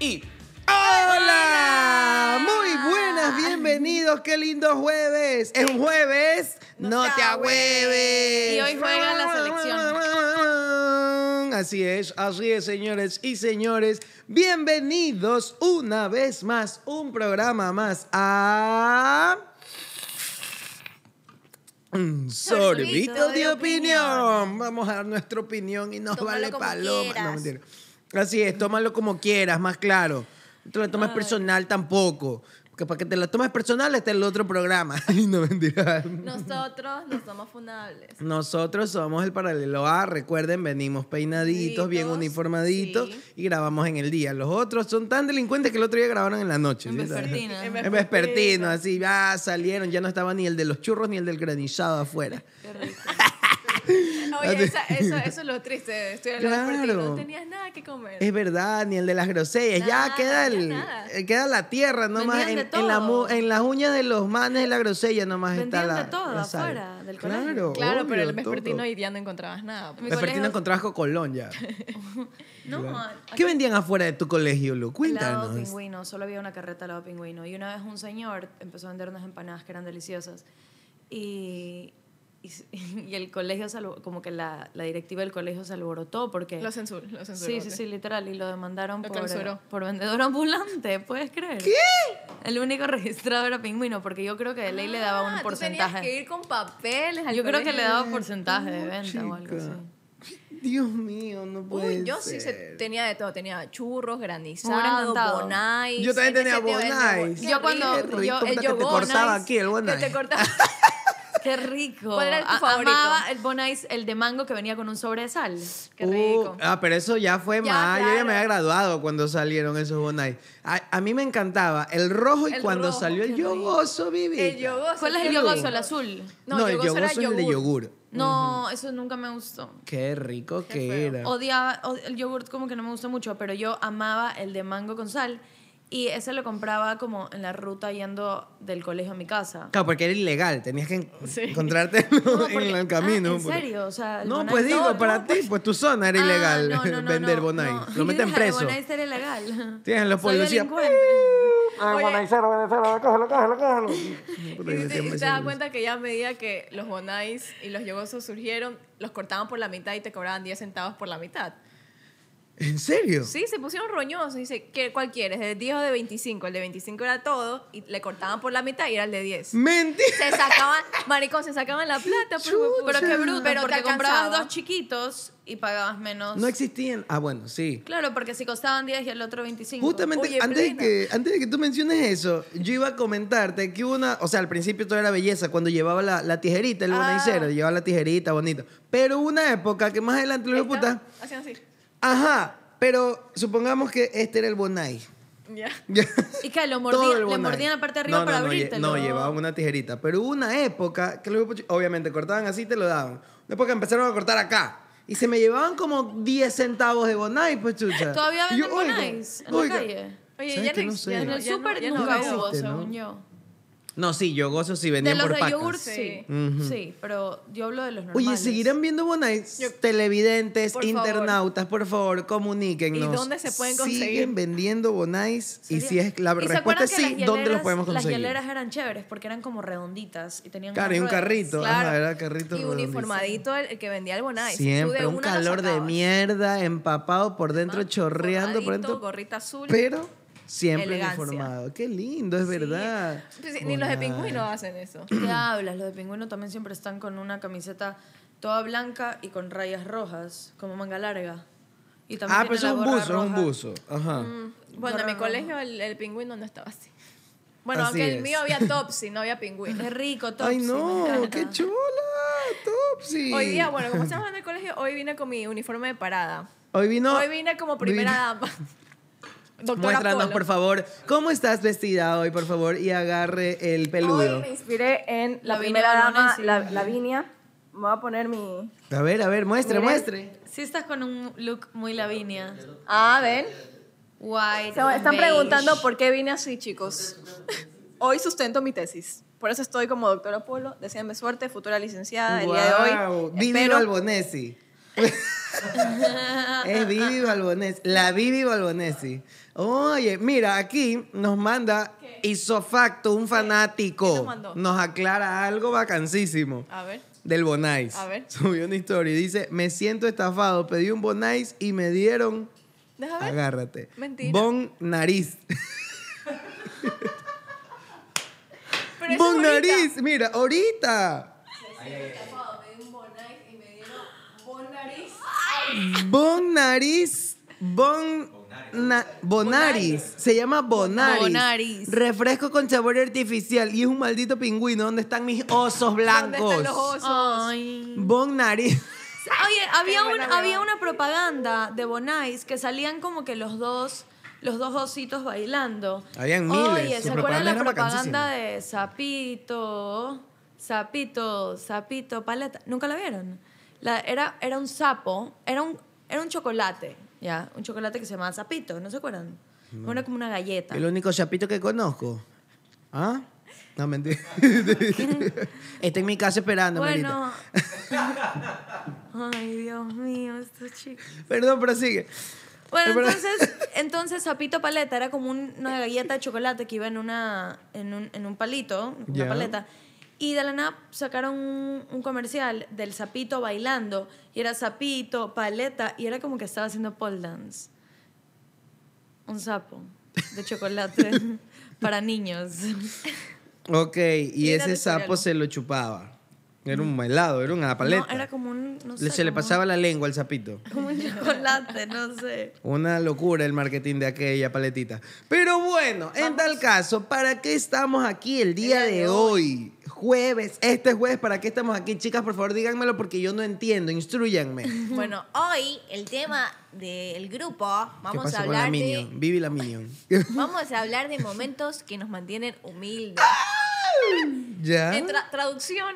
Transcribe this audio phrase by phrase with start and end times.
[0.00, 0.24] y...
[0.66, 2.38] ¡Hola!
[2.40, 5.52] Muy buenas, bienvenidos, qué lindo jueves.
[5.54, 8.54] Es un jueves, no, te agüeves.
[8.54, 9.80] Y hoy juega la selección.
[11.52, 14.00] Así es, así es, señores y señores.
[14.26, 19.36] Bienvenidos una vez más, un programa más a...
[21.92, 24.56] Un sorbito de opinión.
[24.58, 27.12] Vamos a dar nuestra opinión y nos Tómalo vale paloma.
[27.14, 27.60] No, mentira.
[28.12, 30.26] Así es, tómalo como quieras, más claro.
[30.64, 32.42] No te lo tomes personal tampoco.
[32.70, 34.96] Porque para que te lo tomes personal está el otro programa.
[35.06, 36.02] Ay, no, mentira.
[36.04, 38.20] Nosotros no somos fundables.
[38.20, 40.06] Nosotros somos el paralelo A.
[40.06, 43.22] Recuerden, venimos peinaditos, bien Ditos, uniformaditos sí.
[43.36, 44.32] y grabamos en el día.
[44.32, 46.88] Los otros son tan delincuentes que el otro día grabaron en la noche.
[46.88, 47.00] En ¿sí?
[47.02, 47.64] vespertina.
[47.64, 51.24] En vespertino, así, ya salieron, ya no estaba ni el de los churros ni el
[51.24, 52.42] del granizado afuera.
[52.62, 53.00] Qué rico.
[54.40, 56.66] Oye, esa- eso, eso es lo triste de la Claro.
[56.68, 56.94] vespertina.
[56.94, 58.16] No tenías nada que comer.
[58.20, 59.86] Es verdad, ni el de las grosellas.
[59.86, 60.72] ya queda, el,
[61.12, 62.46] eh, queda la tierra nomás.
[62.48, 62.98] En, de en la
[63.56, 66.04] las uñas de los manes de la grosella nomás está Vendían la.
[66.04, 66.60] de todo la sal.
[66.62, 67.72] afuera del Claro, colegio.
[67.72, 68.86] claro, pero obvio, el vespertino todo.
[68.86, 69.92] y ya no encontrabas nada.
[69.92, 70.02] pues.
[70.02, 71.50] Mi Vespertino colegio- encontrabas cocolón ya.
[72.66, 72.84] No,
[73.34, 74.92] ¿Qué vendían afuera de tu colegio, Lu?
[74.92, 75.56] Cuéntanos.
[75.56, 77.44] pingüino, solo había una carreta de helado pingüino.
[77.44, 80.44] Y una vez un señor empezó a vender unas empanadas que eran deliciosas.
[81.08, 81.92] Y,
[82.42, 82.50] y,
[83.08, 83.66] y el colegio,
[84.02, 86.60] como que la, la directiva del colegio se alborotó porque...
[86.62, 87.50] Lo censuró, lo censuró.
[87.52, 88.28] Sí, sí, sí, literal.
[88.28, 89.58] Y lo demandaron Lo por, clausuró.
[89.68, 91.62] por vendedor ambulante, ¿puedes creer?
[91.62, 91.72] ¿Qué?
[92.44, 95.36] El único registrado era pingüino, porque yo creo que de ley le daba Ah, un
[95.38, 95.94] tú porcentaje.
[95.94, 99.34] tenías que ir con papeles al Yo creo que le daba porcentaje de venta o
[99.34, 99.70] algo así.
[100.62, 103.32] Dios mío, no puede Uy, yo sí se- tenía de todo.
[103.32, 106.00] Tenía churros, granizado, bonais.
[106.02, 107.40] Yo también En tenía bonais.
[107.40, 108.22] Yo cuando- rico.
[108.22, 110.00] yo- el que te cortaba aquí el Que bonais.
[110.04, 110.42] te cortaba.
[111.42, 112.14] Qué rico.
[112.14, 112.90] ¿Cuál era tu favorito?
[112.90, 115.56] Amaba el bonais, el de mango que venía con un sobre de sal.
[115.96, 116.56] Qué Uh, rico.
[116.60, 117.98] ah, pero eso ya fue Ya, más.
[118.00, 118.26] Yo ya claro.
[118.26, 120.36] me había graduado cuando salieron esos bonais.
[120.64, 124.38] A, a mí me encantaba el rojo y El cuando rojo, salió el yogoso, viví.
[124.40, 124.96] El yogoso.
[125.00, 125.68] ¿Cuál es el yogoso?
[125.68, 126.22] El azul.
[126.46, 127.92] No, No, el yogoso era yogoso es el de yogur.
[128.12, 129.70] No, eso nunca me gustó.
[129.84, 131.14] Qué rico Qué que feo.
[131.20, 131.28] era.
[131.28, 134.62] Odiaba, od- el yogurt como que no me gusta mucho, pero yo amaba el de
[134.64, 135.40] mango con sal.
[135.92, 139.70] Y ese lo compraba como en la ruta yendo del colegio a mi casa.
[139.72, 141.40] Claro, porque era ilegal, tenías que Sí.
[141.40, 143.30] encontrarte No, en el camino.
[143.32, 143.86] ah, ¿En serio?
[143.86, 146.24] O sea, No, Bonais- pues digo, No, para no, ti, pues tu zona era Ah,
[146.24, 147.86] ilegal no, no, no, vender no.
[147.96, 148.60] Lo meten El preso.
[148.60, 149.80] Bonais era ilegal.
[149.82, 150.64] Tienes los policías.
[151.82, 152.04] Ah, Oye.
[152.04, 153.92] bonaicero, bonaicero, cógelo, cógelo, cógelo.
[153.92, 157.84] Y te, y te das cuenta que ya a medida que los bonais y los
[157.84, 161.54] yogosos surgieron, los cortaban por la mitad y te cobraban 10 centavos por la mitad.
[162.60, 163.24] ¿En serio?
[163.24, 164.34] Sí, se pusieron roñosos.
[164.34, 165.40] Dice, ¿qué, ¿cuál quieres?
[165.40, 166.46] ¿De 10 o de 25?
[166.46, 169.22] El de 25 era todo y le cortaban por la mitad y era el de
[169.22, 169.54] 10.
[169.54, 170.06] Mentira.
[170.18, 172.36] Se sacaban, maricón, se sacaban la plata.
[172.36, 172.84] Pues, hueputa.
[172.86, 176.36] Pero qué bruto, Pero te comprabas dos chiquitos y pagabas menos.
[176.36, 177.06] No existían.
[177.08, 177.82] Ah, bueno, sí.
[177.86, 179.84] Claro, porque si costaban 10 y el otro 25.
[179.84, 183.72] Justamente Oye, antes, de que, antes de que tú menciones eso, yo iba a comentarte
[183.72, 186.84] que hubo una, o sea, al principio todo era belleza, cuando llevaba la, la tijerita,
[186.84, 186.96] el Ah.
[186.98, 188.66] bonaicero, llevaba la tijerita, bonito.
[188.90, 191.54] Pero hubo una época que más adelante, los Esta, puta, Hacían así.
[192.00, 195.00] Ajá, pero supongamos que este era el bonai.
[195.54, 195.68] Ya.
[196.42, 198.88] Y que lo mordían, le mordían la parte de arriba no, para no, abrírtelo.
[198.88, 200.00] No, llevaban una tijerita.
[200.00, 203.20] Pero hubo una época que los obviamente cortaban así y te lo daban.
[203.46, 204.80] Una época empezaron a cortar acá.
[205.06, 208.12] Y se me llevaban como 10 centavos de bonai, pues chucha.
[208.14, 210.16] Todavía venden bonais en la calle.
[210.38, 213.18] Oye, ¿Sabes ya que no, ya En el súper nunca hubo, según yo.
[213.96, 215.50] No, sí, yogosos sí De vendían los por de pacas.
[215.52, 216.24] yogur, sí.
[216.28, 216.64] Ujú.
[216.68, 218.28] Sí, pero yo hablo de los normales.
[218.28, 219.58] Oye, ¿seguirán viendo bonais?
[219.58, 221.06] Yo- Televidentes, Por favor.
[221.08, 223.12] internautas, por favor, comuníquennos.
[223.12, 224.04] ¿Y dónde se pueden conseguir?
[224.08, 225.60] ¿Siguen vendiendo bonais?
[225.68, 227.62] Y si es la ¿Y se respuesta acuerdan es que sí, las ¿dónde los hieleras-
[227.62, 228.10] podemos conseguir?
[228.12, 231.20] Las hieleras eran chéveres porque eran como redonditas y tenían Claro, unas y un ruedas.
[231.22, 231.58] carrito.
[231.60, 231.88] Claro.
[231.88, 232.72] Ajá, era carrito Y redondito.
[232.90, 234.56] uniformadito el, el que vendía el bonais.
[234.56, 238.98] Tú Siempre un calor de mierda, empapado por dentro, chorreando por dentro.
[239.00, 239.66] gorrita azul.
[239.70, 240.08] Pero
[240.50, 241.22] siempre Elegancia.
[241.22, 241.72] uniformado.
[241.72, 243.22] Qué lindo, es verdad.
[243.40, 245.06] Pues sí, Ni los de pingüino hacen eso.
[245.08, 245.76] ¿Qué hablas?
[245.76, 247.96] Los de pingüino también siempre están con una camiseta
[248.40, 251.44] toda blanca y con rayas rojas, como manga larga.
[252.08, 253.40] Y también Ah, pero eso es un buzo, es un roja.
[253.40, 253.74] buzo.
[253.88, 254.20] Ajá.
[254.22, 255.24] Mm, Bueno, en mi roja.
[255.24, 256.90] colegio el, el pingüino no estaba así.
[257.62, 258.16] Bueno, Así aunque es.
[258.16, 259.84] el mío había topsy, no había pingüino.
[259.84, 261.70] Es rico, Topsy, Ay, no, qué chula.
[262.64, 263.32] Topsy.
[263.32, 266.48] Hoy día, bueno, como estamos en el colegio, hoy vine con mi uniforme de parada.
[266.72, 267.14] Hoy vino.
[267.16, 268.48] Hoy vine como primera dama.
[269.62, 270.32] Doctora Muéstranos, Polo.
[270.32, 274.40] por favor, cómo estás vestida hoy, por favor, y agarre el Hoy peludo.
[274.40, 277.30] me inspiré en la Lavinia primera dama, la, Lavinia.
[277.72, 278.70] Me voy a poner mi...
[278.90, 279.94] A ver, a ver, muestre, Miren.
[279.94, 280.32] muestre.
[280.50, 282.54] Sí estás con un look muy Lavinia.
[282.86, 283.46] Ah, ven.
[284.18, 285.18] White, Se están beige.
[285.18, 287.16] preguntando por qué vine así, chicos.
[287.98, 289.22] Hoy sustento mi tesis.
[289.38, 290.76] Por eso estoy como doctora Polo.
[290.80, 293.30] Deseenme suerte, futura licenciada el día de hoy.
[293.34, 294.58] Vivi Espero- Albonesi.
[296.66, 297.80] es Vivi Balbonesi.
[297.84, 299.22] La Vivi Balbonesi.
[299.54, 301.92] Oye, mira, aquí nos manda
[302.22, 304.16] Isofacto, un fanático.
[304.16, 304.54] nos mandó?
[304.54, 306.66] Nos aclara algo vacancísimo.
[306.70, 307.00] A ver.
[307.24, 307.94] Del Bonais.
[307.96, 308.24] A ver.
[308.28, 312.48] Subió una historia y dice, me siento estafado, pedí un Bonais y me dieron...
[312.98, 313.28] Deja ver.
[313.28, 313.88] Agárrate.
[313.96, 314.30] Mentira.
[314.32, 315.36] Bon nariz.
[319.00, 319.52] Pero Bon ahorita.
[319.76, 320.02] nariz.
[320.02, 321.42] Mira, ahorita.
[326.08, 327.36] Bon nariz.
[327.60, 328.39] Bon.
[328.72, 330.14] Na- bonaris.
[330.16, 331.20] Se llama Bonaris.
[331.20, 331.88] Bonaris.
[331.90, 333.74] Refresco con sabor artificial.
[333.74, 334.84] Y es un maldito pingüino.
[334.84, 336.50] ¿Dónde están mis osos ¿Dónde blancos?
[336.52, 337.02] están los osos?
[337.04, 337.94] Ay.
[337.96, 338.80] Bon nariz.
[339.46, 344.04] Oye, había, un- había una propaganda de Bonais que salían como que los dos,
[344.40, 346.02] los dos ositos bailando.
[346.18, 350.20] Habían miles, Oye, ¿se acuerdan la propaganda de Sapito?
[350.56, 352.60] Sapito, Sapito, paleta.
[352.66, 353.38] ¿Nunca la vieron?
[353.80, 355.78] La, era, era un sapo, era un,
[356.08, 357.50] era un chocolate, ¿ya?
[357.56, 359.36] Un chocolate que se llamaba Sapito, ¿no se acuerdan?
[359.88, 360.74] Era como una galleta.
[360.74, 362.20] El único chapito que conozco.
[362.92, 363.20] ¿Ah?
[363.76, 364.18] No, mentira.
[365.80, 367.32] Está en mi casa esperando, Bueno.
[369.14, 371.04] Ay, Dios mío, estos chicos.
[371.28, 372.06] Perdón, pero sigue.
[372.70, 373.12] Bueno, verdad.
[373.16, 377.58] entonces, entonces Sapito Paleta era como un- una galleta de chocolate que iba en, una,
[377.74, 379.28] en, un, en un palito, una Ya.
[379.28, 379.66] paleta.
[380.20, 384.06] Y de la nada sacaron un, un comercial del sapito bailando.
[384.34, 385.94] Y era sapito, paleta.
[385.96, 387.70] Y era como que estaba haciendo pole dance.
[389.26, 389.80] Un sapo
[390.36, 391.10] de chocolate
[391.80, 392.52] para niños.
[393.68, 393.96] Ok,
[394.34, 395.18] y ese sapo cereal.
[395.18, 396.16] se lo chupaba.
[396.66, 398.06] Era un helado, era una paleta.
[398.06, 398.78] No, era como un...
[398.84, 400.60] No sé, Le- se le pasaba la lengua al sapito.
[400.70, 402.52] Como un chocolate, no sé.
[402.62, 405.00] Una locura el marketing de aquella paletita.
[405.28, 409.72] Pero bueno, en tal caso, ¿para qué estamos aquí el día, de, hoy?
[410.00, 411.94] Jueves, este jueves, ¿para qué estamos aquí?
[411.98, 414.62] Chicas, por favor, díganmelo porque yo no entiendo, instruyanme.
[414.62, 419.20] ¿Qué Bueno, hoy el tema del grupo, vamos pasó a con la hablar de Minion?
[419.20, 419.90] Vivi la Minion.
[420.30, 423.22] vamos a hablar de momentos que nos mantienen humildes.
[424.62, 424.96] ¿Ya?
[424.96, 425.94] En tra- traducción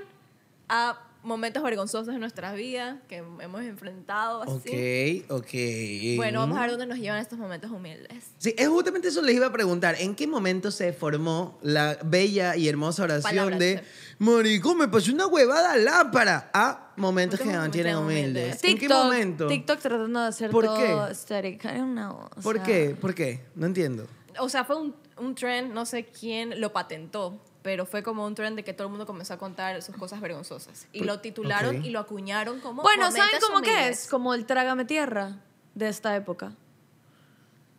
[0.69, 5.25] a momentos vergonzosos de nuestras vidas que hemos enfrentado así.
[5.29, 6.17] Ok, ok.
[6.17, 8.25] Bueno, vamos a ver dónde nos llevan estos momentos humildes.
[8.38, 9.97] Sí, es justamente eso les iba a preguntar.
[9.99, 13.82] ¿En qué momento se formó la bella y hermosa oración Palabras, de.
[14.19, 16.50] Marico, me pasó una huevada lámpara?
[16.53, 18.35] A momentos que mantienen humildes.
[18.35, 18.65] humildes.
[18.65, 19.47] ¿En qué TikTok, momento?
[19.49, 20.76] TikTok tratando de hacer ¿Por todo
[21.06, 21.12] qué?
[21.12, 21.69] estético.
[21.69, 22.97] I don't know, ¿Por sea, qué?
[23.00, 23.44] ¿Por qué?
[23.55, 24.06] No entiendo.
[24.38, 28.34] O sea, fue un, un trend, no sé quién lo patentó, pero fue como un
[28.34, 30.87] trend de que todo el mundo comenzó a contar sus cosas vergonzosas.
[30.93, 34.02] Y lo titularon y lo acuñaron como Bueno, ¿saben cómo que humildes.
[34.02, 34.06] es?
[34.11, 35.38] Como el trágame tierra
[35.75, 36.52] de esta época.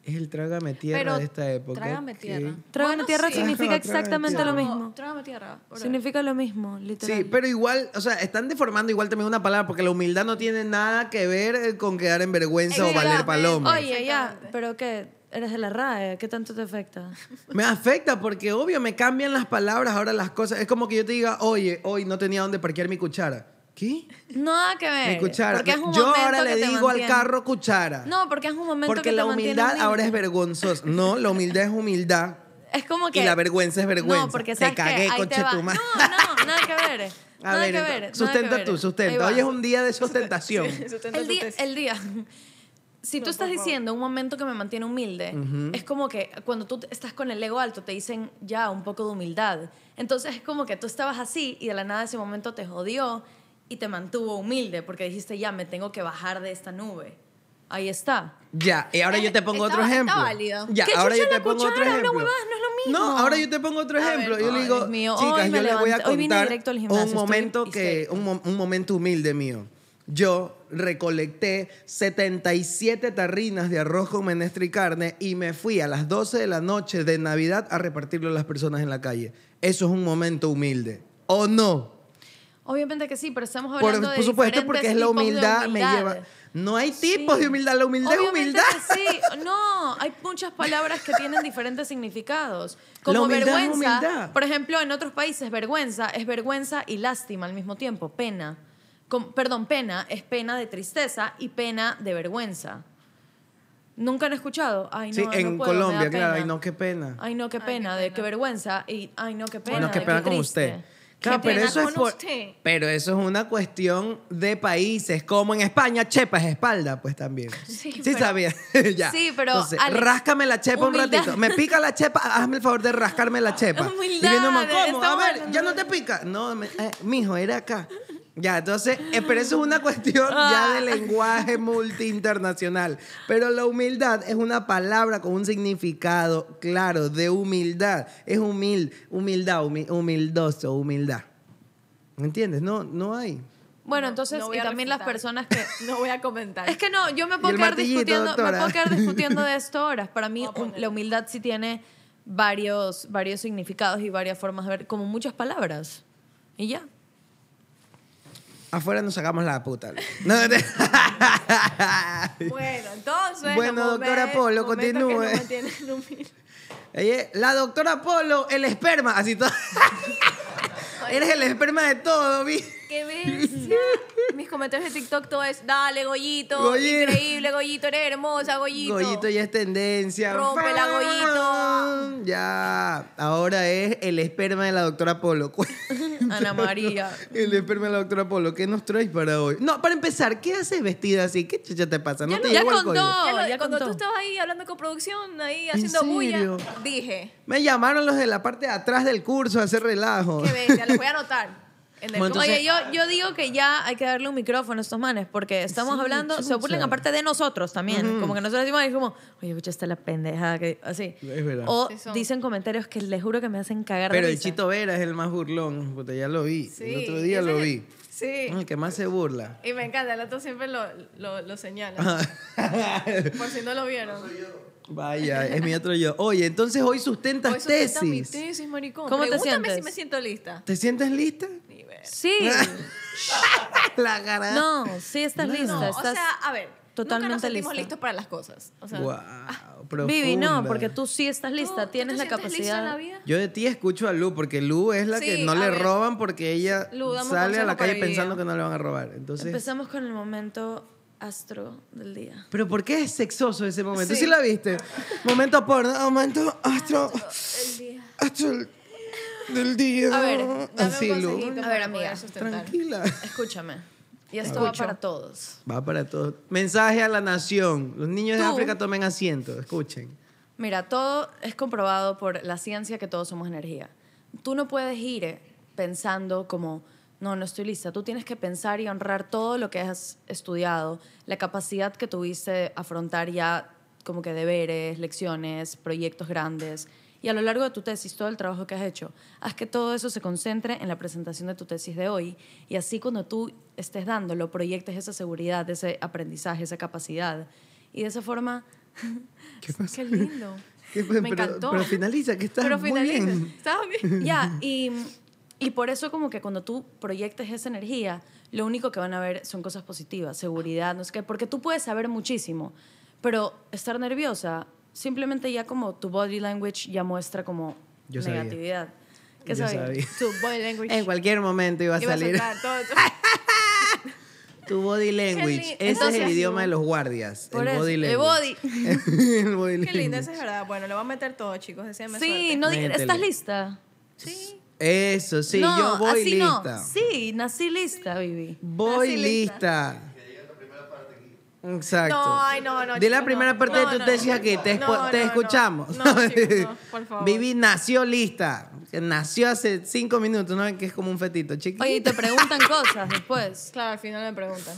[0.04, 1.82] Es el trágame tierra Pero de esta época.
[1.82, 2.20] trágame ¿Qué?
[2.20, 2.56] tierra.
[2.72, 3.34] Trágame Bueno, tierra sí.
[3.36, 4.52] significa exactamente tierra.
[4.52, 4.94] lo Como, mismo.
[4.96, 5.60] Trágame tierra.
[5.76, 7.18] Significa lo mismo, literal.
[7.18, 10.36] Sí, pero igual, o sea, están deformando igual también una palabra porque la humildad no
[10.38, 13.72] tiene nada que ver con quedar en vergüenza o valer paloma.
[13.74, 15.08] Oye, ya, pero ¿qué?
[15.36, 17.12] Eres de la RAE, ¿qué tanto te afecta?
[17.50, 20.60] Me afecta porque, obvio, me cambian las palabras, ahora las cosas.
[20.60, 23.46] Es como que yo te diga, oye, hoy no tenía dónde parquear mi cuchara.
[23.76, 24.08] ¿Qué?
[24.30, 25.10] Nada que ver.
[25.10, 25.58] Mi cuchara.
[25.58, 28.06] Porque es un Yo momento ahora que le digo al carro cuchara.
[28.06, 29.84] No, porque es un momento porque que te la humildad humilde.
[29.84, 30.84] ahora es vergonzosa.
[30.86, 32.38] No, la humildad es humildad.
[32.72, 33.20] Es como que...
[33.20, 34.26] Y la vergüenza es vergüenza.
[34.28, 35.52] No, porque Te sabes que cagué, te conche va.
[35.52, 35.80] tu madre.
[35.98, 37.12] No, no, nada que ver.
[37.44, 38.16] A nada ver, que ver.
[38.16, 38.66] sustenta que ver.
[38.66, 39.28] tú, sustenta.
[39.28, 40.68] Hoy es un día de sustentación.
[40.90, 41.96] Sustenta el día, el día.
[43.06, 45.34] Si tú No, estás diciendo un momento que me mantiene humilde,
[45.74, 49.06] es como que cuando tú estás con el ego alto te dicen ya un poco
[49.06, 49.70] de humildad.
[49.96, 53.24] Entonces es como que tú estabas así y de la nada ese momento te jodió
[53.70, 57.16] y te mantuvo humilde porque dijiste ya me tengo que bajar de esta nube.
[57.70, 58.36] Ahí está.
[58.52, 60.16] Ya, y ahora yo te pongo otro Está- está ejemplo.
[60.16, 60.68] válido.
[60.70, 61.82] Ya, ¿Qué ahora yo te pongo otro cuchara?
[61.90, 62.12] Una ejemplo.
[62.14, 63.06] huevada, no es lo mismo.
[63.14, 64.36] No, ahora yo te pongo otro ejemplo.
[64.36, 66.72] ver, yo le digo, mío, chicas, yo les voy a levanté- hoy vine contar directo
[66.72, 69.66] al gimnasio, un momento que un momento humilde mío.
[70.08, 76.08] Yo recolecté 77 tarrinas de arroz con menestra y carne y me fui a las
[76.08, 79.34] 12 de la noche de Navidad a repartirlo a las personas en la calle.
[79.62, 81.02] Eso es un momento humilde.
[81.28, 81.94] ¿O no?
[82.68, 85.60] Obviamente que sí, pero estamos Por, hablando de por supuesto, porque es la de humildad,
[85.62, 85.98] me humildad.
[85.98, 86.18] lleva.
[86.54, 87.42] No hay tipos Sí.
[87.42, 88.96] de humildad, la humildad Obviamente es humildad.
[88.96, 92.78] que sí, no, hay muchas palabras que tienen diferentes significados.
[93.00, 94.32] La Como humildad es vergüenza, humildad.
[94.32, 98.58] por ejemplo, en otros países vergüenza es vergüenza y lástima al mismo tiempo, pena.
[99.36, 102.82] Perdón, pena es pena de tristeza y pena de vergüenza.
[103.98, 104.90] ¿Nunca han escuchado?
[104.92, 107.16] Ay, no, sí, no en puedo, Colombia, claro, ay no, qué pena.
[107.20, 108.84] Ay, no, qué pena, de qué vergüenza.
[108.88, 109.78] Y, ay, no, qué pena.
[109.78, 110.66] Bueno, qué de pena con triste.
[110.74, 110.86] usted.
[111.22, 112.50] Claro, Qué pero eso es con por- usted.
[112.62, 117.50] pero eso es una cuestión de países, como en España, chepa es espalda, pues también.
[117.68, 118.54] Sí, pero- sabía.
[118.96, 119.12] ya.
[119.12, 121.06] Sí, pero, Entonces, Alex, ráscame la chepa humildad.
[121.06, 121.38] un ratito.
[121.38, 123.88] Me pica la chepa, hazme el favor de rascarme la chepa.
[123.98, 124.60] Humildad, y viene uno,
[124.92, 125.04] ¿cómo?
[125.04, 126.22] A ver, ya no te pica.
[126.26, 127.88] No, me- eh, mijo, era acá.
[128.38, 132.98] Ya, entonces, eh, pero eso es una cuestión ya de lenguaje multi-internacional.
[133.30, 138.08] Pero la humildad es una palabra con un significado claro de humildad.
[138.26, 141.22] Es humil, humildad, humi- humildoso, humildad.
[142.18, 142.62] ¿Me entiendes?
[142.62, 143.42] No, no hay.
[143.86, 145.64] Bueno, entonces, No y también las personas que...
[145.86, 146.68] No voy a comentar.
[146.70, 150.10] Es que no, yo me puedo, quedar discutiendo, me puedo quedar discutiendo de esto horas.
[150.10, 151.84] Para mí, la humildad sí tiene
[152.26, 156.04] varios, varios significados y varias formas de ver, como muchas palabras.
[156.58, 156.86] Y ya.
[158.76, 159.94] Afuera nos sacamos la puta.
[160.26, 160.36] No,
[162.50, 163.56] Bueno, entonces.
[163.56, 165.24] Bueno, doctora Polo, continúe.
[166.94, 169.50] Oye, la doctora Polo, el esperma, así todo.
[171.10, 172.62] Eres el esperma de todo, vi.
[172.90, 173.78] ¡Qué bestia!
[174.36, 177.04] Mis comentarios de TikTok todo es, dale, Goyito, Goyito.
[177.04, 178.94] increíble, Goyito, eres hermosa, Goyito.
[178.96, 180.34] Goyito ya es tendencia.
[180.34, 182.24] Rómpela, Goyito.
[182.26, 185.52] Ya, ahora es el esperma de la doctora Polo.
[186.32, 187.12] Ana María.
[187.34, 188.54] El esperma de la doctora Polo.
[188.54, 189.58] ¿Qué nos traes para hoy?
[189.60, 191.46] No, para empezar, ¿qué haces vestida así?
[191.46, 192.26] ¿Qué chucha te pasa?
[192.26, 192.94] ¿No Ya te lo- ya contó.
[192.94, 193.86] Ya lo- ya cuando contó.
[193.86, 198.28] tú estabas ahí hablando con producción, ahí ¿En haciendo bulla, dije, Me llamaron los de
[198.28, 200.42] la parte de atrás del curso a hacer relajo.
[200.44, 201.65] qué bestia, los voy a anotar.
[202.18, 202.40] Bueno.
[202.40, 205.64] Oye, yo, yo digo que ya hay que darle un micrófono a estos manes porque
[205.64, 208.20] estamos Sí, hablando, se burlan aparte de nosotros también.
[208.20, 211.16] Como que nosotros decimos, es como, oye, escucha, está la pendeja, que así.
[211.22, 211.66] Es verdad.
[211.68, 214.40] O Sí dicen comentarios que les juro que me hacen cagar Pero de el.
[214.40, 215.96] Chito Vera es el más burlón.
[215.96, 216.66] Puta, ya lo vi.
[216.70, 217.84] Sí, el otro día lo vi.
[218.10, 218.26] Sí.
[218.50, 219.60] El que más se burla.
[219.64, 220.82] Y me encanta, el otro siempre lo,
[221.18, 221.98] lo, lo señala.
[223.38, 224.22] Por si no lo vieron.
[224.88, 226.14] Vaya, es mi otro yo.
[226.20, 228.32] Oye, entonces hoy sustentas Hoy sustenta mi tesis.
[228.32, 229.10] tesis, maricón.
[229.10, 229.76] ¿Cómo te Pregúntame sientes?
[229.76, 230.62] si me siento lista.
[230.64, 231.48] ¿Te sientes lista?
[232.06, 232.14] Ver.
[232.14, 232.34] Sí.
[233.98, 234.54] La cara.
[234.54, 235.68] no, sí estás lista.
[235.74, 236.14] No, o estás...
[236.14, 236.68] sea, a ver.
[236.94, 237.82] totalmente nunca nos sentimos lista.
[237.82, 238.74] listos para las cosas.
[238.82, 239.18] O sea, Wow,
[240.08, 242.98] Vivi, no, porque tú sí estás ¿tú- lista, tú tienes la en la capacidad.
[242.98, 243.22] vida?
[243.26, 245.82] Yo de ti escucho a Lu, porque Lu es la que no le ver.
[245.82, 249.12] roban porque ella Lu, sale a la calle pensando que no le van a robar.
[249.16, 252.46] Entonces, Empezamos con el momento astro del día.
[252.50, 254.14] pero ¿por qué es sexoso ese momento?
[254.14, 254.26] ¿Sí, Sí.
[254.26, 254.76] la viste?
[255.24, 258.04] Momento porno, momento astro, El día.
[258.18, 258.52] astro
[259.50, 260.18] del día.
[260.18, 262.14] A ver, dame Así, un A ver, amiga.
[262.16, 263.04] Tranquila.
[263.24, 263.76] Escúchame.
[264.32, 265.60] Y esto va para todos.
[265.70, 266.34] Va para todos.
[266.50, 267.94] Mensaje a la nación.
[267.98, 268.52] Los niños de Tú.
[268.52, 269.58] África tomen asiento.
[269.60, 270.10] Escuchen.
[270.58, 273.90] Mira, todo es comprobado por la ciencia que todos somos energía.
[274.44, 275.42] Tú no puedes ir eh,
[275.76, 276.84] pensando como,
[277.20, 277.92] no, no estoy lista.
[277.92, 282.52] Tú tienes que pensar y honrar todo lo que has estudiado, la capacidad que tuviste
[282.52, 283.70] de afrontar ya
[284.04, 286.88] como que deberes, lecciones, proyectos grandes.
[287.26, 289.66] Y a lo largo de tu tesis, todo el trabajo que has hecho, haz que
[289.66, 292.38] todo eso se concentre en la presentación de tu tesis de hoy.
[292.70, 297.48] Y así cuando tú estés dándolo, proyectes esa seguridad, ese aprendizaje, esa capacidad.
[297.92, 298.64] Y de esa forma
[299.62, 299.96] ¿Qué pasa?
[299.96, 300.56] Qué lindo.
[300.94, 301.20] ¿Qué pasa?
[301.22, 301.72] Me pero, encantó.
[301.72, 303.26] pero finaliza, que estás Pero muy finaliza.
[303.26, 303.54] bien.
[303.58, 304.22] ¿Estabas bien?
[304.24, 304.92] Ya, y,
[305.58, 309.20] y por eso como que cuando tú proyectes esa energía, lo único que van a
[309.20, 312.72] ver son cosas positivas, seguridad, no sé qué, porque tú puedes saber muchísimo,
[313.22, 317.76] pero estar nerviosa, simplemente ya como tu body language ya muestra como
[318.08, 318.44] Yo sabía.
[318.44, 318.88] negatividad.
[319.46, 319.86] ¿Qué Yo sabías?
[319.88, 320.06] sabía.
[320.18, 320.98] Tu body language.
[320.98, 322.96] En cualquier momento iba a Iba a salir soltar todo, todo.
[324.68, 325.60] tu body language.
[325.60, 327.50] Ese es Entonces, el idioma de los guardias.
[327.52, 328.58] Por el eso, body el language.
[329.42, 330.66] el body Qué lindo, eso es verdad.
[330.66, 331.86] Bueno, le voy a meter todo, chicos.
[331.86, 332.58] Deseame Sí, suerte.
[332.58, 332.70] no.
[332.72, 333.80] ¿estás lista?
[334.18, 334.62] Sí.
[334.80, 336.78] Eso, sí, no, yo voy así lista.
[336.78, 336.84] no.
[336.86, 338.58] Sí, nací lista, Vivi.
[338.62, 340.02] Voy Nací lista.
[341.76, 342.16] Exacto.
[342.16, 343.60] No, ay, no, no, Di la primera no.
[343.60, 344.06] parte No, de tu no.
[344.06, 344.80] tesis aquí, te,
[345.12, 345.98] te escuchamos.
[345.98, 347.26] No, chicos, no, por favor.
[347.26, 348.72] Vivi nació lista.
[348.92, 350.78] Nació hace cinco minutos, ¿no?
[350.78, 351.84] Que es como un fetito, chiquito.
[351.84, 353.70] Oye, y te preguntan cosas después.
[353.74, 354.76] Claro, al final me preguntan.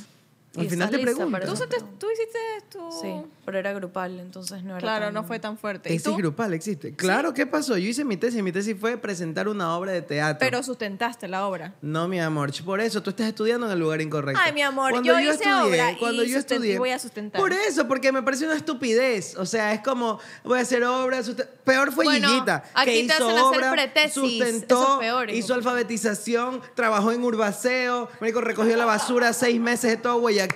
[0.57, 1.41] Al ¿Y final te preguntan.
[1.45, 1.53] ¿Tú,
[1.99, 2.91] tú hiciste tu...?
[3.01, 5.89] Sí, pero era grupal, entonces no era Claro, tan- no fue tan fuerte.
[5.89, 6.15] ¿Y Tesis tú?
[6.17, 6.95] grupal existe.
[6.95, 7.77] Claro, ¿qué pasó?
[7.77, 8.41] Yo hice mi tesis.
[8.43, 10.39] Mi tesis fue presentar una obra de teatro.
[10.39, 11.73] Pero sustentaste la obra.
[11.81, 14.41] No, mi amor, por eso tú estás estudiando en el lugar incorrecto.
[14.43, 17.39] Ay, mi amor, yo hice obra y cuando yo susten- estudié, y voy a sustentar.
[17.39, 19.35] Por eso, porque me pareció una estupidez.
[19.37, 21.21] O sea, es como voy a hacer obra,
[21.63, 24.99] peor fue Bueno, Gillita, aquí que te hizo hacen hacer obra, pretesis, sustentó, eso es
[24.99, 30.46] peor, hizo alfabetización, trabajó en Urbaceo, marico, recogió la basura seis meses de todo Guayaquil,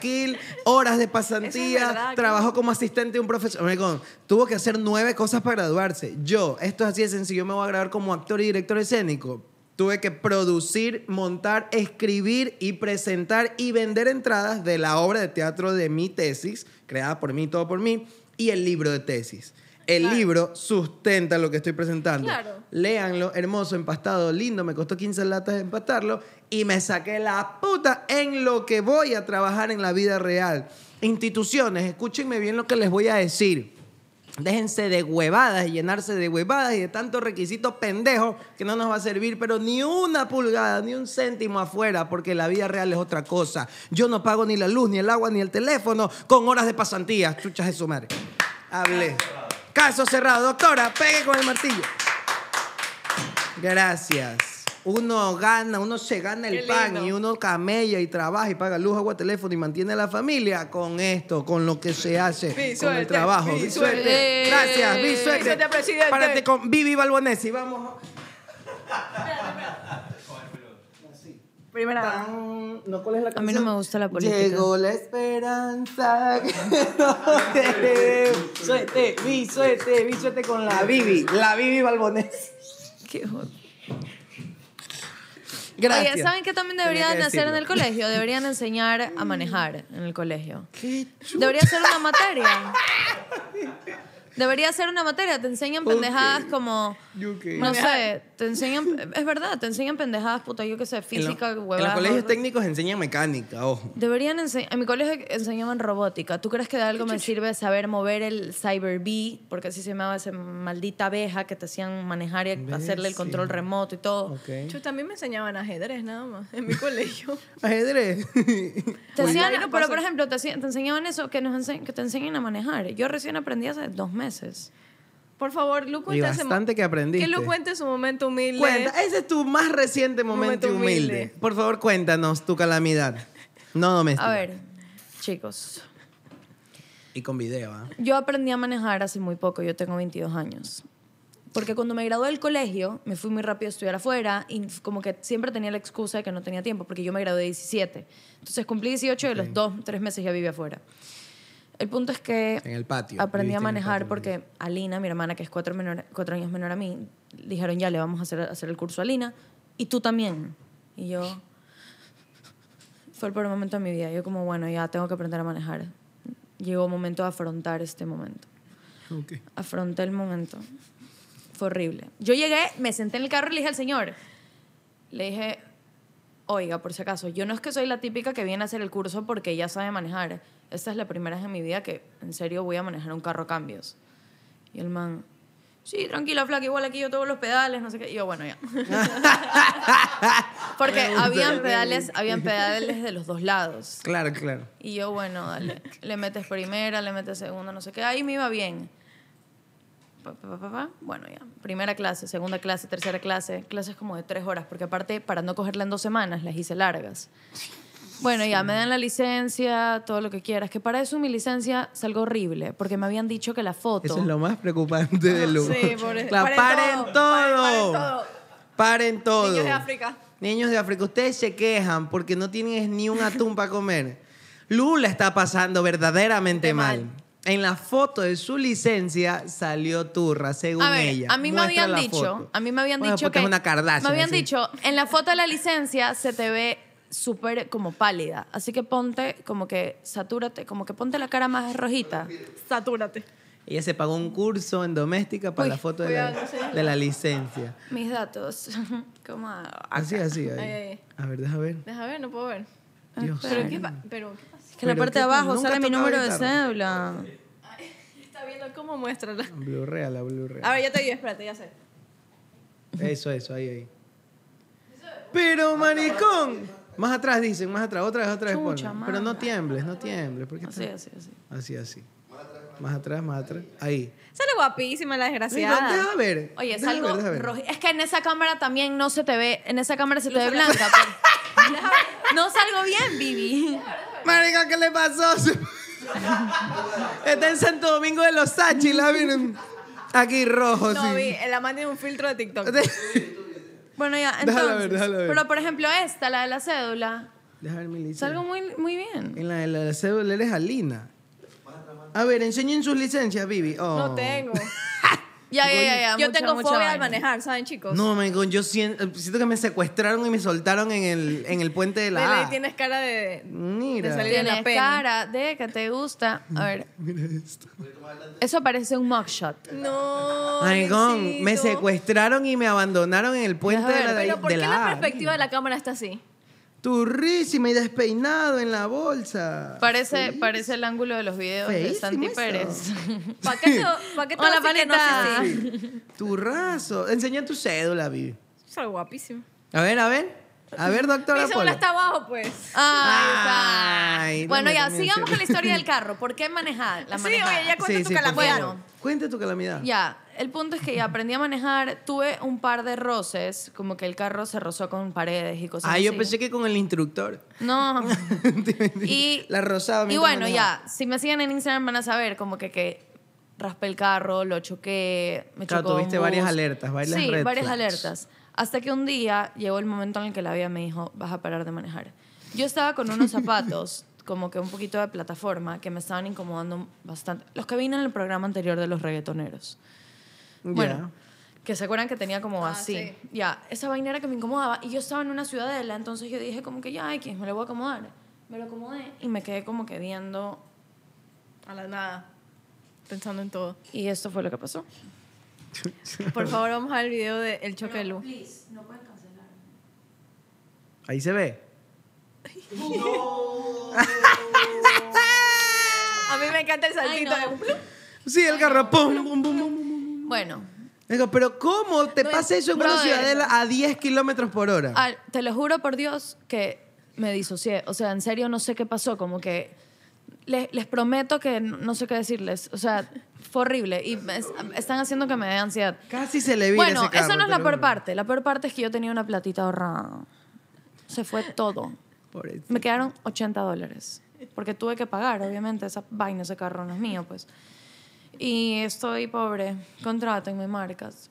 [0.66, 3.70] horas de pasantía, verdad, trabajó como asistente de un profesor.
[4.28, 6.16] Tuvo que hacer nueve cosas para graduarse.
[6.24, 9.44] Yo, esto es así de sencillo, me voy a graduar como actor y director escénico.
[9.76, 15.74] Tuve que producir, montar, escribir y presentar y vender entradas de la obra de teatro
[15.74, 18.06] de mi tesis, creada por mí, todo por mí,
[18.38, 19.54] y el libro de tesis.
[19.88, 20.16] El Claro.
[20.18, 22.28] libro sustenta lo que estoy presentando.
[22.28, 22.56] Claro.
[22.72, 28.06] Léanlo, hermoso, empastado, lindo, me costó 15 latas de empastarlo y me saqué la puta
[28.08, 30.68] en lo que voy a trabajar en la vida real.
[31.02, 33.76] Instituciones, escúchenme bien lo que les voy a decir.
[34.40, 38.90] Déjense de huevadas y llenarse de huevadas y de tantos requisitos pendejos que no nos
[38.90, 42.94] va a servir, pero ni una pulgada, ni un céntimo afuera, porque la vida real
[42.94, 43.68] es otra cosa.
[43.90, 46.74] Yo no pago ni la luz, ni el agua, ni el teléfono con horas de
[46.74, 47.36] pasantía.
[47.36, 48.08] Chuchas de su madre.
[48.72, 49.18] Hablé.
[49.74, 50.44] Caso cerrado.
[50.48, 51.82] Doctora, pegue con el martillo.
[53.62, 54.38] Gracias.
[54.84, 57.06] Uno gana, uno se gana el Qué pan lindo.
[57.06, 60.72] y uno camella y trabaja y paga luz, agua, teléfono y mantiene a la familia
[60.72, 63.52] con esto, con lo que se hace, con el trabajo.
[63.52, 63.68] Gracias,
[64.98, 65.44] vi suerte.
[65.44, 66.10] suerte, presidente.
[66.10, 68.02] Párate con Vivi Balbonesi, vamos.
[71.72, 72.02] Primera.
[72.02, 73.46] Tan- ¿No, ¿Cuál es la A canción?
[73.46, 74.38] mí no me gusta la política.
[74.38, 76.42] Llegó la esperanza.
[76.44, 76.54] que
[76.98, 77.18] no
[77.54, 78.38] queremos.
[78.62, 82.50] suerte, vi suerte, vi suerte con la Vivi, la Vivi Balbonesi.
[83.10, 83.48] Qué joder.
[85.78, 86.14] Gracias.
[86.16, 88.08] Oye, ¿saben qué también deberían que hacer en el colegio?
[88.08, 90.68] Deberían enseñar a manejar en el colegio.
[90.80, 92.74] ¿Qué Debería ser una materia.
[94.36, 95.42] Debería ser una materia.
[95.42, 96.96] Te enseñan pendejadas como.
[97.16, 99.12] No sé, te enseñan.
[99.14, 101.94] Es verdad, te enseñan pendejadas, puta, yo qué sé, física, en los huevadas.
[101.94, 103.92] colegios técnicos enseñan mecánica, ojo.
[103.94, 104.74] Deberían enseñar.
[104.74, 106.42] En mi colegio enseñaban robótica.
[106.42, 109.40] ¿Tú crees que de algo me sirve saber mover el Cyber Bee?
[109.48, 113.48] Porque así se llamaba esa maldita abeja que te hacían manejar y hacerle el control
[113.48, 114.40] remoto y todo.
[114.70, 117.38] Yo también me enseñaban ajedrez nada más en mi colegio.
[117.62, 118.26] Ajedrez.
[119.16, 122.02] Te hacían, pero por ejemplo, te, hacían- te enseñaban eso, que, nos ense- que te
[122.02, 122.88] enseñen a manejar.
[122.96, 124.72] Yo recién aprendí hace dos meses.
[125.42, 127.26] Por favor, Lu, cuenta bastante que aprendiste.
[127.28, 128.60] Que Lu cuente su momento humilde.
[128.60, 131.16] Cuenta, ese es tu más reciente momento, Momento humilde.
[131.16, 131.36] humilde.
[131.40, 133.18] Por favor, cuéntanos tu calamidad.
[133.74, 134.30] No doméstica.
[134.30, 134.54] A ver,
[135.20, 135.82] chicos,
[137.16, 137.90] Y con video, ¿ah?
[137.98, 140.84] yo aprendí a manejar hace muy poco, yo tengo 22 años.
[141.54, 145.02] Porque cuando me gradué del colegio, me fui muy rápido a estudiar afuera y como
[145.02, 147.46] que siempre tenía la excusa de que no tenía tiempo, porque yo me gradué de
[147.46, 148.06] 17.
[148.42, 150.80] Entonces cumplí 18 y los dos, tres meses ya vivía afuera.
[151.82, 153.22] El punto es que En el patio.
[153.22, 156.76] aprendí a manejar porque Alina, mi hermana, que es cuatro, menor- cuatro años menor a
[156.76, 157.08] mí,
[157.46, 159.34] dijeron, ya le vamos a hacer, hacer el curso a Alina
[159.78, 160.56] y tú también.
[160.96, 161.42] Y yo,
[163.14, 164.12] fue el peor momento de mi vida.
[164.12, 165.86] Yo como, bueno, ya tengo que aprender a manejar.
[166.58, 168.48] Llegó el momento de afrontar este momento.
[169.10, 169.34] Ok.
[169.56, 170.58] Afronté el momento.
[171.54, 172.08] Fue horrible.
[172.20, 174.14] Yo llegué, me senté en el carro y le dije al señor,
[175.12, 175.60] le dije,
[176.46, 178.82] oiga, por si acaso, yo no es que soy la típica que viene a hacer
[178.82, 180.42] el curso porque ya sabe manejar.
[180.72, 183.20] Esta es la primera vez en mi vida que en serio voy a manejar un
[183.20, 183.98] carro a cambios.
[184.74, 185.26] Y el man,
[185.84, 188.10] sí, tranquila, flaca, igual aquí yo todos los pedales, no sé qué.
[188.10, 188.58] Y yo, bueno, ya.
[190.78, 194.00] porque habían pedales, habían pedales de los dos lados.
[194.02, 194.66] Claro, claro.
[194.80, 198.06] Y yo, bueno, dale, le metes primera, le metes segunda, no sé qué.
[198.06, 198.90] Ahí me iba bien.
[200.24, 200.90] Pa, pa, pa, pa, pa.
[201.02, 201.42] Bueno, ya.
[201.62, 203.66] Primera clase, segunda clase, tercera clase.
[203.68, 206.76] Clases como de tres horas, porque aparte, para no cogerla en dos semanas, las hice
[206.76, 207.30] largas.
[208.22, 210.70] Bueno, ya, me dan la licencia, todo lo que quieras.
[210.70, 214.06] Que para eso mi licencia salgo horrible, porque me habían dicho que la foto...
[214.08, 215.66] Eso es lo más preocupante de Lu.
[215.66, 218.24] Sí, pobre- Claro, paren paren, todo, paren- todo.
[218.76, 219.50] Paren todo.
[219.52, 220.18] Niños de África.
[220.40, 224.22] Niños de África, ustedes se quejan porque no tienen ni un atún para comer.
[224.70, 227.00] Lu la está pasando verdaderamente De mal.
[227.06, 227.10] mal.
[227.44, 231.28] En la foto de su licencia salió turra, según A ver, ella.
[231.32, 232.50] a mí me habían dicho, foto.
[232.54, 234.36] a mí me habían Bueno, dicho porque que es una Kardashian, me habían así.
[234.36, 236.78] dicho, en la foto de la licencia se te ve
[237.12, 241.76] súper como pálida, así que ponte como que satúrate, como que ponte la cara más
[241.76, 242.28] rojita.
[242.68, 243.24] Satúrate.
[243.68, 246.32] Ella se pagó un curso en doméstica para Uy, la foto de la,
[246.74, 247.76] de la licencia.
[247.92, 248.70] Mis datos,
[249.26, 249.48] como
[249.90, 250.50] Así, así.
[250.50, 250.60] ahí.
[250.60, 251.00] Ay, ay.
[251.18, 251.76] A ver, deja ver.
[251.86, 252.66] Deja ver, no puedo ver.
[253.18, 253.40] Dios.
[253.42, 254.78] Pero qué, pero ¿qué pasa?
[254.80, 257.24] que en la parte de abajo sale mi número de cédula.
[258.24, 259.46] Está viendo cómo muéstrala.
[259.54, 260.62] Blu-ray, la Blu-ray.
[260.64, 261.70] A ver, ya te digo, espérate, ya sé.
[263.00, 263.88] Eso, eso, ahí, ahí.
[265.32, 266.68] Pero, maricón.
[267.02, 268.58] Más atrás dicen, más atrás, otra vez, otra vez.
[268.64, 268.94] Chucha.
[269.08, 270.48] Pero no tiembles, no tiembles.
[270.48, 271.32] ¿Por qué Así, así, así.
[271.50, 272.04] Así, así.
[272.80, 273.64] Más atrás, más atrás.
[273.80, 274.14] Ahí.
[274.34, 275.92] Sale guapísima la desgraciada.
[275.98, 276.54] deja ver.
[276.58, 277.42] Oye, es deja algo ver, deja ver.
[277.42, 277.62] rojo.
[277.68, 280.38] Es que en esa cámara también no se te ve, en esa cámara se te
[280.38, 280.90] ve blanca.
[281.56, 281.80] pero-
[282.36, 283.80] no salgo bien, Vivi.
[284.24, 285.34] Marica, ¿qué le pasó?
[287.26, 289.58] Está en Santo Domingo de los Sachi, la miren.
[290.14, 291.38] Aquí rojo, No, vi, sí.
[291.42, 292.68] el amante tiene un filtro de TikTok.
[294.02, 294.80] Bueno, ya, Déjala entonces.
[294.80, 295.28] ver, déjala ver.
[295.28, 297.28] Pero por ejemplo, esta, la de la cédula,
[297.62, 298.28] Deja ver mi licencia.
[298.30, 299.34] salgo muy, muy bien.
[299.38, 301.08] En la de la cédula eres Alina.
[302.16, 303.78] A ver, enseñen sus licencias, Vivi.
[303.78, 304.00] Oh.
[304.00, 304.54] No tengo.
[305.52, 306.18] Ya, ya, ya, ya.
[306.18, 306.92] Yo mucha, tengo mucha fobia vaina.
[306.94, 307.94] al manejar, ¿saben, chicos?
[307.96, 311.72] No, marico, yo siento, siento que me secuestraron y me soltaron en el, en el
[311.72, 312.50] puente de la A.
[312.50, 314.10] tienes cara de, Mira.
[314.10, 314.82] de salir en la Tienes pena.
[314.82, 316.44] cara de que te gusta.
[316.56, 317.68] A ver, Mira esto.
[318.40, 319.72] eso parece un mugshot.
[319.74, 320.60] No.
[320.62, 324.16] Maricón, me secuestraron y me abandonaron en el puente de la, ver.
[324.16, 326.22] de, Pero ¿por de qué la la perspectiva de la cámara está así?
[326.82, 329.78] Turrísima y despeinado en la bolsa.
[329.80, 332.36] Parece, parece el ángulo de los videos de Feísimo Santi eso.
[332.36, 332.92] Pérez.
[333.44, 335.44] ¿Para qué te, pa' qué te Hola, vas a decir que no panita.
[335.44, 336.02] sé si?
[336.18, 337.08] Turrazo.
[337.08, 338.36] Enseña tu cédula, Vivi.
[338.68, 339.44] Es algo guapísimo.
[339.74, 340.42] A ver, a ver.
[340.78, 341.72] A ver, doctora Mi cédula Polo.
[341.72, 342.48] está abajo, pues.
[342.74, 344.48] Ay, Ay, está.
[344.50, 346.16] Bueno, ya, sigamos con la historia del carro.
[346.16, 347.06] ¿Por qué manejar?
[347.10, 347.52] La Sí, manejada.
[347.60, 348.58] oye, ya cuenta Sí, tu sí, por calamidad.
[348.60, 348.76] favor.
[349.02, 349.82] Cuenta tu calamidad.
[349.84, 352.00] Ya, el punto es que ya aprendí a manejar.
[352.06, 355.90] Tuve un par de roces, como que el carro se rozó con paredes y cosas
[355.90, 356.04] Ah, así.
[356.04, 357.40] yo pensé que con el instructor.
[357.60, 358.02] No.
[359.02, 360.12] y, La rosada.
[360.12, 360.82] y bueno, manejaba.
[360.84, 363.06] ya, si me siguen en Instagram van a saber como que, que
[363.58, 366.52] raspé el carro, lo choqué, me Claro, chocó un tuviste varias bus.
[366.52, 367.80] alertas, varias Sí, red varias flags.
[367.82, 368.30] alertas.
[368.54, 371.32] Hasta que un día llegó el momento en el que la vida me dijo, vas
[371.32, 372.12] a parar de manejar.
[372.54, 376.88] Yo estaba con unos zapatos, como que un poquito de plataforma, que me estaban incomodando
[377.04, 377.46] bastante.
[377.54, 379.78] Los que vine en el programa anterior de los reggaetoneros.
[380.64, 381.12] Bueno,
[381.64, 382.96] que se acuerdan que tenía como Ah, así.
[382.98, 383.16] sí.
[383.32, 384.80] Ya, esa vaina era que me incomodaba.
[384.82, 387.54] Y yo estaba en una ciudadela, entonces yo dije como que ya, X, me lo
[387.56, 388.10] voy a acomodar.
[388.50, 390.60] Me lo acomodé y me quedé como que viendo.
[391.68, 392.26] A la nada.
[393.08, 393.78] Pensando en todo.
[393.94, 394.86] Y esto fue lo que pasó.
[396.34, 398.24] Por favor, vamos a ver el video del choque de luz.
[398.72, 399.46] no pueden cancelar.
[401.08, 401.60] Ahí se ve.
[406.32, 407.32] A mí me encanta el saltito.
[407.36, 407.58] Ay, no.
[407.66, 407.78] de-
[408.26, 408.58] Sí, el
[408.90, 409.26] pum.
[410.32, 410.62] Bueno,
[411.10, 413.02] Digo, pero ¿cómo te No, pasa eso en una brother.
[413.04, 414.94] ciudadela a 10 kilómetros por hora?
[414.96, 416.80] al- te lo juro por Dios que
[417.18, 417.84] me disocié.
[417.86, 419.18] O sea, en serio no sé qué pasó.
[419.18, 419.76] Como que
[420.46, 422.70] les, les prometo que no, sé qué decirles.
[422.72, 423.10] O sea,
[423.52, 424.02] fue horrible.
[424.06, 424.38] Y me-
[424.74, 425.98] están haciendo que me dé ansiedad.
[426.10, 428.16] Casi se le vira Bueno, ese carro, eso no es la peor parte.
[428.16, 430.12] La peor parte es que yo tenía una platita ahorrada.
[431.08, 431.92] Se fue todo.
[432.70, 434.22] Me quedaron 80 dólares.
[434.56, 435.86] Porque tuve que pagar, obviamente.
[435.88, 437.48] Esa vaina, ese carro no es mío, pues.
[438.38, 439.76] Y estoy pobre.
[440.04, 441.30] Contrátenme marcas.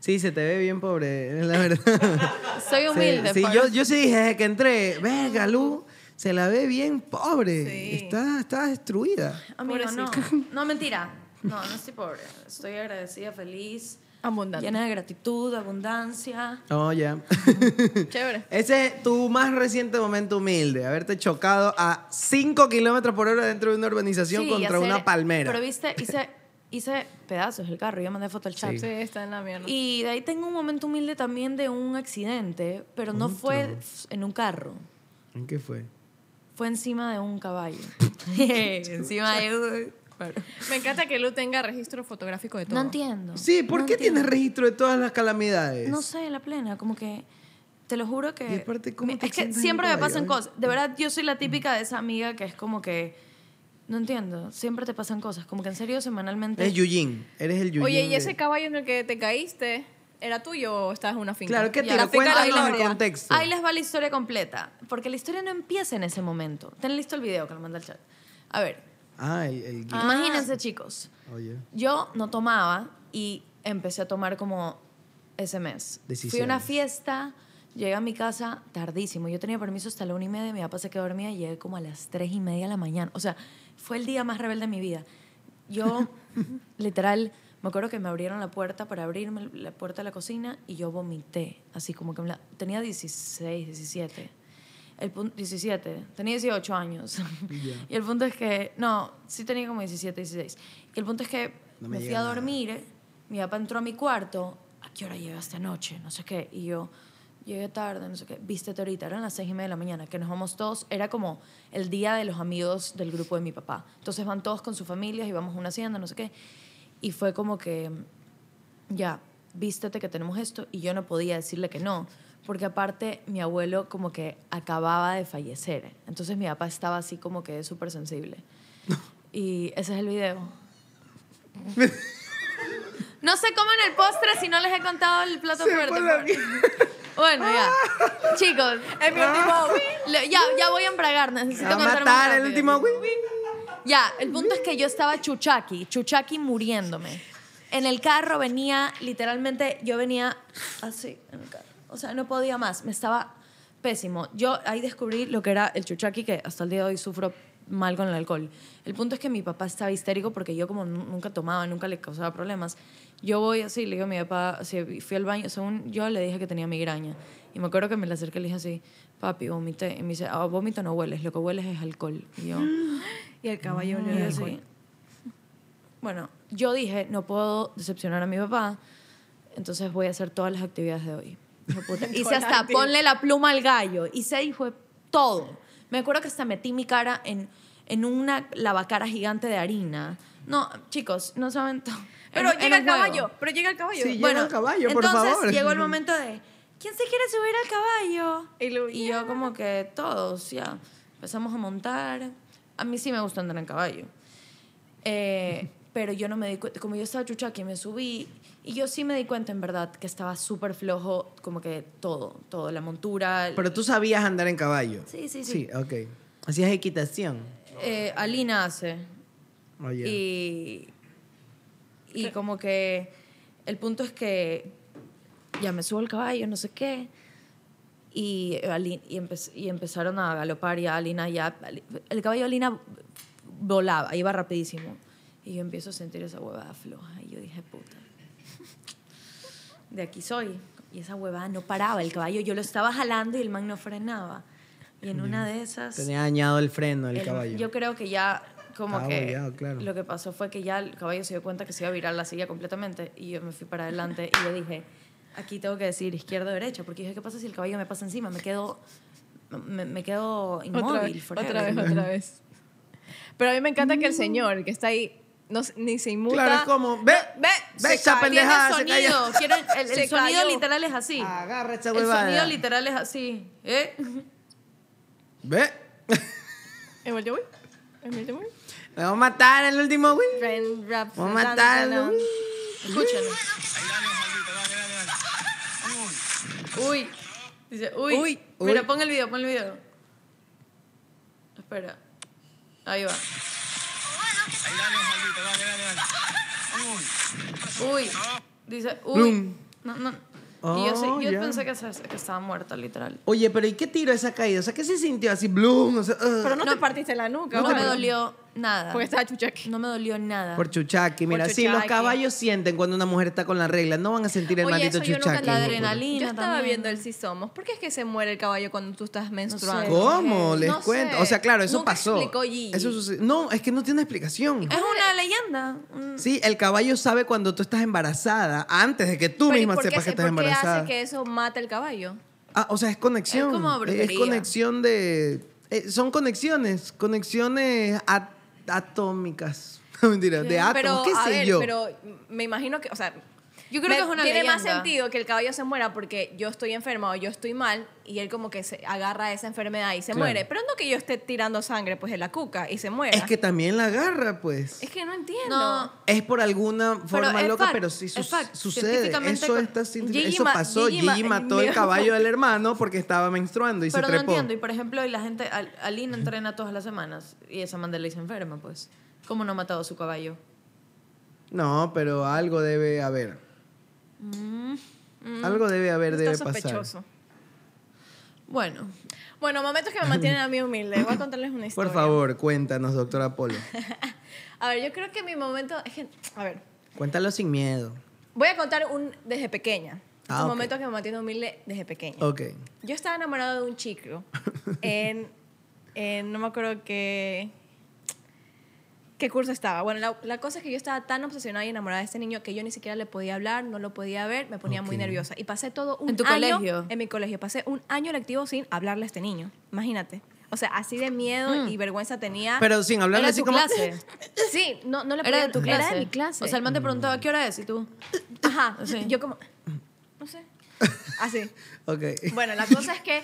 [0.00, 2.32] Sí, se te ve bien pobre, la verdad.
[2.68, 3.32] Soy humilde.
[3.34, 5.84] Sí, sí, yo, yo sí dije desde que entré, verga, Lu,
[6.16, 7.64] se la ve bien pobre.
[7.68, 8.04] Sí.
[8.04, 9.42] Está, está destruida.
[9.56, 10.10] Amigo, no.
[10.52, 11.10] No, mentira.
[11.42, 12.20] No, no estoy pobre.
[12.46, 13.98] Estoy agradecida, feliz.
[14.20, 14.66] Abundante.
[14.66, 16.60] Llena de gratitud, abundancia.
[16.70, 17.18] Oh, ya.
[18.08, 18.44] Chévere.
[18.50, 23.70] Ese es tu más reciente momento humilde, haberte chocado a 5 kilómetros por hora dentro
[23.70, 25.50] de una urbanización Sí, contra hacer- una palmera.
[25.52, 26.28] Pero viste, hice,
[26.72, 28.02] hice pedazos el carro.
[28.02, 28.76] Yo mandé foto al chat.
[28.76, 29.64] Sí, está en la mierda.
[29.68, 33.76] Y de ahí tengo un momento humilde también de un accidente, pero no fue
[34.10, 34.72] en un carro,
[35.34, 35.84] ¿En qué fue?
[36.56, 37.78] fue encima de un caballo.
[38.36, 39.92] encima de un...
[40.70, 42.74] Me encanta que Lu tenga registro fotográfico de todo.
[42.74, 43.36] No entiendo.
[43.36, 44.20] Sí, ¿por No qué entiendo.
[44.20, 45.88] tienes registro de todas las calamidades?
[45.88, 47.24] No sé, la plena, como que
[47.86, 48.52] te lo juro que...
[48.52, 50.50] Y aparte, ¿cómo te es que siempre me pasan cosas.
[50.56, 53.16] De verdad, yo soy la típica de esa amiga que es como que...
[53.86, 55.46] No entiendo, siempre te pasan cosas.
[55.46, 56.66] Como que en serio, semanalmente...
[56.66, 57.82] Es Yujin, eres el Yujin.
[57.84, 59.86] Oye, ¿y de- ese caballo en el que te caíste
[60.20, 61.52] era tuyo o estabas en una finca?
[61.54, 62.88] Claro, que te lo cuéntanos en Gloria.
[62.88, 63.32] contexto.
[63.32, 64.72] Ahí les va la historia completa.
[64.90, 66.74] Porque la historia no empieza en ese momento.
[66.80, 67.98] Ten listo el video que lo manda al chat.
[68.50, 68.82] A ver,
[69.18, 71.10] Ah, el, el gui- imagínense, chicos.
[71.34, 71.56] Oye.
[71.72, 74.78] Yo no tomaba y empecé a tomar como
[75.36, 76.00] ese mes.
[76.06, 76.42] Fui a 16.
[76.44, 77.34] una fiesta,
[77.74, 79.28] llegué a mi casa tardísimo.
[79.28, 81.58] Yo tenía permiso hasta la una y media, mi papá se quedó dormida y llegué
[81.58, 83.10] como a las tres y media de la mañana.
[83.14, 83.36] O sea,
[83.76, 85.04] fue el día más rebelde de mi vida.
[85.68, 86.08] Yo,
[86.78, 90.58] literal, me acuerdo que me abrieron la puerta para abrirme la puerta de la cocina
[90.66, 91.60] y yo vomité.
[91.74, 94.30] Así como que me la- tenía 16, 17.
[94.98, 97.18] El punto, 17, tenía 18 años.
[97.88, 100.58] Y el punto es que, no, sí tenía como 17, 16.
[100.94, 102.34] Y el punto es que No me me, fui a nada.
[102.34, 102.84] dormir,
[103.28, 106.00] mi papá entró a mi cuarto, ¿a qué hora llegaste anoche?
[106.00, 106.48] No sé qué.
[106.50, 106.90] Y yo,
[107.48, 110.06] llegué tarde, no sé qué, vístete ahorita, eran las seis y media de la mañana,
[110.06, 111.40] que nos vamos todos, era como
[111.72, 113.86] el día de los amigos del grupo de mi papá.
[113.98, 116.30] Entonces van todos con sus familias y vamos a una hacienda, no sé qué.
[117.00, 117.90] Y fue como que,
[118.90, 119.20] ya,
[119.54, 122.06] vístete que tenemos esto, y yo no podía decirle que no,
[122.48, 127.44] porque aparte mi abuelo como que acababa de fallecer, entonces mi papá estaba así como
[127.44, 128.38] que súper sensible.
[129.32, 130.48] Y ese es el video.
[133.20, 136.38] No se coman el postre si no les he contado el plato Se fuerte.
[137.16, 137.70] Bueno, ya.
[138.36, 139.66] Chicos, Es mi último.
[140.30, 141.30] ya, ya voy a embragar.
[141.32, 142.80] Necesito contar matar el último.
[143.84, 147.20] Ya, el punto es que yo estaba chuchaki, chuchaki muriéndome.
[147.72, 150.38] En el carro venía, literalmente, yo venía
[150.80, 151.77] así en el carro.
[151.88, 153.34] O sea, no podía más, me estaba
[153.82, 154.28] pésimo.
[154.34, 157.32] Yo ahí descubrí lo que era el chuchaki, que hasta el día de hoy sufro
[157.68, 158.48] mal con el alcohol.
[158.84, 161.86] El punto es que mi papá estaba histérico porque yo como nu- nunca tomaba, nunca
[161.88, 162.76] le causaba problemas.
[163.22, 166.20] Yo voy así, le digo a mi papá, así, fui al baño, según yo le
[166.20, 167.14] dije que tenía migraña.
[167.54, 168.82] Y me acuerdo que me le acerqué y le dije así,
[169.20, 169.96] papi, vomité.
[169.98, 172.24] Y me dice, ah, vómito no hueles, lo que hueles es alcohol.
[172.38, 172.58] Y yo...
[173.42, 174.60] Y el caballo el así, alcohol.
[176.00, 178.78] Bueno, yo dije, no puedo decepcionar a mi papá,
[179.56, 181.36] entonces voy a hacer todas las actividades de hoy.
[182.12, 184.06] Hice hasta ponle la pluma al gallo.
[184.12, 184.72] Hice y fue
[185.10, 185.58] todo.
[185.90, 187.48] Me acuerdo que hasta metí mi cara en,
[187.86, 190.18] en una lavacara gigante de harina.
[190.46, 191.96] No, chicos, no saben todo.
[192.32, 194.02] Pero Era- llega era el caballo, pero llega el caballo.
[194.02, 195.50] Sí, llega el caballo, por entonces favor.
[195.52, 196.40] llegó el momento de,
[196.78, 198.46] ¿quién se quiere subir al caballo?
[198.58, 200.78] Y lo- Y yo como que todos, ya.
[201.16, 202.30] Empezamos a montar.
[202.76, 204.04] A mí sí me gusta andar en caballo.
[205.04, 208.28] Eh, pero yo no me di cuenta, como yo estaba chucha que me subí,
[208.68, 212.38] y yo sí me di cuenta en verdad que estaba súper flojo, como que todo,
[212.50, 213.50] todo, la montura.
[213.56, 215.02] Pero tú sabías andar en caballo.
[215.06, 215.52] Sí, sí, sí.
[215.52, 216.06] Sí, ok.
[216.46, 217.38] Hacías equitación.
[217.82, 218.96] Eh, Alina hace.
[219.82, 220.08] Oye.
[220.08, 220.88] Y,
[222.12, 223.10] y como que
[223.64, 224.70] el punto es que
[225.62, 227.08] ya me subo al caballo, no sé qué.
[228.12, 228.58] Y,
[229.08, 231.56] y, empe- y empezaron a galopar y Alina ya...
[232.10, 232.78] El caballo de Alina
[233.60, 234.96] volaba, iba rapidísimo.
[235.44, 237.22] Y yo empiezo a sentir esa huevada floja.
[237.22, 237.96] Y yo dije, puta,
[239.90, 240.58] de aquí soy.
[240.92, 242.02] Y esa huevada no paraba.
[242.02, 244.42] El caballo yo lo estaba jalando y el man no frenaba.
[245.02, 245.94] Y en una de esas...
[245.96, 247.56] Tenía dañado el freno el, El- caballo.
[247.56, 248.42] Yo creo que ya
[248.76, 249.80] como Estaba que bollado, claro.
[249.80, 251.92] lo que pasó fue que ya el caballo se dio cuenta que se iba a
[251.92, 254.84] virar la silla completamente y yo me fui para adelante y yo dije,
[255.36, 257.86] aquí tengo que decir izquierda o derecha, porque dije, ¿qué pasa si el caballo me
[257.86, 258.30] pasa encima?
[258.30, 258.78] Me quedo,
[259.50, 260.84] me, me quedo inmóvil.
[260.92, 262.40] otra vez, otra vez, otra vez.
[263.36, 266.34] Pero a mí me encanta que el señor que está ahí no, ni se inmuta.
[266.36, 267.48] Claro, es como, ve, ve,
[267.82, 268.30] ve se esa cayó.
[268.30, 269.26] Tiene pendejada, se sonido,
[269.76, 270.48] el, sonido cayó.
[270.48, 271.20] literal es así.
[271.20, 273.50] Agarra esa el sonido literal es así.
[273.64, 273.96] ¿eh?
[275.42, 275.72] Ve.
[277.04, 277.40] ¿En el voy?
[278.02, 278.26] ¿En?
[278.96, 280.26] Me vamos a matar el último, güey.
[280.88, 282.10] Vamos a matarlo.
[282.84, 283.30] Escúchenlo.
[286.88, 287.08] Uy.
[287.70, 288.14] Dice, uy.
[288.14, 288.40] Uy.
[288.60, 289.78] Mira, pon el video, pon el video.
[291.58, 291.96] Espera.
[292.84, 293.12] Ahí va.
[296.76, 297.17] Uy.
[298.66, 299.20] Dice, uy.
[299.20, 299.54] Blum.
[299.84, 300.10] No, no.
[300.76, 301.40] y yo, sí- Oh, yo ya.
[301.40, 303.18] pensé que, se- que estaba muerta, literal.
[303.26, 304.60] Oye, pero ¿y qué tiro esa caída?
[304.60, 305.46] O sea, ¿qué se sintió así?
[305.48, 305.98] Bloom.
[305.98, 306.40] O sea, ugh.
[306.42, 307.60] Pero no, te partiste la nuca.
[307.60, 308.92] No me dolió nada.
[308.92, 309.70] Porque estaba chuchaqui.
[309.70, 310.56] No me dolió nada.
[310.56, 311.26] Por chuchaqui.
[311.26, 311.88] Mira, Por si los chuchaqui.
[311.88, 314.72] caballos sienten cuando una mujer está con la regla, no van a sentir el Oye,
[314.74, 315.46] maldito eso yo nunca chuchaqui.
[315.46, 316.64] la adrenalina Yo estaba también.
[316.66, 317.50] viendo el Si Somos.
[317.52, 319.88] ¿Por qué es que se muere el caballo cuando tú estás menstruando?
[319.88, 320.56] ¿Cómo?
[320.56, 321.16] Les No cuento.
[321.16, 321.22] sé.
[321.22, 322.16] O sea, claro, eso Nunca pasó.
[322.16, 322.72] explicó Gigi.
[322.74, 323.22] Eso sucedió.
[323.22, 324.62] No, es que no tiene explicación.
[324.64, 325.76] Es una leyenda.
[325.94, 329.60] Un- Sí, el caballo sabe cuando tú estás embarazada antes de que tú Pero ¿y
[329.60, 330.76] misma por qué sepas que se- estás ¿Por qué embarazada.
[330.78, 332.16] hace que eso mate el caballo?
[332.54, 333.48] Ah, o sea, es conexión.
[333.48, 334.18] Es como brujería.
[334.18, 335.44] conexión de.
[335.70, 338.30] eh, son conexiones, conexiones at-
[338.70, 339.80] atómicas.
[340.00, 341.58] No, Mentira, de átomos, qué sé ver, yo.
[341.58, 341.88] pero
[342.28, 343.12] me imagino que, o sea,
[343.70, 344.54] Yo creo me- que es una tiene leyenda.
[344.54, 347.86] más sentido que el caballo se muera porque yo estoy enferma o yo estoy mal
[348.04, 350.20] y él como que se agarra esa enfermedad y se Claro.
[350.20, 350.44] muere.
[350.46, 353.16] Pero no que yo esté tirando sangre pues de la cuca y se muera.
[353.16, 354.82] Es que también la agarra, pues.
[354.82, 355.54] Es que no entiendo.
[355.56, 355.92] No.
[356.06, 358.54] Es por alguna forma loca, fact, pero sí es su- fact.
[358.54, 359.08] sucede.
[359.08, 360.86] Eso, con- está, eso pasó.
[360.88, 364.18] Gigi Gigi, ma- mató el caballo del hermano porque estaba menstruando y Pero se no
[364.18, 364.32] trepó.
[364.32, 364.54] entiendo.
[364.54, 368.08] Y por ejemplo, y la gente, Al- Alina entrena todas las semanas y esa Mandela
[368.10, 368.88] se enferma, pues.
[369.26, 370.36] ¿Cómo no ha matado a su caballo?
[371.50, 373.47] No, pero algo debe haber.
[375.44, 376.98] Algo debe haber, Está debe sospechoso.
[376.98, 377.18] pasar.
[378.48, 378.88] Bueno,
[379.40, 381.02] Bueno, momentos que me mantienen a mí humilde.
[381.04, 381.92] Voy a contarles una historia.
[381.92, 383.54] Por favor, cuéntanos, doctora Polo.
[384.60, 385.76] A ver, yo creo que mi momento
[386.34, 386.58] a ver,
[386.96, 387.94] Cuéntalo sin miedo.
[388.34, 390.00] voy a contar un desde pequeña.
[390.26, 392.16] Ah, un momento que me mantiene humilde desde pequeña.
[392.26, 392.42] Ok.
[392.82, 394.24] Yo estaba enamorado de un chico
[394.82, 395.28] en,
[395.94, 397.50] en- no me acuerdo qué,
[399.18, 399.82] qué curso estaba.
[399.82, 402.42] Bueno, la, la cosa es que yo estaba tan obsesionada y enamorada de este niño
[402.42, 405.00] que yo ni siquiera le podía hablar, no lo podía ver, me ponía muy Ok.
[405.00, 405.34] nerviosa.
[405.36, 406.86] Y pasé todo un ¿En tu año colegio?
[406.88, 407.38] en mi colegio.
[407.40, 409.50] Pasé un año lectivo sin hablarle a este niño.
[409.72, 410.22] Imagínate.
[410.50, 412.56] O sea, así de miedo y vergüenza tenía.
[412.60, 413.58] Pero sin hablarle era así tu como...
[413.58, 413.92] clase.
[414.50, 415.82] sí, no, no le Era podía- de tu clase.
[415.82, 416.44] Era de mi clase.
[416.44, 417.58] O sea, el man te preguntaba, ¿qué hora es?
[417.58, 417.86] Y tú,
[418.42, 418.78] Ajá.
[418.84, 419.04] Sí.
[419.08, 419.36] Yo como,
[420.20, 420.42] no sé.
[421.20, 421.50] Así.
[421.86, 422.02] Ok.
[422.32, 423.22] Bueno, la cosa es que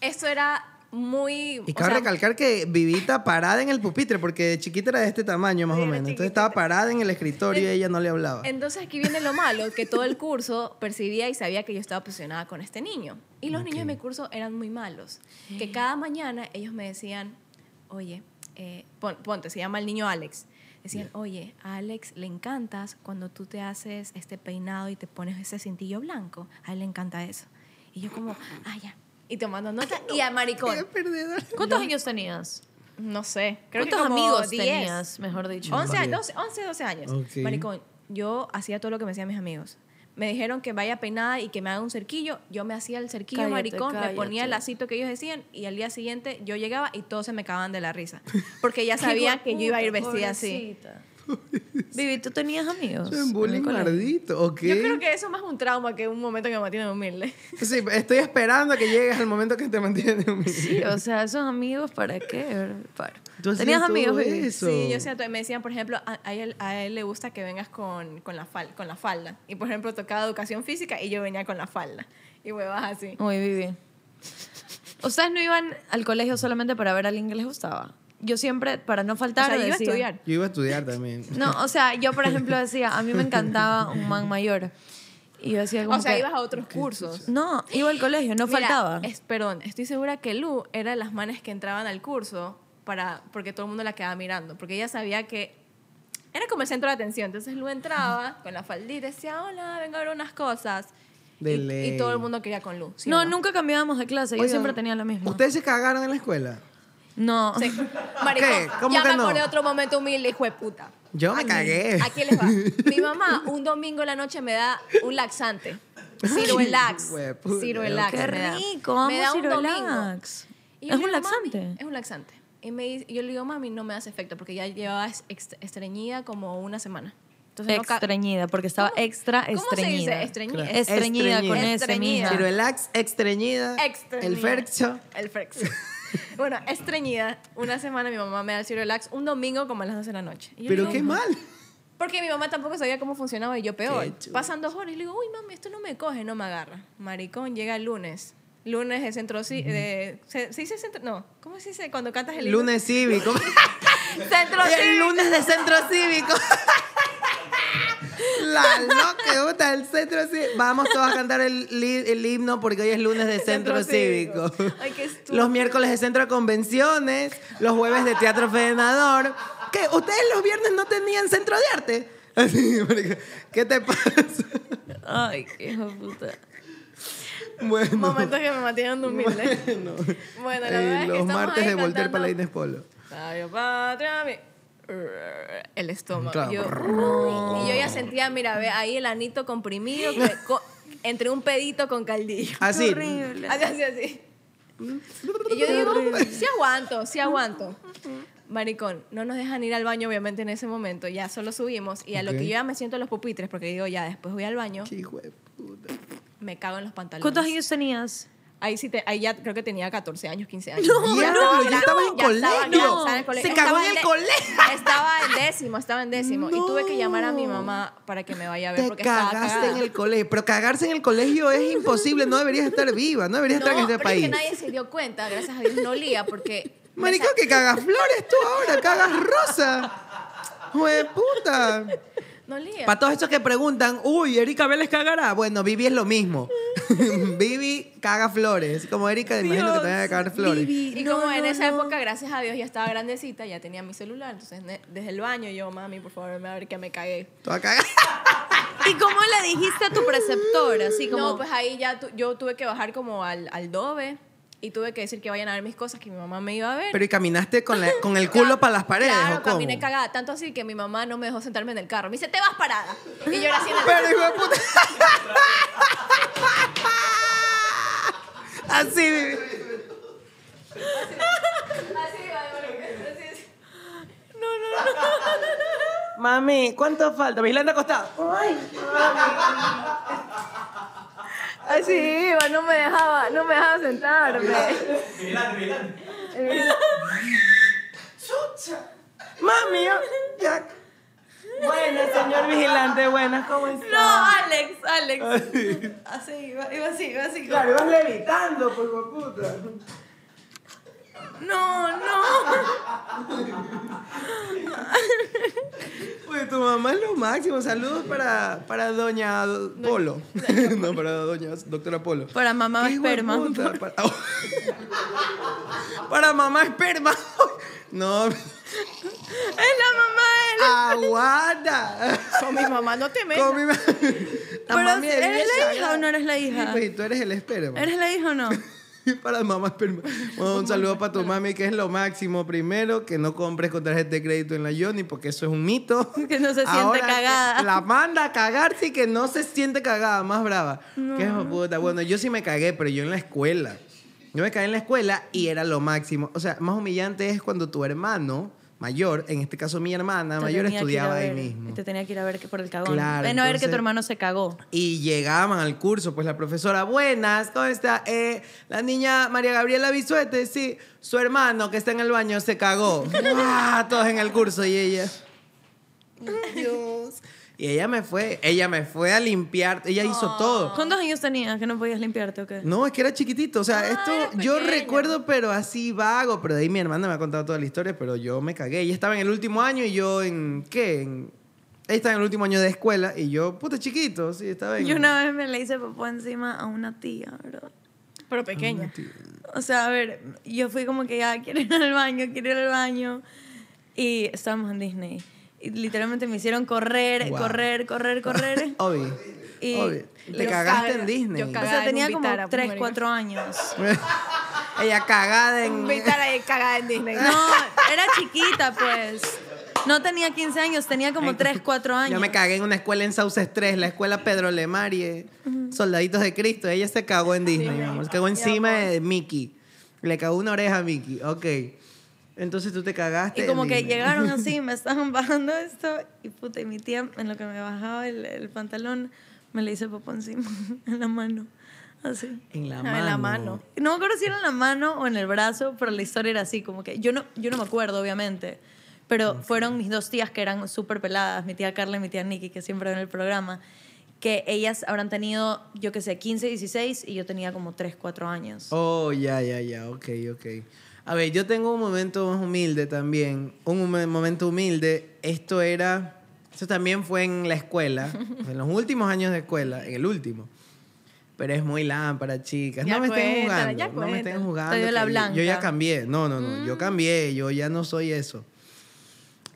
[0.00, 1.56] esto era muy...
[1.66, 5.00] Y o cabe sea, recalcar que vivita parada en el pupitre, porque de chiquita era
[5.00, 6.08] de este tamaño más o menos.
[6.10, 8.42] Entonces estaba parada en el escritorio y ella no le hablaba.
[8.44, 11.98] Entonces aquí viene lo malo, que todo el curso percibía y sabía que yo estaba
[12.00, 13.18] obsesionada con este niño.
[13.40, 15.20] Y los niños de mi curso eran muy malos.
[15.58, 17.34] Que cada mañana ellos me decían,
[17.88, 18.22] oye,
[18.56, 20.46] eh, pon- ponte, se llama el niño Alex.
[20.82, 25.38] Decían, oye, a Alex le encantas cuando tú te haces este peinado y te pones
[25.38, 26.48] ese cintillo blanco.
[26.64, 27.44] A él le encanta eso.
[27.94, 28.96] Y yo como, ah, ya.
[29.30, 29.98] Y tomando nota.
[30.12, 30.76] y a maricón.
[31.56, 32.62] ¿cuántos años tenías?
[32.98, 33.56] No sé.
[33.70, 34.62] Creo que ¿Cuántos como amigos 10.
[34.62, 35.74] tenías, mejor dicho?
[35.74, 36.02] 11 Varios.
[36.02, 37.12] años, 12, 11, 12 años.
[37.12, 37.36] Ok.
[37.38, 39.78] Maricón, yo hacía todo lo que me decían mis amigos.
[40.16, 42.40] Me dijeron que vaya peinada y que me haga un cerquillo.
[42.50, 44.60] Yo me hacía el cerquillo, Cállate, maricón, me ponía el cállate.
[44.60, 47.72] lacito que ellos decían y al día siguiente yo llegaba y todos se me cagaban
[47.72, 48.20] de la risa.
[48.60, 50.76] Porque ya sabían que yo iba a ir vestida así.
[51.94, 53.12] Vivi, ¿tú tenías amigos?
[53.12, 54.60] En bullying maldito, ¿ok?
[54.62, 57.32] Yo creo que eso es más un trauma que un momento que me mantiene humilde.
[57.60, 60.52] Sí, estoy esperando a que llegues al momento que te mantiene humilde.
[60.52, 62.68] Sí, o sea, esos amigos, ¿para qué?
[62.96, 63.12] Para.
[63.42, 64.66] Tú ¿Tenías amigos, eso.
[64.66, 67.42] Sí, yo siento, me decían, por ejemplo, a, a él, a él le gusta que
[67.42, 69.38] vengas con, con, la fal- con la falda.
[69.48, 72.06] Y, por ejemplo, tocaba educación física y yo venía con la falda.
[72.44, 73.16] Y huevas así.
[73.18, 73.74] Uy, Vivi.
[75.02, 77.94] ¿Ustedes no iban al colegio solamente para ver a alguien que les gustaba?
[78.22, 80.20] Yo siempre, para no O faltar, sea, yo iba a decía- estudiar.
[80.26, 81.24] Yo iba a estudiar también.
[81.36, 84.70] No, o sea, yo, por ejemplo, decía, a mí me encantaba un man mayor.
[85.42, 87.28] Y yo decía como O sea, que- ibas a otros cursos.
[87.30, 89.00] No, iba al colegio, no Mira, faltaba.
[89.02, 93.22] es- perdón, estoy segura que Lu era de las manes que entraban al curso para,
[93.32, 94.58] porque todo el mundo la quedaba mirando.
[94.58, 95.56] Porque ella sabía que
[96.34, 97.26] era como el centro de atención.
[97.26, 100.88] Entonces Lu entraba con la faldita y decía, hola, vengo a ver unas cosas.
[101.38, 101.94] De y, ley.
[101.94, 102.92] y todo el mundo quería con Lu.
[102.96, 105.30] ¿sí o no, nunca cambiábamos de clase, yo Oigan, siempre tenía la misma.
[105.30, 106.58] ¿Ustedes se cagaron en la escuela?
[107.20, 107.54] No.
[107.58, 107.70] Sí.
[108.24, 108.68] Maricón, ¿Qué?
[108.80, 109.22] ¿Cómo ya que me no?
[109.24, 110.90] acordé de otro momento humilde, hijo de puta.
[111.12, 111.98] Yo me cagué.
[112.02, 112.44] Aquí les va.
[112.44, 115.76] Mi mamá un domingo en la noche me da un laxante.
[116.26, 117.12] Ciruelax.
[117.60, 120.20] Ciruelax Qué rico, Me da un domingo.
[120.80, 121.74] Y ¿Es un laxante?
[121.78, 122.34] Es un laxante.
[122.62, 125.08] Y me, dice- yo le digo, mami, no me hace efecto porque ya llevaba
[125.60, 127.14] estreñida como una semana.
[127.50, 129.02] Entonces no Estreñida, porque estaba ¿Cómo?
[129.02, 130.22] extra ¿Cómo se dice?
[130.22, 130.22] estreñida.
[130.22, 130.62] Estreñida.
[130.64, 130.78] Claro.
[130.78, 131.64] Estreñida con Estreñida.
[131.66, 132.16] ese, Estreñida.
[132.24, 132.30] mija.
[132.30, 133.84] Cirelax, extrañida.
[133.84, 134.26] Extrañida.
[134.28, 135.00] El fercho.
[135.16, 135.58] El frex.
[136.36, 137.38] bueno, estreñida.
[137.56, 140.12] Una semana mi mamá me da el Cirelax un domingo como a las 12 de
[140.12, 140.52] la noche.
[140.56, 141.36] Y yo Pero digo, qué mal.
[141.98, 144.10] Porque mi mamá tampoco sabía cómo funcionaba y yo peor.
[144.32, 146.84] Pasan dos horas y le digo, uy, mami, esto no me coge, no me agarra.
[146.98, 148.34] Maricón, llega el lunes.
[148.64, 149.42] Lunes de centro...
[149.42, 151.02] De, ¿se, se dice centro?
[151.02, 151.26] No.
[151.40, 152.50] ¿Cómo se dice cuando cantas el?
[152.50, 153.32] Lunes cívico.
[154.28, 155.06] Centro el cívico.
[155.06, 156.34] lunes de centro cívico.
[158.52, 160.50] La loca, el centro cívico.
[160.56, 164.48] Vamos todos a cantar el, el himno porque hoy es lunes de centro, Centro cívico.
[164.50, 164.76] cívico.
[164.80, 165.10] Ay, qué.
[165.32, 169.34] Los miércoles de centro de convenciones, los jueves de teatro federador.
[169.72, 169.80] ¿Qué?
[169.92, 172.08] ¿Ustedes los viernes no tenían centro de arte?
[172.34, 172.78] Así,
[173.52, 174.00] ¿Qué te pasa?
[175.06, 176.26] Ay, qué hijo de puta.
[177.62, 177.96] Bueno.
[177.96, 179.58] Momentos que me mantienen humilde.
[179.66, 179.94] Bueno.
[180.42, 182.84] Bueno, la Eh, verdad es que los martes de Voltaire para la Inés Polo.
[183.08, 184.38] Sabio patria, mi-
[185.74, 186.32] El estómago.
[186.32, 186.52] Claro.
[186.52, 190.62] Yo, uy, y yo ya sentía, mira, ve ahí el anito comprimido que- co-
[191.02, 192.56] entre un pedito con caldillo.
[192.60, 192.90] Así.
[192.90, 193.48] Horrible.
[193.48, 194.20] Así, así, así.
[195.50, 195.94] Y yo digo,
[196.30, 197.76] sí aguanto, sí aguanto.
[198.48, 201.06] Maricón, no nos dejan ir al baño, obviamente, en ese momento.
[201.06, 202.06] Ya solo subimos.
[202.06, 204.34] Y a lo que yo ya me siento en los pupitres, porque digo, ya, después
[204.34, 205.94] voy al baño, Qué hijo de puta.
[206.40, 207.22] me cago en los pantalones.
[207.22, 208.28] ¿Cuántos años tenías?
[208.62, 210.86] Ahí sí, te, ahí ya creo que tenía 14 años, 15 años.
[210.86, 212.98] No, ya estabas en Ya estaba en- colegio.
[212.98, 213.48] estaba en colegio.
[213.50, 214.54] Se cagó Estaba en el colegio.
[214.74, 216.48] Estaba en décimo, estaba en décimo.
[216.50, 217.54] Y tuve que llamar a mi No.
[217.54, 219.76] mamá para que me vaya a ver Te porque estaba cagaste cagada.
[219.78, 220.28] en el colegio.
[220.28, 222.26] Pero cagarse en el colegio es imposible.
[222.26, 223.28] No deberías estar viva.
[223.28, 224.24] No deberías estar en No, este pero país.
[224.24, 226.78] es que nadie se dio cuenta, gracias a Dios no olía porque...
[226.96, 228.80] Marico, que cagas flores tú ahora.
[228.82, 229.92] Cagas rosa.
[230.74, 231.86] Jue puta.
[232.50, 232.84] No olía.
[232.84, 235.32] Para todos esos que preguntan, uy, Erika Vélez cagará.
[235.34, 236.48] Bueno, Vivi es lo mismo.
[237.38, 238.88] Vivi caga flores.
[238.88, 240.66] Como Erika, imagino que te van a cagar flores.
[240.68, 244.32] Y como en esa época, gracias a Dios, ya estaba grandecita, ya tenía mi celular.
[244.32, 247.28] Entonces, desde el baño, yo, mami, por favor, a ver que me cagué.
[247.42, 247.86] Toda cagada.
[248.90, 250.82] ¿Y cómo le dijiste a tu preceptor?
[250.82, 251.28] Así como...
[251.28, 254.18] No, pues ahí ya tu- yo tuve que bajar como al, al dobe
[254.62, 256.72] y tuve que decir que vayan a ver mis cosas, que mi mamá me iba
[256.72, 256.88] a ver.
[256.92, 259.54] Pero ¿y caminaste con, la- con el culo para las paredes Claro, o cómo?
[259.54, 260.12] caminé cagada.
[260.12, 262.10] Tanto así que mi mamá no me dejó sentarme en el carro.
[262.10, 262.94] Me dice, te vas parada.
[263.26, 264.56] Y yo era así en el Pero hijo de puta.
[268.68, 269.32] Así, Vivi.
[270.72, 273.46] Así iba, así, así.
[276.18, 277.40] Mami, ¿cuánto falta?
[277.42, 278.08] Vigilante acostado.
[281.70, 284.48] Así iba, no me dejaba, no me dejaba sentarme.
[289.40, 290.00] Mami, yo-
[290.40, 290.66] ya.
[291.62, 293.86] Buenas, señor vigilante, buenas, ¿cómo está?
[293.86, 295.24] No, Alex, Alex.
[296.06, 297.46] Así, iba, iba así, iba así.
[297.48, 299.54] Claro, ibas levitando, por puta.
[301.40, 303.30] No, no.
[306.28, 307.60] Oye, tu mamá es lo máximo.
[307.60, 309.44] Saludos para, para doña
[309.82, 310.22] Polo.
[310.78, 312.26] no, para doña doctora Polo.
[312.28, 313.38] Para mamá esperma.
[313.78, 313.94] Para,
[316.10, 317.12] para mamá esperma.
[317.92, 320.60] No, Es la mamá de él.
[321.04, 322.18] aguanta.
[322.40, 323.44] Con mi mamá no te metas.
[323.44, 326.68] Con mi ma- La Pero, mami de ¿eres la hija o no eres la hija?
[326.72, 327.80] pues, tú eres el esperma.
[327.80, 328.48] ¿Eres la hija o no?
[329.22, 329.76] Para mamá.
[330.36, 332.46] Bueno, un saludo para tu mami, que es lo máximo.
[332.46, 335.64] Primero, que no compres con tarjeta de crédito en la Yoni, porque eso es un
[335.64, 336.12] mito.
[336.28, 337.62] Que no se siente Ahora cagada.
[337.62, 340.80] La manda a cagarse y que no se siente cagada, más brava.
[340.94, 341.78] Qué hijo de puta.
[341.78, 343.76] Bueno, yo sí me cagué, pero yo en la escuela.
[344.32, 346.30] Yo me cagué en la escuela y era lo máximo.
[346.34, 350.44] O sea, más humillante es cuando tu hermano mayor, en este caso mi hermana Te
[350.44, 351.68] mayor, estudiaba ahí mismo.
[351.68, 352.94] Y te tenía que ir a ver que por el cagón.
[352.94, 354.58] Claro, Ven a ver que tu hermano se cagó.
[354.70, 358.02] Y llegaban al curso, pues la profesora, buenas, ¿cómo está?
[358.06, 362.56] Eh, la niña María Gabriela Bisuete, sí, su hermano que está en el baño se
[362.56, 363.04] cagó.
[363.36, 363.86] ¡Ah!
[363.88, 365.10] Todos en el curso y ella.
[366.54, 367.22] Dios.
[367.60, 370.74] Y ella me fue, ella me fue a limpiar, ella hizo todo.
[370.74, 372.62] ¿Cuántos años tenías que no podías limpiarte o qué?
[372.64, 373.60] No, es que era chiquitito.
[373.60, 376.40] O sea, Ah, esto yo recuerdo, pero así vago.
[376.40, 378.80] Pero de ahí mi hermana me ha contado toda la historia, pero yo me cagué.
[378.80, 380.64] Ella estaba en el último año y yo en.
[380.70, 381.02] ¿Qué?
[381.02, 381.30] En,
[381.86, 384.86] ella estaba en el último año de escuela y yo, puta chiquito, sí, estaba en.
[384.86, 387.70] Yo una vez me le hice popó encima a una tía, ¿verdad?
[388.30, 388.90] Pero pequeña.
[389.54, 392.56] O sea, a ver, yo fui como que ya quiero ir al baño, quiero ir
[392.56, 393.20] al baño.
[393.96, 395.22] Y estábamos en Disney.
[395.60, 397.38] Y literalmente me hicieron correr, Wow.
[397.38, 398.74] correr, correr, correr.
[398.78, 399.16] Obvio.
[399.60, 400.04] Y- obvio.
[400.36, 401.40] Te cagaste caga- en Disney.
[401.40, 402.78] yo o sea, en tenía como Vitara, pues, 3, marica.
[402.78, 403.56] 4 años.
[404.82, 405.72] Ella cagada en.
[405.80, 407.16] Invitar a cagada en Disney.
[407.16, 407.22] No,
[407.92, 409.20] era chiquita, pues.
[409.86, 412.12] No tenía 15 años, tenía como 3, 4 años.
[412.12, 415.26] Yo me cagué en una escuela en Sauces 3, la escuela Pedro Lemarie,
[415.74, 416.68] Soldaditos de Cristo.
[416.68, 418.04] Ella se cagó en Disney, mi amor.
[418.04, 419.54] Se cagó encima de Mickey.
[420.02, 421.20] Le cagó una oreja a Mickey.
[421.24, 421.46] Ok.
[422.40, 423.44] Entonces tú te cagaste.
[423.44, 425.98] Y como que llegaron así, me estaban bajando esto.
[426.22, 429.10] Y puta, y mi tía, en lo que me bajaba el, el pantalón,
[429.52, 430.42] me le hice popó encima,
[430.86, 431.46] en la mano.
[432.02, 432.40] Así.
[432.54, 432.98] En la Ah, mano.
[432.98, 433.62] en la mano.
[433.76, 436.30] No me acuerdo si era en la mano o en el brazo, pero la historia
[436.30, 438.58] era así, como que yo no, yo no me acuerdo, obviamente.
[439.06, 442.24] Pero fueron mis dos tías que eran súper peladas, mi tía Carla y mi tía
[442.24, 443.60] Nikki, que siempre ven el programa,
[444.20, 448.28] que ellas habrán tenido, yo qué sé, 15, 16 y yo tenía como 3, 4
[448.28, 448.68] años.
[448.70, 449.90] Oh, ya, ya, ya.
[449.90, 450.46] Ok, ok.
[451.10, 453.52] A ver, yo tengo un momento más humilde también.
[453.64, 455.16] Un momen- momento humilde.
[455.22, 456.20] Esto era.
[456.52, 458.08] Esto también fue en la escuela.
[458.48, 459.84] en los últimos años de escuela.
[459.84, 460.48] En el último.
[461.36, 462.84] Pero es muy lámpara, chicas.
[462.86, 463.78] Ya no me estén cuéntala, jugando.
[463.78, 464.76] ya no me estén jugando.
[464.76, 465.42] Dio la que yo- Yo, blanca.
[465.42, 466.04] ya cambié.
[466.06, 466.64] No, no, no.
[466.66, 467.34] Yo cambié.
[467.34, 468.44] Yo ya no soy eso.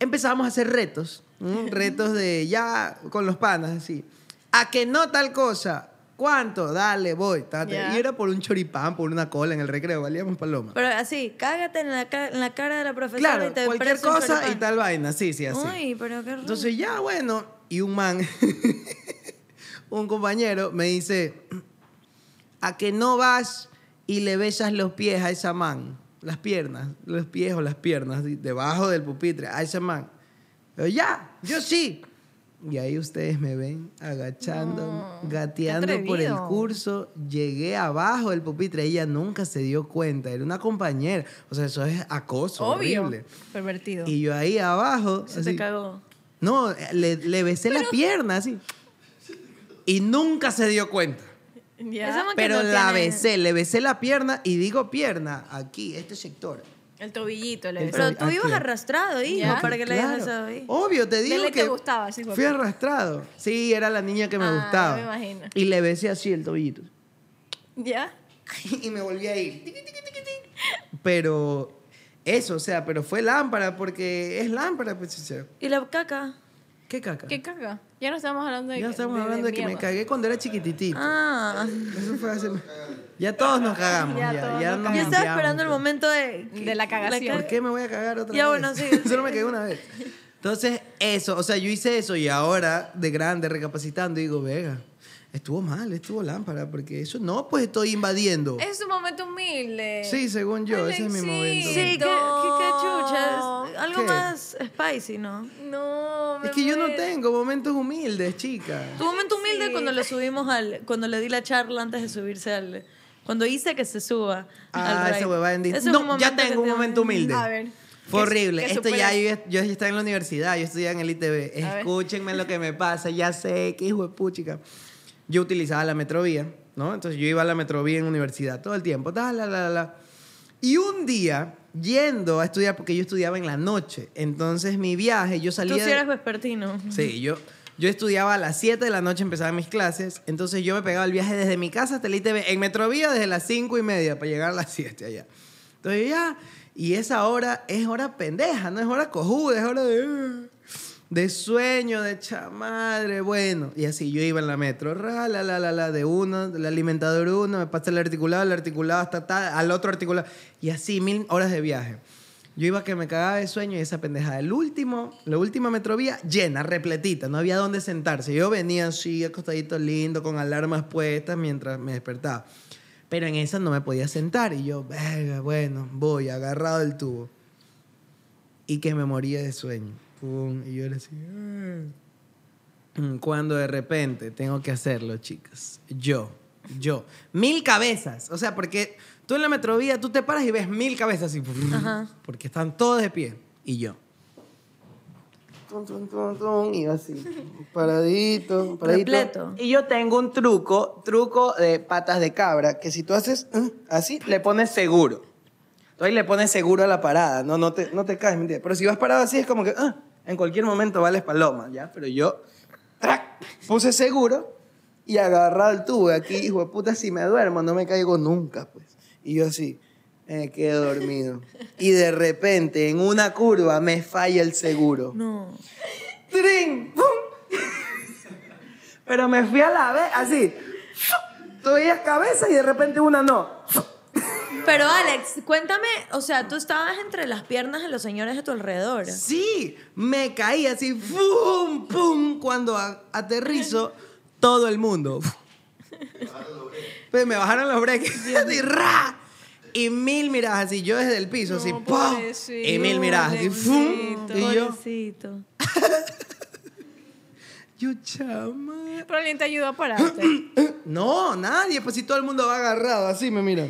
[0.01, 1.23] Empezamos a hacer retos.
[1.71, 4.05] Retos de ya con los panas, así.
[4.51, 5.91] A que no tal cosa.
[6.17, 6.73] ¿Cuánto?
[6.73, 7.43] Dale, voy.
[7.43, 7.73] tate.
[7.73, 7.95] Ya.
[7.95, 10.01] Y era por un choripán, por una cola en el recreo.
[10.03, 10.73] Valíamos paloma.
[10.73, 13.65] Pero así, cágate en la, ca- en la cara de la profesora Claro, y te
[13.65, 15.13] cualquier cosa y tal vaina.
[15.13, 15.59] Sí, sí, así.
[15.67, 16.43] Uy, pero qué raro.
[16.43, 18.21] Entonces ya, bueno, y un man,
[19.91, 21.35] un compañero me dice,
[22.61, 23.69] a que no vas
[24.07, 28.23] y le besas los pies a esa man, las piernas, los pies o las piernas,
[28.25, 30.11] debajo del pupitre, a ese man.
[30.77, 32.03] Yo, ya, yo sí.
[32.71, 37.13] Y ahí ustedes me ven agachando, gateando por el curso.
[37.29, 38.85] Llegué abajo del pupitre.
[38.85, 40.31] Ella nunca se dio cuenta.
[40.31, 41.25] Era una compañera.
[41.51, 42.65] O sea, eso es acoso.
[42.65, 43.03] Obvio.
[43.03, 43.25] Horrible.
[43.53, 44.07] Pervertido.
[44.07, 45.27] Y yo ahí abajo.
[45.29, 46.01] Se así, te cagó.
[46.41, 48.59] no, le, le besé la pierna así.
[49.87, 51.23] Y nunca se dio cuenta.
[51.79, 52.25] Ya.
[52.37, 56.63] Pero no la tiene- besé, le besé la pierna y digo pierna, aquí, este sector.
[56.99, 57.99] El tobillito le El besó.
[57.99, 59.61] Pero tú ibas arrastrado, hijo, Ya.
[59.61, 60.65] para que le hayas besado ahí.
[60.69, 63.27] Obvio, te digo que te gustaba, sí, fui arrastrado.
[63.37, 64.97] Sí, era la niña que me Ah, gustaba.
[64.97, 65.41] me imagino.
[65.55, 66.83] Y le besé así el tobillito.
[67.77, 68.15] ¿Ya?
[68.83, 69.65] y me volví a ir.
[71.03, 71.81] Pero
[72.25, 76.35] eso, o sea, pero fue lámpara porque es lámpara, pues, o sea, ¿Y la caca?
[76.95, 77.27] ¿Qué caca?
[77.27, 77.81] ¿Qué caga?
[78.01, 79.81] Ya no estamos hablando de ya que- estamos hablando de, que me mierda.
[79.81, 80.97] cagué cuando era chiquititito.
[81.01, 81.67] Ah.
[81.99, 82.51] Eso fue hace...
[83.19, 84.17] Ya todos nos cagamos.
[84.17, 86.45] Ya Ya, todos ya nos nos Yo estaba limpiamos, esperando el momento de...
[86.53, 87.37] De la cagación.
[87.37, 88.61] ¿Por qué me voy a cagar otra Ya, vez?
[88.61, 88.85] bueno, sí.
[89.09, 89.81] Solo me cagué una vez.
[90.37, 94.79] Entonces, eso, o sea, yo hice eso y ahora, de grande, recapacitando, digo, vega,
[95.33, 98.57] estuvo mal, estuvo lámpara, porque eso no, pues estoy invadiendo.
[98.61, 100.03] Es un momento humilde.
[100.09, 101.69] Sí, según yo, ese es mi momento.
[101.71, 103.37] Sí, qué, qué, qué chucha.
[103.39, 103.45] es
[103.79, 104.07] algo ¿Qué?
[104.09, 105.49] más spicy, ¿no?
[105.71, 108.83] No, me Es que yo no tengo momentos humildes, chica.
[108.99, 109.73] Tu momento humilde Sí.
[109.73, 110.81] cuando le subimos al...
[110.85, 112.85] Cuando le di la charla antes de subirse al...
[113.25, 115.27] Cuando hice que se suba Ah, al ride.
[115.27, 115.79] huevada en Disney.
[115.81, 117.33] Ese es un No, ya tengo un momento humilde.
[117.35, 117.69] A ver.
[118.09, 118.65] Fue ¿Qué- horrible.
[118.67, 121.25] Esto ya, yo, yo ya estaba en la universidad, yo estudiaba en el ITV.
[121.25, 121.79] A ver.
[121.79, 124.59] Escúchenme lo que me pasa, ya sé, qué hijo de puchica.
[125.27, 126.93] Yo utilizaba la metrovía, ¿no?
[126.93, 129.95] Entonces yo iba a la metrovía en universidad todo el tiempo, ta, la, la, la.
[130.61, 135.41] Y un día, yendo a estudiar, porque yo estudiaba en la noche, entonces mi viaje,
[135.41, 135.75] yo salía...
[135.75, 136.81] Tú sí eres vespertino.
[136.91, 137.37] Sí, yo,
[137.79, 141.05] yo estudiaba a las 7 de la noche, empezaban mis clases, entonces yo me pegaba
[141.05, 144.19] el viaje desde mi casa hasta el ITV, en Metrovía desde las 5 y media
[144.19, 145.27] para llegar a las 7 allá.
[145.77, 146.37] Entonces ya,
[146.75, 150.49] y esa hora es hora pendeja, no es hora cojuda, es hora de,
[151.15, 153.73] de sueño, de chamadre, bueno.
[153.77, 156.67] Y así yo iba en la metro, ra, la, la, la, la, de uno, del
[156.67, 160.27] alimentador uno, me pasa el articulado, el articulado hasta tal, al otro articulado,
[160.61, 161.99] y así mil horas de viaje.
[162.57, 164.41] Yo iba que me cagaba de sueño y esa pendejada.
[164.41, 168.35] El último, la última metrovía llena, repletita, no había dónde sentarse.
[168.35, 172.45] Yo venía así, acostadito lindo, con alarmas puestas mientras me despertaba.
[173.09, 174.85] Pero en esa no me podía sentar y yo,
[175.45, 177.29] bueno, voy, agarrado del tubo.
[178.67, 180.04] y que me moría de sueño.
[180.25, 181.19] Pum, y yo le decía...
[181.31, 181.83] "Ah".
[183.21, 185.81] Cuando de repente tengo que hacerlo, chicas.
[185.89, 186.31] Yo,
[186.79, 187.05] yo.
[187.33, 188.31] Mil cabezas.
[188.31, 188.97] O sea, porque
[189.27, 191.43] tú en la metrovía, tú te paras y ves mil cabezas y
[191.75, 192.09] Ajá.
[192.25, 193.37] porque están todos de pie.
[193.65, 193.97] Y yo.
[195.69, 197.15] Tum, tum, tum, tum, y así,
[197.73, 199.11] paradito, paradito.
[199.11, 199.55] Repleto.
[199.59, 203.71] Y yo tengo un truco, truco de patas de cabra, que si tú haces uh,
[203.91, 205.23] así, le pones seguro.
[205.99, 208.61] Tú ahí le pones seguro a la parada, no, no, te, no te caes, mentira.
[208.63, 209.97] Pero si vas parado así, es como que ah,
[210.27, 211.91] en cualquier momento vales paloma, ¿ya?
[211.93, 212.43] Pero yo,
[212.99, 213.23] ¡trac!
[213.67, 214.57] puse seguro
[215.07, 216.11] y agarrado el tubo.
[216.11, 218.97] Aquí, hijo de puta, si me duermo, no me caigo nunca, pues.
[219.23, 219.81] Y yo así,
[220.27, 221.41] me quedo dormido.
[221.79, 225.13] Y de repente, en una curva, me falla el seguro.
[225.15, 225.57] No.
[226.31, 226.93] ¡Trin!
[226.95, 227.05] ¡Pum!
[229.05, 230.55] Pero me fui a la vez, así.
[231.63, 233.49] Tú veías cabeza y de repente una no.
[234.65, 238.51] Pero Alex, cuéntame, o sea, tú estabas entre las piernas de los señores de tu
[238.51, 239.07] alrededor.
[239.07, 241.87] Sí, me caí así, ¡pum!
[241.89, 242.41] ¡pum!
[242.41, 243.93] Cuando a- aterrizo,
[244.41, 245.21] todo el mundo.
[247.11, 249.17] Pues me bajaron los breaks, así, ¡ra!
[249.73, 252.17] Y mil miradas así, yo desde el piso, así, ¡pum!
[252.65, 254.27] Y mil miradas así, ¡fum!
[254.27, 254.39] pobrecito.
[254.39, 255.41] Y yo, Pobrecito.
[257.79, 258.75] yo, chama.
[259.07, 260.51] Pero alguien te ayudó a pararte.
[260.85, 263.67] No, nadie, pues si todo el mundo va agarrado, así me mira.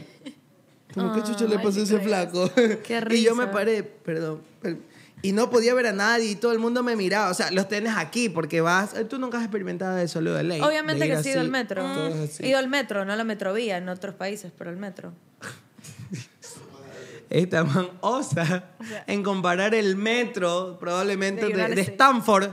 [0.95, 2.51] Como que chucho le pasó a ese flaco.
[2.85, 3.51] Qué Y yo me risa.
[3.53, 4.41] paré, perdón.
[4.63, 4.79] per-
[5.23, 7.31] Y no podía ver a nadie y todo el mundo me miraba.
[7.31, 8.95] O sea, los tienes aquí porque vas.
[8.95, 10.61] eh, Tú nunca has experimentado eso, lo de ley.
[10.61, 11.83] Obviamente de que sí ido al metro.
[12.41, 15.13] He ido al metro, no a la metrovía, en otros países, pero al metro.
[17.31, 18.65] Esta man osa
[19.07, 21.81] en comparar el metro, probablemente De.
[21.81, 22.51] Stanford,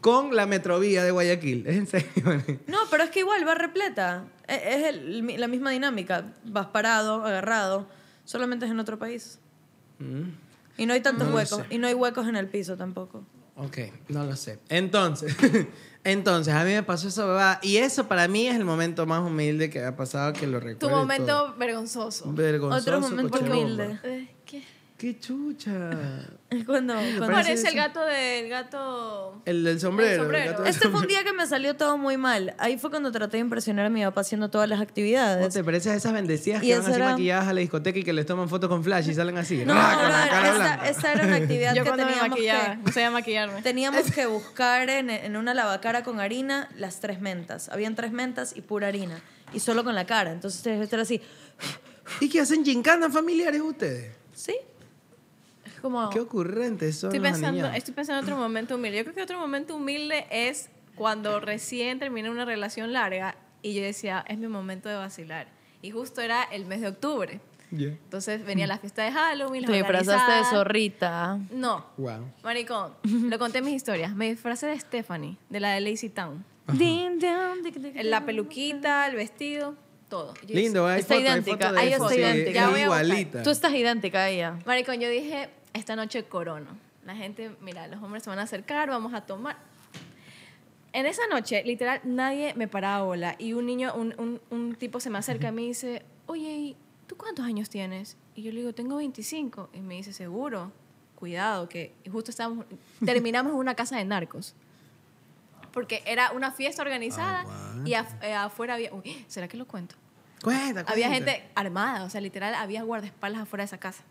[0.00, 1.66] con la metrovía de Guayaquil.
[1.66, 2.10] Es en serio.
[2.66, 4.24] No, pero es que igual va repleta.
[4.48, 6.32] E- Es el- la misma dinámica.
[6.44, 7.86] Vas parado, agarrado,
[8.24, 9.38] solamente es en otro país.
[9.98, 10.30] Mm,
[10.78, 11.58] Y no hay tantos No huecos.
[11.68, 11.74] sé.
[11.74, 13.24] Y no hay huecos en el piso tampoco.
[13.56, 13.78] Ok,
[14.08, 14.58] no lo sé.
[14.68, 15.34] Entonces,
[16.04, 17.58] entonces a mí me pasó esa bebada.
[17.62, 20.86] Y eso para mí es el momento más humilde que ha pasado que lo recuerdo.
[20.88, 22.30] Tu momento vergonzoso.
[22.32, 22.82] vergonzoso.
[22.82, 23.98] Otro momento humilde.
[24.44, 24.62] ¿Qué?
[24.98, 25.90] Qué chucha.
[26.48, 26.94] Es cuando...
[26.94, 29.42] cuando- parece Parece el gato del gato.
[29.44, 30.12] El del sombrero.
[30.12, 30.50] El sombrero.
[30.52, 31.22] gato del Este fue un sombrero.
[31.22, 32.54] día que me salió todo muy mal.
[32.58, 35.52] Ahí fue cuando traté de impresionar a mi papá haciendo todas las ¿No actividades.
[35.52, 38.04] te pareces a esas bendecidas Y que van así era- maquilladas a la discoteca y
[38.04, 39.64] que les toman fotos con flash y salen así?
[39.66, 42.76] No, no, no, cara esa, esa era una actividad Yo que teníamos que...
[42.82, 43.62] no sabía maquillarme.
[43.62, 47.68] Teníamos que buscar en, en una lavacara con harina las tres mentas.
[47.68, 49.20] Habían tres mentas y pura harina.
[49.52, 50.32] Y solo con la cara.
[50.32, 51.20] Entonces tenés que estar así.
[52.20, 54.12] ¿Y qué hacen gincanas familiares ustedes?
[54.32, 54.54] ¿Sí?
[55.80, 56.10] Como.
[56.10, 58.98] Qué ocurrentes son Estoy los pensando, estoy pensando en otro momento humilde.
[58.98, 63.82] Yo creo que otro momento humilde es cuando recién terminé una relación larga y yo
[63.82, 65.48] decía, es mi momento de vacilar.
[65.82, 67.40] Y justo era el mes de octubre.
[67.72, 67.88] Ya.
[67.88, 69.64] Entonces venía la fiesta de Halloween.
[69.64, 71.38] Te disfrazaste de zorrita.
[71.50, 72.32] No, Wow.
[72.44, 72.92] maricón.
[73.02, 74.14] lo conté en mis historias.
[74.14, 76.44] Me disfracé de Stephanie, de la de Lazy Town.
[76.72, 77.30] Din, din,
[78.10, 79.74] La peluquita, el vestido,
[80.08, 80.34] todo.
[80.46, 81.68] Yo Lindo, hay Está foto, hay idéntica,
[81.98, 82.80] foto sí, es voy a buscar.
[82.80, 83.42] igualita.
[83.42, 84.58] Tú estás idéntica a ella.
[84.64, 86.76] Maricón, yo dije, esta noche corono.
[87.04, 89.56] La gente, mira, los hombres se van a acercar, vamos a tomar.
[90.92, 93.36] En esa noche, literal, nadie me paraba bola.
[93.38, 96.76] Y un niño, un, un- un tipo se me acerca y me dice, oye, ¿y
[97.06, 98.16] ¿tú cuántos años tienes?
[98.34, 99.68] Y yo le digo, tengo 25.
[99.74, 100.72] Y me dice, seguro,
[101.14, 102.64] cuidado, que y justo estábamos,
[103.04, 104.54] terminamos en una casa de narcos.
[105.72, 107.44] Porque era una fiesta organizada
[107.86, 108.92] y af- eh, afuera había...
[108.94, 109.94] Uy, ¿será que lo cuento?
[110.42, 114.02] Cuenta, Había gente armada, o sea, literal, había guardaespaldas afuera de esa casa.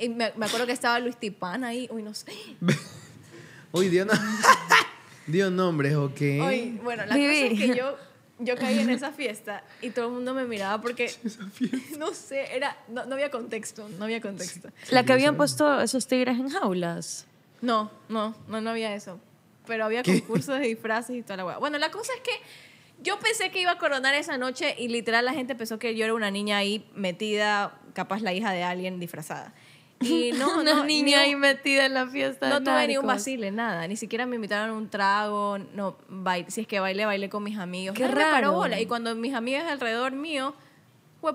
[0.00, 2.32] Y me, me acuerdo que estaba Luis Tipán ahí, uy, no sé.
[3.72, 4.12] Uy, dio, no...
[5.26, 6.20] dio nombres, ¿ok?
[6.20, 7.50] Uy, bueno, la Vivi.
[7.50, 7.96] cosa es que yo,
[8.40, 11.14] yo caí en esa fiesta y todo el mundo me miraba porque,
[11.98, 14.70] no sé, era, no, no había contexto, no había contexto.
[14.90, 17.26] La que habían puesto esos tigres en jaulas.
[17.60, 19.20] No, no, no, no había eso.
[19.66, 21.58] Pero había concursos de disfraces y toda la hueá.
[21.58, 22.32] Bueno, la cosa es que
[23.02, 26.04] yo pensé que iba a coronar esa noche y literal la gente pensó que yo
[26.04, 29.54] era una niña ahí metida, capaz la hija de alguien disfrazada.
[30.00, 32.48] Y no, Una no, niña ni ahí un- metida en la fiesta.
[32.48, 33.86] No tuve ni un vacile, nada.
[33.86, 35.58] Ni siquiera me invitaron a un trago.
[35.74, 37.96] No, bail- si es que bailé, bailé con mis amigos.
[37.96, 38.52] Qué me paró raro.
[38.52, 38.80] bola.
[38.80, 40.54] Y cuando mis amigas alrededor mío,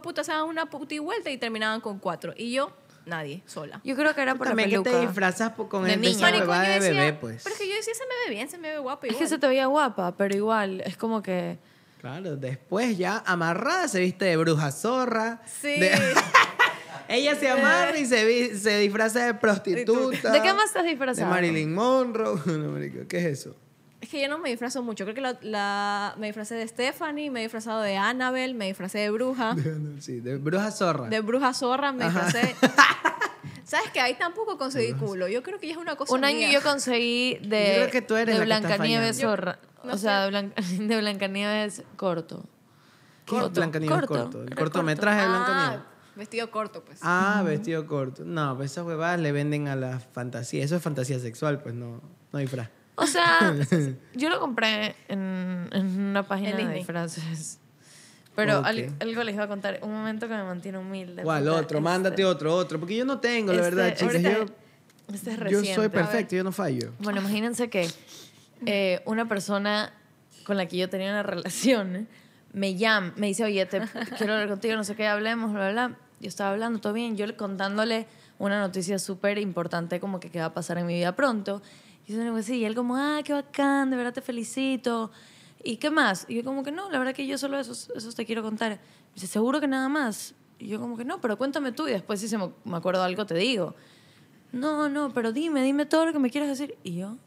[0.02, 2.34] puta, se daban una puta y vuelta y terminaban con cuatro.
[2.36, 2.72] Y yo,
[3.06, 3.82] nadie, sola.
[3.84, 4.92] Yo creo que era por la También que peluca.
[4.92, 6.20] te disfrazas con De el niña.
[6.22, 7.44] Maricón, de decía- bebé, pues.
[7.44, 9.28] Pero es que yo decía, se me ve bien, se me ve guapa Es que
[9.28, 11.60] se te veía guapa, pero igual, es como que...
[12.02, 15.42] Claro, después ya amarrada se viste de bruja zorra.
[15.46, 15.80] Sí.
[15.80, 15.92] de-
[17.08, 20.32] Ella se amarra y se, disfraza de prostituta.
[20.32, 21.30] ¿De qué más estás De disfrazada?
[21.30, 22.40] Marilyn Monroe.
[22.46, 23.56] No, marico, ¿Qué es eso?
[24.02, 25.04] Es que yo no me disfrazo mucho.
[25.06, 29.00] Creo que la, la- me disfracé de Stephanie, me he disfrazado de Annabelle, me disfracé
[29.00, 29.56] de bruja.
[30.00, 31.08] Sí, de bruja zorra.
[31.10, 32.26] De bruja zorra me Ajá.
[32.26, 32.56] disfracé.
[33.64, 35.28] ¿Sabes que Ahí tampoco conseguí culo.
[35.28, 36.52] Yo creo que ya es una cosa Un año mía.
[36.52, 39.58] yo conseguí de, Yo creo que tú eres de Blancanieves zorra.
[39.84, 40.04] no o sé.
[40.04, 42.44] sea, de, Blanca, de Blancanieves corto.
[43.26, 44.42] ¿Qué es Blancanieves corto?
[44.44, 45.80] El era cortometraje de Blancanieves.
[45.80, 47.00] Ah, vestido corto, pues.
[47.02, 48.24] Ah, vestido corto.
[48.26, 50.64] No, pues esas huevadas le venden a la fantasía.
[50.64, 52.02] Eso es fantasía sexual, pues no,
[52.32, 52.70] no disfraz.
[52.96, 53.54] O sea,
[54.16, 56.78] yo lo compré en, en una página En de Disney.
[56.80, 57.60] disfraces.
[58.36, 58.66] Pero Ok.
[58.66, 59.80] al- algo les iba a contar.
[59.82, 61.24] Un momento que me mantiene humilde.
[61.24, 61.62] ¿Cuál otro?
[61.62, 62.80] este- Mándate otro, otro.
[62.80, 64.22] Porque yo no tengo, la este- verdad, chicas.
[64.22, 64.46] Yo,
[65.14, 66.92] este es yo soy perfecto, yo no fallo.
[67.00, 67.88] Bueno, imagínense que
[68.66, 69.94] eh, una persona
[70.46, 72.08] con la que yo tenía una relación
[72.54, 73.82] me llama, me dice, oye, te,
[74.18, 75.98] quiero hablar contigo, no sé qué, hablemos, bla, bla, bla.
[76.20, 78.08] Yo estaba hablando, todo bien, yo le- contándole
[78.40, 81.62] una noticia súper importante como que, que va a pasar en mi vida pronto.
[82.08, 85.12] Y yo sí, y él como, ah, qué bacán, de verdad te felicito.
[85.64, 86.26] ¿Y qué más?
[86.30, 88.74] Y yo como que no, la verdad que yo solo eso, eso te quiero contar.
[88.74, 88.80] Me
[89.16, 90.36] dice, ¿seguro que nada más?
[90.60, 93.04] Y yo como que no, pero cuéntame tú y después si se me, me acuerdo
[93.04, 93.76] algo te digo.
[94.52, 96.78] No, no, pero dime, dime todo lo que me quieras decir.
[96.84, 97.18] Y yo,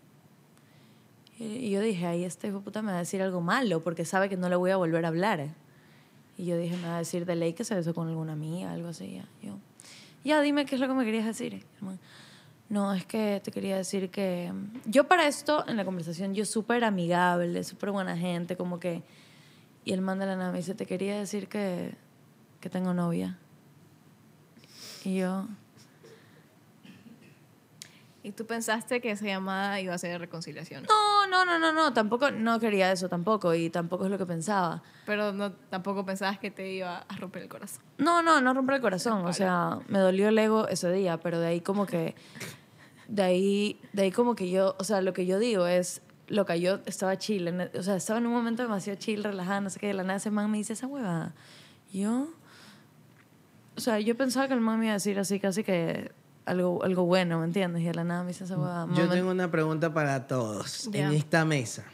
[1.38, 4.28] y yo dije, ahí este hijo puta me va a decir algo malo porque sabe
[4.28, 5.48] que no le voy a volver a hablar.
[6.38, 8.72] Y yo dije, me va a decir de ley que se besó con alguna amiga,
[8.72, 9.20] algo así.
[9.42, 9.58] Yo,
[10.24, 11.66] ya dime qué es lo que me querías decir.
[12.68, 14.52] No, es que te quería decir que...
[14.84, 19.02] Yo para esto, en la conversación, yo súper amigable, súper buena gente, como que...
[19.84, 21.96] Y el man de la nada me dice, te quería decir que,
[22.60, 23.36] que tengo novia.
[25.04, 25.48] Y yo...
[28.28, 30.84] Y tú pensaste que esa llamada iba a ser de reconciliación.
[30.86, 34.26] No, no, no, no, no, tampoco, no quería eso tampoco y tampoco es lo que
[34.26, 34.82] pensaba.
[35.06, 37.82] Pero no, tampoco pensabas que te iba a romper el corazón.
[37.96, 39.24] No, no, no romper el corazón.
[39.24, 42.14] O sea, me dolió el ego ese día, pero de ahí como que.
[43.06, 44.76] De ahí, de ahí como que yo.
[44.78, 46.02] O sea, lo que yo digo es.
[46.26, 47.48] Lo que yo estaba chill.
[47.48, 49.86] en- o sea, estaba en un momento demasiado chill, relajada, no sé qué.
[49.86, 51.32] De la nada ese man me dice esa huevada.
[51.90, 52.28] Yo.
[53.74, 56.12] O sea, yo pensaba que el man me iba a decir así, casi que.
[56.48, 57.82] Algo, algo bueno, ¿me entiendes?
[57.82, 58.86] Y de la nada me dice esa huevada.
[58.94, 61.08] Yo tengo una pregunta para todos Ya.
[61.08, 61.84] en esta mesa.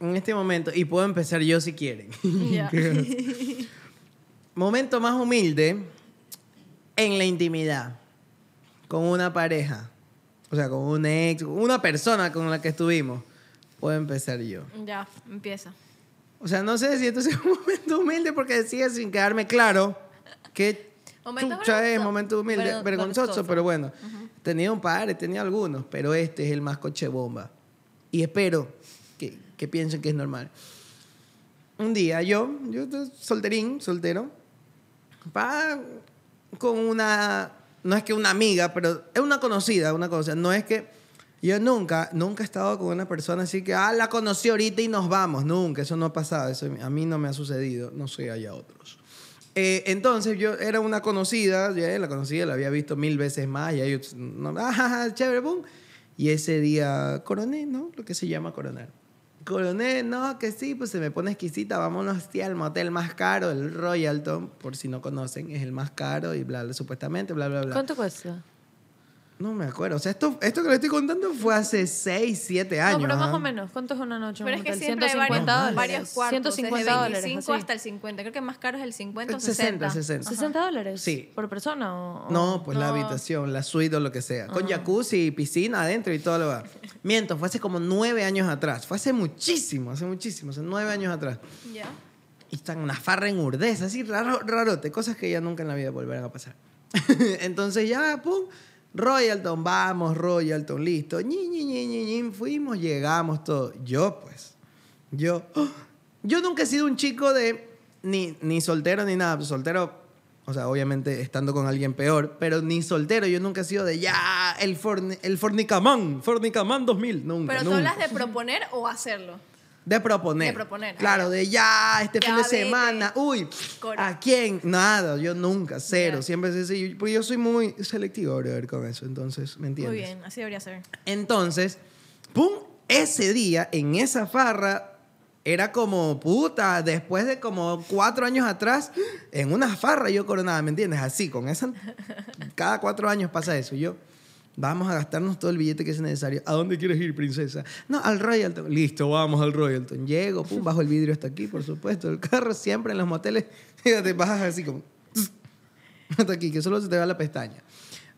[0.00, 2.10] En este momento, y puedo empezar yo si quieren.
[2.50, 2.70] Ya.
[4.54, 5.84] Momento más humilde
[6.96, 7.96] en la intimidad
[8.88, 9.90] con una pareja,
[10.50, 13.22] o sea, con un ex, una persona con la que estuvimos.
[13.78, 14.62] Puedo empezar yo.
[14.84, 15.72] ya, empieza.
[16.40, 19.96] O sea, no sé si esto es un momento humilde porque decía sin quedarme claro
[20.52, 20.89] que
[21.24, 22.02] Momento vergonzoso.
[22.04, 23.46] momento humilde, Vergon- vergonzoso, vergonzoso.
[23.46, 23.92] pero bueno.
[24.42, 27.50] Tenía un par, tenía algunos, pero este es el más coche bomba.
[28.10, 28.68] Y espero
[29.18, 30.50] que, que piensen que es normal.
[31.78, 32.86] Un día yo, yo
[33.18, 34.30] solterín, soltero,
[35.32, 35.78] pa,
[36.58, 37.52] con una,
[37.82, 40.34] no es que una amiga, pero es una conocida, una conocida.
[40.34, 40.88] No es que
[41.42, 44.88] yo nunca, nunca he estado con una persona así que, ah, la conocí ahorita y
[44.88, 45.44] nos vamos.
[45.44, 48.52] Nunca, eso no ha pasado, eso a mí no me ha sucedido, no sé, haya
[48.54, 48.98] otros.
[49.62, 53.74] Eh, entonces yo era una conocida, ya la conocía, la había visto mil veces más,
[53.74, 55.62] y yo, no, ah, chévere, pum.
[56.16, 57.90] Y ese día coroné, ¿no?
[57.94, 58.88] Lo que se llama coronar.
[59.44, 63.50] Coroné, no, que sí, pues se me pone exquisita, vámonos tía, al motel más caro,
[63.50, 67.60] el Royalton, por si no conocen, es el más caro y bla, supuestamente, bla, bla,
[67.60, 67.74] bla.
[67.74, 68.42] ¿Cuánto cuesta?
[69.40, 72.78] No me acuerdo, o sea, esto, esto que le estoy contando fue hace 6, 7
[72.78, 73.00] años.
[73.00, 73.36] no, pero más ¿ah?
[73.36, 73.70] o menos.
[73.72, 74.44] ¿Cuánto es una noche?
[74.44, 75.76] Pero es que siempre hay 150 varios, dólares.
[75.76, 76.54] varios cuartos.
[76.54, 77.24] 150 desde dólares.
[77.24, 77.60] 25 así.
[77.60, 78.22] hasta el 50.
[78.22, 80.28] Creo que más caro es el 50 o 60, 60.
[80.28, 80.58] 60.
[80.60, 81.00] ¿60 dólares?
[81.00, 81.32] Sí.
[81.34, 82.30] ¿Por persona o...?
[82.30, 82.92] No, pues la No.
[82.92, 84.44] habitación, la suite o lo que sea.
[84.50, 84.52] Ah.
[84.52, 86.62] Con jacuzzi, piscina adentro y todo lo va.
[87.02, 88.86] Miento, fue hace como nueve años atrás.
[88.86, 91.38] Fue hace muchísimo, hace muchísimo, hace nueve años atrás.
[91.72, 91.86] Ya.
[92.50, 95.76] Y están una farra en urdesa, así raro, rarote, cosas que ya nunca en la
[95.76, 96.54] vida volverán a pasar.
[97.40, 98.44] Entonces ya, pum,
[98.94, 101.20] Royalton, vamos, Royalton, listo.
[101.20, 103.72] Ñi, Ñi, Ñi, fuimos, llegamos, todo.
[103.84, 104.54] Yo, pues,
[105.10, 105.68] yo, ¡oh!
[106.22, 107.68] yo nunca he sido un chico de
[108.02, 109.40] ni, ni soltero ni nada.
[109.44, 109.92] Soltero,
[110.44, 113.98] o sea, obviamente estando con alguien peor, pero ni soltero, yo nunca he sido de
[113.98, 117.52] ya, el, forni, el fornicamán, fornicamán 2000, nunca.
[117.52, 117.90] Pero tú nunca.
[117.90, 119.38] hablas de proponer o hacerlo.
[119.90, 120.48] De proponer.
[120.48, 122.64] De proponer, Claro, de ya, este Ya, fin de vete.
[122.64, 123.12] semana.
[123.16, 123.48] Uy,
[123.80, 124.00] Coro.
[124.00, 124.60] ¿a quién?
[124.62, 126.18] Nada, yo nunca, cero.
[126.18, 126.22] Ya.
[126.22, 126.94] Siempre es así.
[126.94, 129.04] Porque yo soy muy selectivo, brother, con eso.
[129.04, 129.98] Entonces, ¿me entiendes?
[129.98, 130.82] Muy bien, así debería ser.
[131.06, 131.78] Entonces,
[132.32, 132.50] pum,
[132.86, 134.96] ese día, en esa farra,
[135.44, 138.92] era como, puta, después de como cuatro años atrás,
[139.32, 141.00] en una farra yo coronaba, ¿me entiendes?
[141.00, 141.72] Así, con esa...
[142.54, 143.74] Cada cuatro años pasa eso.
[143.74, 143.96] Yo,
[144.60, 146.42] vamos a gastarnos todo el billete que es necesario.
[146.46, 147.64] ¿A dónde quieres ir, princesa?
[147.88, 148.72] No, al Royalton.
[148.72, 150.06] Listo, vamos al Royalton.
[150.06, 152.08] Llego, pum, bajo el vidrio hasta aquí, por supuesto.
[152.10, 153.46] El carro siempre en los moteles,
[153.82, 154.82] te bajas así como...
[156.18, 157.62] Hasta aquí, que solo se te va la pestaña.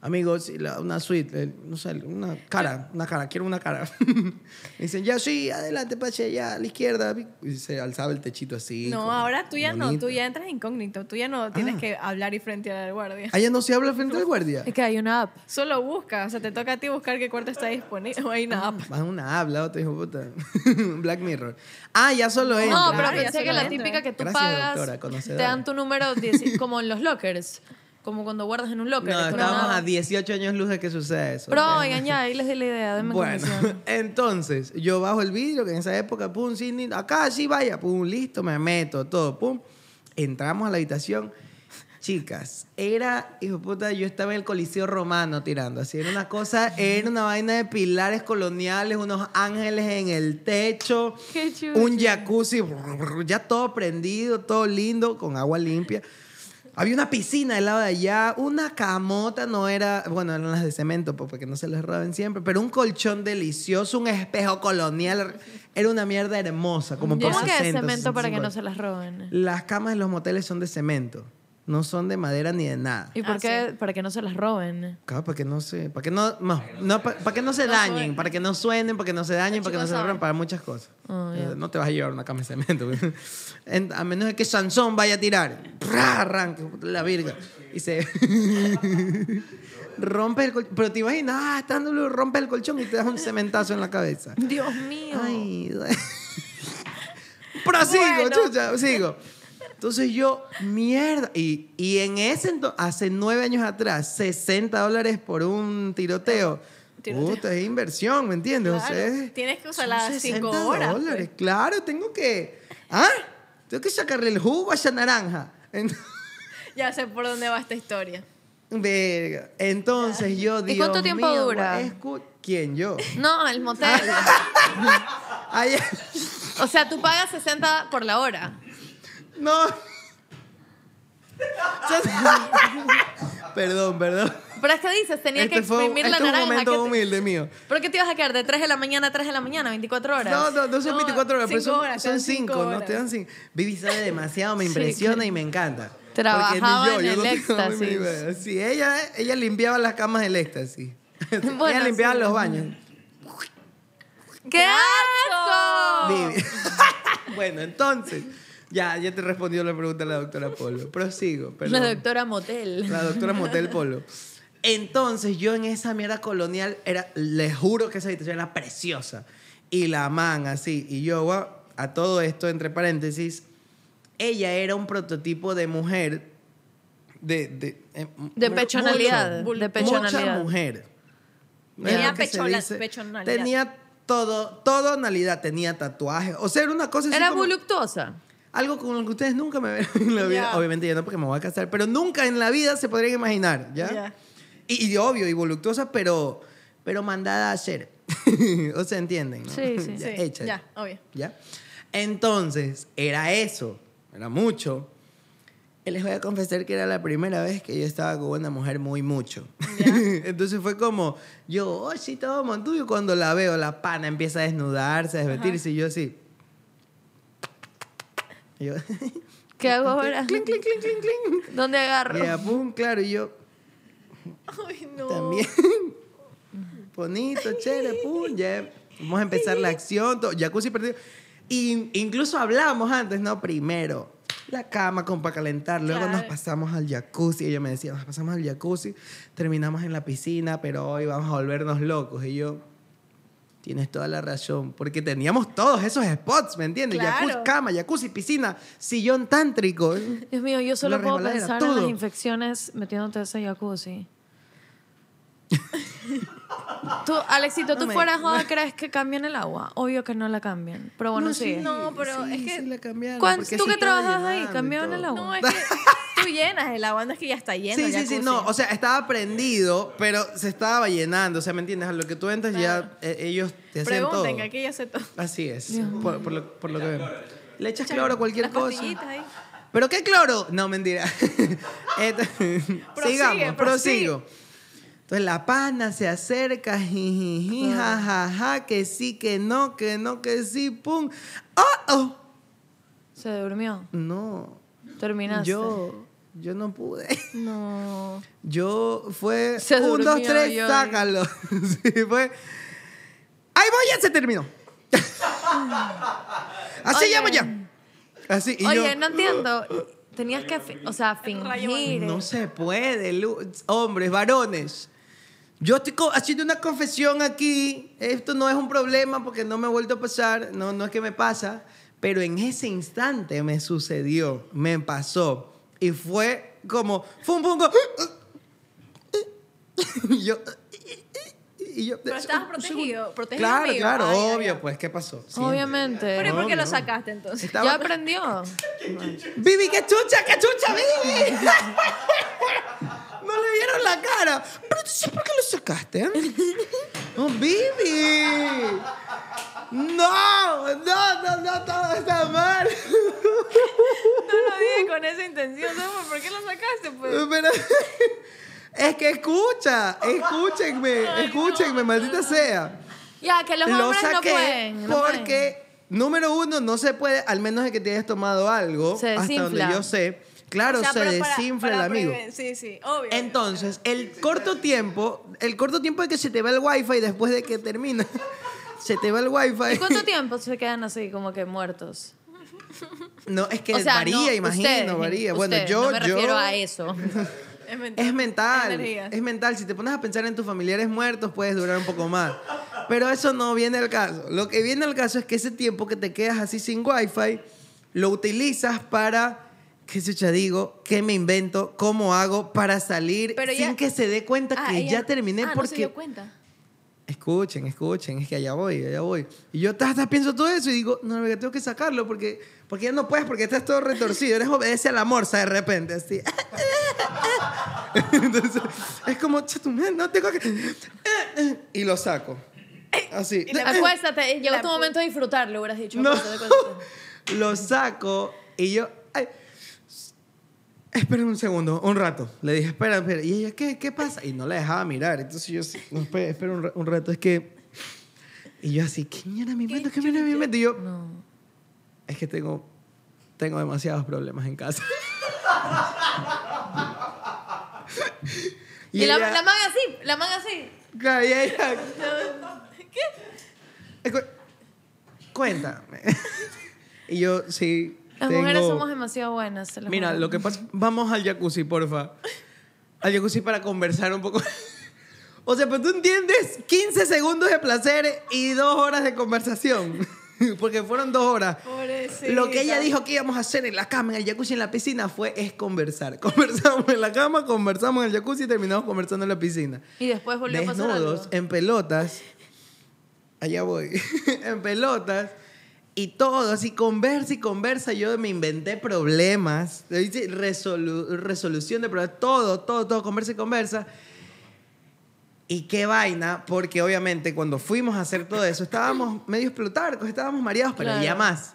[0.05, 3.88] Amigos, la- una suite, no sé, una cara, una cara, quiero una cara.
[4.05, 4.32] Me
[4.80, 7.14] dicen, ya sí, adelante, pache, ya, a la izquierda.
[7.40, 8.88] Y se alzaba el techito así.
[8.90, 10.07] No, como ahora tú ya no, bonito.
[10.07, 11.78] tú ya entras incógnito, tú ya no tienes Ah.
[11.78, 13.28] que hablar y frente al guardia.
[13.32, 14.64] Allá no se habla frente al guardia.
[14.66, 15.36] Es que hay una app.
[15.46, 18.20] Solo busca, o sea, te toca a ti buscar qué cuarto está disponible.
[18.24, 18.88] O hay una app.
[18.88, 20.26] Vas a una habla, otra hijo puta.
[20.98, 21.55] Black Mirror.
[21.94, 22.76] Ah, ya solo entra.
[22.76, 23.78] No, pero ya pensé solo que la entra.
[23.78, 27.62] típica que tú Gracias, pagas doctora, te dan tu número 10 como en los lockers,
[28.03, 29.12] como cuando guardas en un locker.
[29.12, 31.50] No, estábamos a 18 años luz de que suceda eso.
[31.50, 31.80] Pero ¿ok?
[31.80, 33.46] oigan, ya, ahí les di la idea, denme Bueno,
[33.86, 38.05] entonces, yo bajo el vidrio, que en esa época, pum, sí, acá sí vaya, pum,
[38.05, 39.61] listo, me meto, todo, pum.
[40.16, 41.32] Entramos a la habitación.
[42.00, 46.74] Chicas, era, hijo puta, yo estaba en el Coliseo Romano tirando, así, era una cosa,
[46.76, 52.61] era una vaina de pilares coloniales, unos ángeles en el techo, Qué un jacuzzi,
[53.24, 56.03] ya todo prendido, todo lindo, con agua limpia.
[56.75, 60.73] Había una piscina del lado de allá, una camota, no era, bueno, eran las de
[60.73, 65.35] cemento, pues, porque no se les roben siempre, pero un colchón delicioso, un espejo colonial,
[65.75, 68.43] era una mierda hermosa, como por ¿Cómo que de 60, cemento para que 65.
[68.43, 69.29] no se las roben?
[69.31, 71.27] Las camas de los moteles son de cemento,
[71.64, 73.10] no son de madera ni de nada.
[73.14, 73.74] ¿Y por Ah, qué?
[73.78, 74.98] Para que no se las roben.
[75.04, 77.66] Claro, para que no se, para que no, no, no, pa- para, que no se
[77.68, 80.18] dañen, para que no suenen, para que no se dañen, para que no se rompan,
[80.18, 80.90] para muchas cosas.
[81.08, 82.90] Ah, Eh, no te vas a llevar una cama de cemento.
[83.66, 85.62] En- a menos de que Sansón vaya a tirar.
[85.78, 86.22] ¡Pra!
[86.22, 87.34] Arranque la virga.
[87.72, 88.06] Y se
[89.98, 90.72] rompe el colchón.
[90.74, 93.80] Pero te imaginas, ah, está dándole, rompe el colchón y te das un cementazo en
[93.80, 94.34] la cabeza.
[94.36, 95.18] Dios mío.
[95.22, 95.70] Ay,
[97.64, 98.30] prosigo, Bueno.
[98.30, 99.16] chucha, sigo.
[99.83, 101.33] Entonces yo, mierda.
[101.35, 106.61] Y, y en ese entonces, hace nueve años atrás, 60 dólares por un tiroteo.
[107.03, 107.26] Tiroteo.
[107.28, 108.74] Puta, es inversión, ¿me entiendes?
[108.74, 111.05] Claro, O sea, es- tienes que usar las 60 cinco horas, pues.
[111.05, 111.30] dólares.
[111.37, 112.62] Claro, tengo que.
[112.91, 113.09] ¿Ah?
[113.66, 115.51] Tengo que sacarle el jugo a esa naranja.
[116.76, 118.24] Ya sé por dónde va esta historia.
[118.70, 119.51] Verga.
[119.59, 120.85] Entonces yo ¿Y digo.
[120.85, 121.83] cuánto tiempo dura?
[122.41, 122.76] ¿Quién?
[122.76, 122.97] Yo.
[123.18, 124.01] No, el motel.
[126.61, 128.59] O sea, tú pagas 60 por la hora.
[129.43, 129.53] No.
[133.55, 134.32] perdón, perdón.
[134.61, 136.47] Pero es que dices, tenía que Este fue, exprimir la este es un naranja.
[136.47, 137.49] momento ¿qué te- humilde mío.
[137.68, 138.32] ¿Pero qué te ibas a quedar?
[138.32, 139.74] ¿De 3 de la mañana a 3 de la mañana?
[139.74, 140.30] ¿24 horas?
[140.32, 142.70] No, no, no son No, 24 horas, pero son, horas, te son dan cinco 5,
[142.70, 142.80] ¿no?
[142.82, 143.28] Te dan 5.
[143.55, 145.90] Vivi sabe demasiado, me impresiona y me encanta.
[146.14, 148.38] Trabajaba ni en el no tengo éxtasis.
[148.45, 150.90] Sí, ella, ella limpiaba las camas del éxtasis.
[151.30, 152.20] Bueno, ella limpiaba sí.
[152.20, 152.76] los baños.
[154.51, 156.09] ¡Qué asco!
[156.09, 156.45] Vivi.
[157.34, 158.22] bueno, entonces,
[158.73, 160.91] ya, ya te respondió la pregunta la doctora Polo.
[160.91, 161.81] Prosigo, perdón.
[161.83, 162.89] La doctora Motel.
[162.89, 164.03] La doctora Motel Polo.
[164.62, 169.27] Entonces, yo en esa mierda colonial, era, les juro que esa habitación era preciosa.
[169.70, 170.87] Y la man así.
[170.89, 173.45] Y yo, guau, a todo esto, entre paréntesis,
[174.18, 176.31] ella era un prototipo de mujer.
[177.20, 178.07] De, de, eh,
[178.37, 180.20] De pechonalidad, mucho, de pechonalidad.
[180.20, 180.85] Mucha mujer.
[181.83, 183.25] Tenía pechonalidad.
[183.25, 186.37] Tenía todo, todo nalidad, tenía tatuajes.
[186.39, 188.14] O sea, era una cosa así Era como- voluptuosa.
[188.53, 190.57] Algo con lo que ustedes nunca me ven en la vida.
[190.57, 193.14] Obviamente ya no porque me voy a casar, pero nunca en la vida se podrían
[193.14, 194.14] imaginar, ¿ya?
[194.68, 196.40] Y, y obvio, y voluptuosa, pero,
[196.84, 197.90] pero mandada a hacer.
[198.76, 199.50] o sea, entienden, ¿no?
[199.50, 199.94] Sí, sí.
[199.98, 200.44] Ya, Sí, hecha.
[200.44, 200.98] ya, obvio.
[201.14, 201.36] ¿Ya?
[201.92, 203.78] Entonces, era eso,
[204.14, 204.88] era mucho.
[205.84, 208.50] Y les voy a confesar que era la primera vez que yo estaba con una
[208.50, 209.48] mujer muy mucho.
[209.84, 211.16] Entonces fue como,
[211.48, 212.86] yo, oh, sí, todo montuyo.
[212.86, 216.16] Cuando la veo, la pana empieza a desnudarse, a desvestirse, y yo así.
[218.62, 218.74] Y yo,
[219.58, 220.24] ¿Qué hago ahora?
[220.26, 221.44] clink, clink, clink, clink, clink.
[221.54, 222.18] ¿Dónde agarro?
[222.18, 223.32] Y ella, pum, claro, y yo
[224.46, 225.08] Ay, no.
[225.08, 225.46] también.
[226.94, 230.94] Bonito, chévere, pum, ya vamos a empezar la acción, todo, jacuzzi perdido.
[231.48, 233.40] Y incluso hablamos antes, ¿no?
[233.40, 234.12] Primero,
[234.48, 237.46] la cama como para calentar, luego nos pasamos al jacuzzi.
[237.46, 238.94] Ella me decía, nos pasamos al jacuzzi,
[239.34, 242.24] terminamos en la piscina, pero hoy vamos a volvernos locos.
[242.24, 242.58] Y yo,
[243.62, 246.98] tienes toda la razón, porque teníamos todos esos spots, ¿me entiendes?
[246.98, 247.16] Claro.
[247.28, 249.94] Jacuzzi, cama, jacuzzi, piscina, sillón tántrico.
[249.94, 254.06] Dios mío, yo solo puedo pensar en las infecciones metiéndote a ese jacuzzi.
[257.06, 259.70] tú, Alexito, ¿tú No me- fuera joda crees que cambian el agua?
[259.74, 260.92] Obvio que no la cambian.
[260.98, 261.56] Pero bueno, sí.
[261.60, 264.92] no, pero Sí, es que- sí la cambiaron, ¿Cuán- porque tú que trabajas ahí, cambiaban
[264.92, 265.20] el agua?
[265.20, 265.50] No, es que
[266.23, 267.77] tú llenas el agua, no es que ya está lleno.
[267.77, 268.45] Sí, sí, sí, no.
[268.47, 271.39] O sea, estaba prendido, pero se estaba llenando.
[271.39, 271.89] O sea, ¿me entiendes?
[271.89, 274.11] A lo que tú entras ya eh, ellos te hacen todo.
[274.11, 275.03] Pregunten, que aquí ya sé todo.
[275.16, 277.11] Así es, por, por lo, por lo que veo.
[277.59, 278.81] Le echas cloro a cualquier Las cosa.
[278.81, 278.97] ahí.
[279.73, 280.47] ¿Pero qué cloro?
[280.51, 281.07] No, mentira.
[281.97, 282.29] Sigamos,
[282.95, 283.53] prosigue.
[283.57, 284.23] prosigo.
[285.03, 290.70] Entonces la pana se acerca, jijiji, jajaja, que sí, que no, que no, que sí,
[290.70, 291.11] pum.
[291.57, 292.16] ¡Oh, oh!
[293.14, 293.87] Se durmió.
[293.93, 294.59] No.
[294.99, 295.51] Terminaste.
[295.51, 297.07] Yo Yo no pude.
[297.35, 298.22] No.
[298.43, 301.24] Yo fue Se un, dos, durmió, tres, yo- sácalo.
[301.51, 302.30] sí, fue.
[303.55, 304.47] Ahí voy, ya se terminó.
[306.85, 307.14] Así Oye.
[307.14, 307.68] llamo ya.
[308.28, 309.66] Así, y Oye, yo, no entiendo.
[310.14, 312.03] Tenías que, o sea, fingir.
[312.03, 313.18] no se puede,
[313.66, 314.89] hombres, varones.
[315.61, 317.95] Yo estoy haciendo una confesión aquí.
[317.99, 320.51] Esto no es un problema porque no me ha vuelto a pasar.
[320.53, 321.64] No, no es que me pasa.
[322.01, 325.51] Pero en ese instante me sucedió, me pasó.
[325.83, 327.68] Y fue como, fue un poco.
[330.09, 330.39] Y yo.
[331.75, 332.75] Y yo Pero estabas un segundo.
[332.75, 333.79] protegido, protegido Claro, amigo.
[333.81, 334.59] claro, Ay, obvio, ay.
[334.61, 335.25] pues, ¿qué pasó?
[335.29, 335.45] Siempre.
[335.55, 336.01] Obviamente.
[336.16, 336.57] Pero ¿y por qué Obvio.
[336.57, 337.45] lo sacaste entonces?
[337.45, 338.43] Estaba- Ya aprendió.
[339.37, 341.37] Vivi, qué chucha, qué chucha, Vivi.
[343.23, 344.43] No le vieron la cara.
[344.68, 346.11] Pero entonces, ¿por qué lo sacaste?
[347.16, 348.25] Oh, Vivi.
[349.70, 352.66] No, no, no, no, todo está mal.
[352.68, 356.07] No lo dije con esa intención, ¿sabes?
[356.09, 357.14] ¿Por qué lo sacaste, pues?
[357.31, 357.49] Pero,
[358.77, 362.81] es que escucha, escúchenme, escúchenme, maldita sea.
[363.20, 364.87] Ya, que los lo hombres no pueden.
[364.89, 368.99] no porque, número uno, no se puede, al menos de que te hayas tomado algo,
[368.99, 369.73] Se hasta donde desinfla.
[369.73, 370.18] yo sé.
[370.49, 372.12] Claro, O sea, se pero para- desinfla para el amigo.
[372.12, 373.11] preven- Sí, sí, obvio.
[373.12, 377.33] Entonces, el corto tiempo, el corto tiempo de que se te va el wifi después
[377.33, 378.05] de que termina,
[378.83, 379.75] se te va el wifi.
[379.75, 382.12] ¿Y cuánto tiempo se quedan así como que muertos?
[383.27, 385.33] No, es que o sea, varía, no, imagino, ustedes, varía.
[385.35, 386.97] bueno, ustedes, yo, no me yo refiero a eso.
[387.73, 388.07] es mental.
[388.07, 389.07] es mental, Energía.
[389.11, 389.57] es mental.
[389.57, 392.33] Si te pones a pensar en tus familiares muertos, puedes durar un poco más.
[392.89, 394.25] Pero eso no viene al caso.
[394.31, 397.41] Lo que viene al caso es que ese tiempo que te quedas así sin wifi,
[397.95, 399.39] lo utilizas para,
[399.87, 404.25] qué yo digo, qué me invento, cómo hago para salir Pero sin que se dé
[404.25, 405.68] cuenta Ah, que ella- ya terminé ah, no porque...
[405.68, 406.33] se dio cuenta.
[407.07, 409.26] Escuchen, escuchen, es que allá voy, allá voy.
[409.53, 412.40] Y yo ta, ta, pienso todo eso y digo, no, verga, tengo que sacarlo porque,
[412.68, 414.36] porque ya no puedes, porque estás todo retorcido.
[414.36, 416.20] Eres obedece a la morsa de repente, así.
[418.12, 418.62] Entonces,
[419.07, 420.74] es como, "Cha, tu madre, no tengo que.
[421.72, 422.38] Y lo saco.
[423.11, 423.46] Así.
[423.64, 426.00] Acuéstate, llegó tu momento de disfrutarlo, hubieras dicho.
[426.00, 426.12] No.
[427.36, 428.88] Lo saco y yo.
[430.93, 432.30] Espera un segundo, un rato.
[432.43, 433.22] Le dije, espera, espera.
[433.22, 434.24] Y ella, ¿qué, qué pasa?
[434.24, 435.20] Y no la dejaba mirar.
[435.20, 437.11] Entonces yo, espera, espera un, ra- un rato.
[437.12, 437.57] Es que.
[438.61, 439.90] Y yo así, ¿qué mierda me invento?
[439.90, 440.57] ¿Qué mierda me invento?
[440.57, 441.24] Y yo, No.
[442.07, 442.64] es que tengo,
[443.36, 444.82] tengo demasiados problemas en casa.
[448.95, 450.70] Y, la, ella- la manga así, la manga así.
[450.99, 451.74] Claro, y ella,
[454.03, 454.12] ¿Qué?
[455.32, 456.03] Cuéntame.
[457.09, 457.99] y yo, sí.
[458.23, 459.68] Las tengo- mujeres somos demasiado buenas.
[459.68, 460.61] se Mira, lo que pasa.
[460.73, 462.12] Vamos al jacuzzi, porfa.
[463.01, 464.41] Al jacuzzi para conversar un poco.
[465.45, 470.07] O sea, pero tú entiendes 15 segundos de placer y dos horas de conversación.
[470.61, 471.57] Porque fueron dos horas.
[471.64, 472.29] Pobrecita.
[472.33, 474.61] Lo que ella dijo que íbamos a hacer en la cama, en el jacuzzi, en
[474.61, 476.20] la piscina, fue es conversar.
[476.20, 479.83] Conversamos en la cama, conversamos en el jacuzzi y terminamos conversando en la piscina.
[479.99, 481.11] Y después volvió a pasar algo.
[481.11, 482.20] Desnudos, en pelotas.
[483.41, 484.01] Allá voy.
[484.45, 485.31] en pelotas.
[485.95, 487.93] Y todo, así conversa y conversa.
[487.93, 489.84] Yo me inventé problemas.
[489.90, 492.18] Resolu- resolución de problemas.
[492.18, 493.86] Todo, todo, todo, conversa y conversa.
[495.49, 500.40] Y qué vaina, porque obviamente cuando fuimos a hacer todo eso, estábamos medio explotarcos, estábamos
[500.43, 500.99] mareados, pero Claro.
[500.99, 501.55] había más.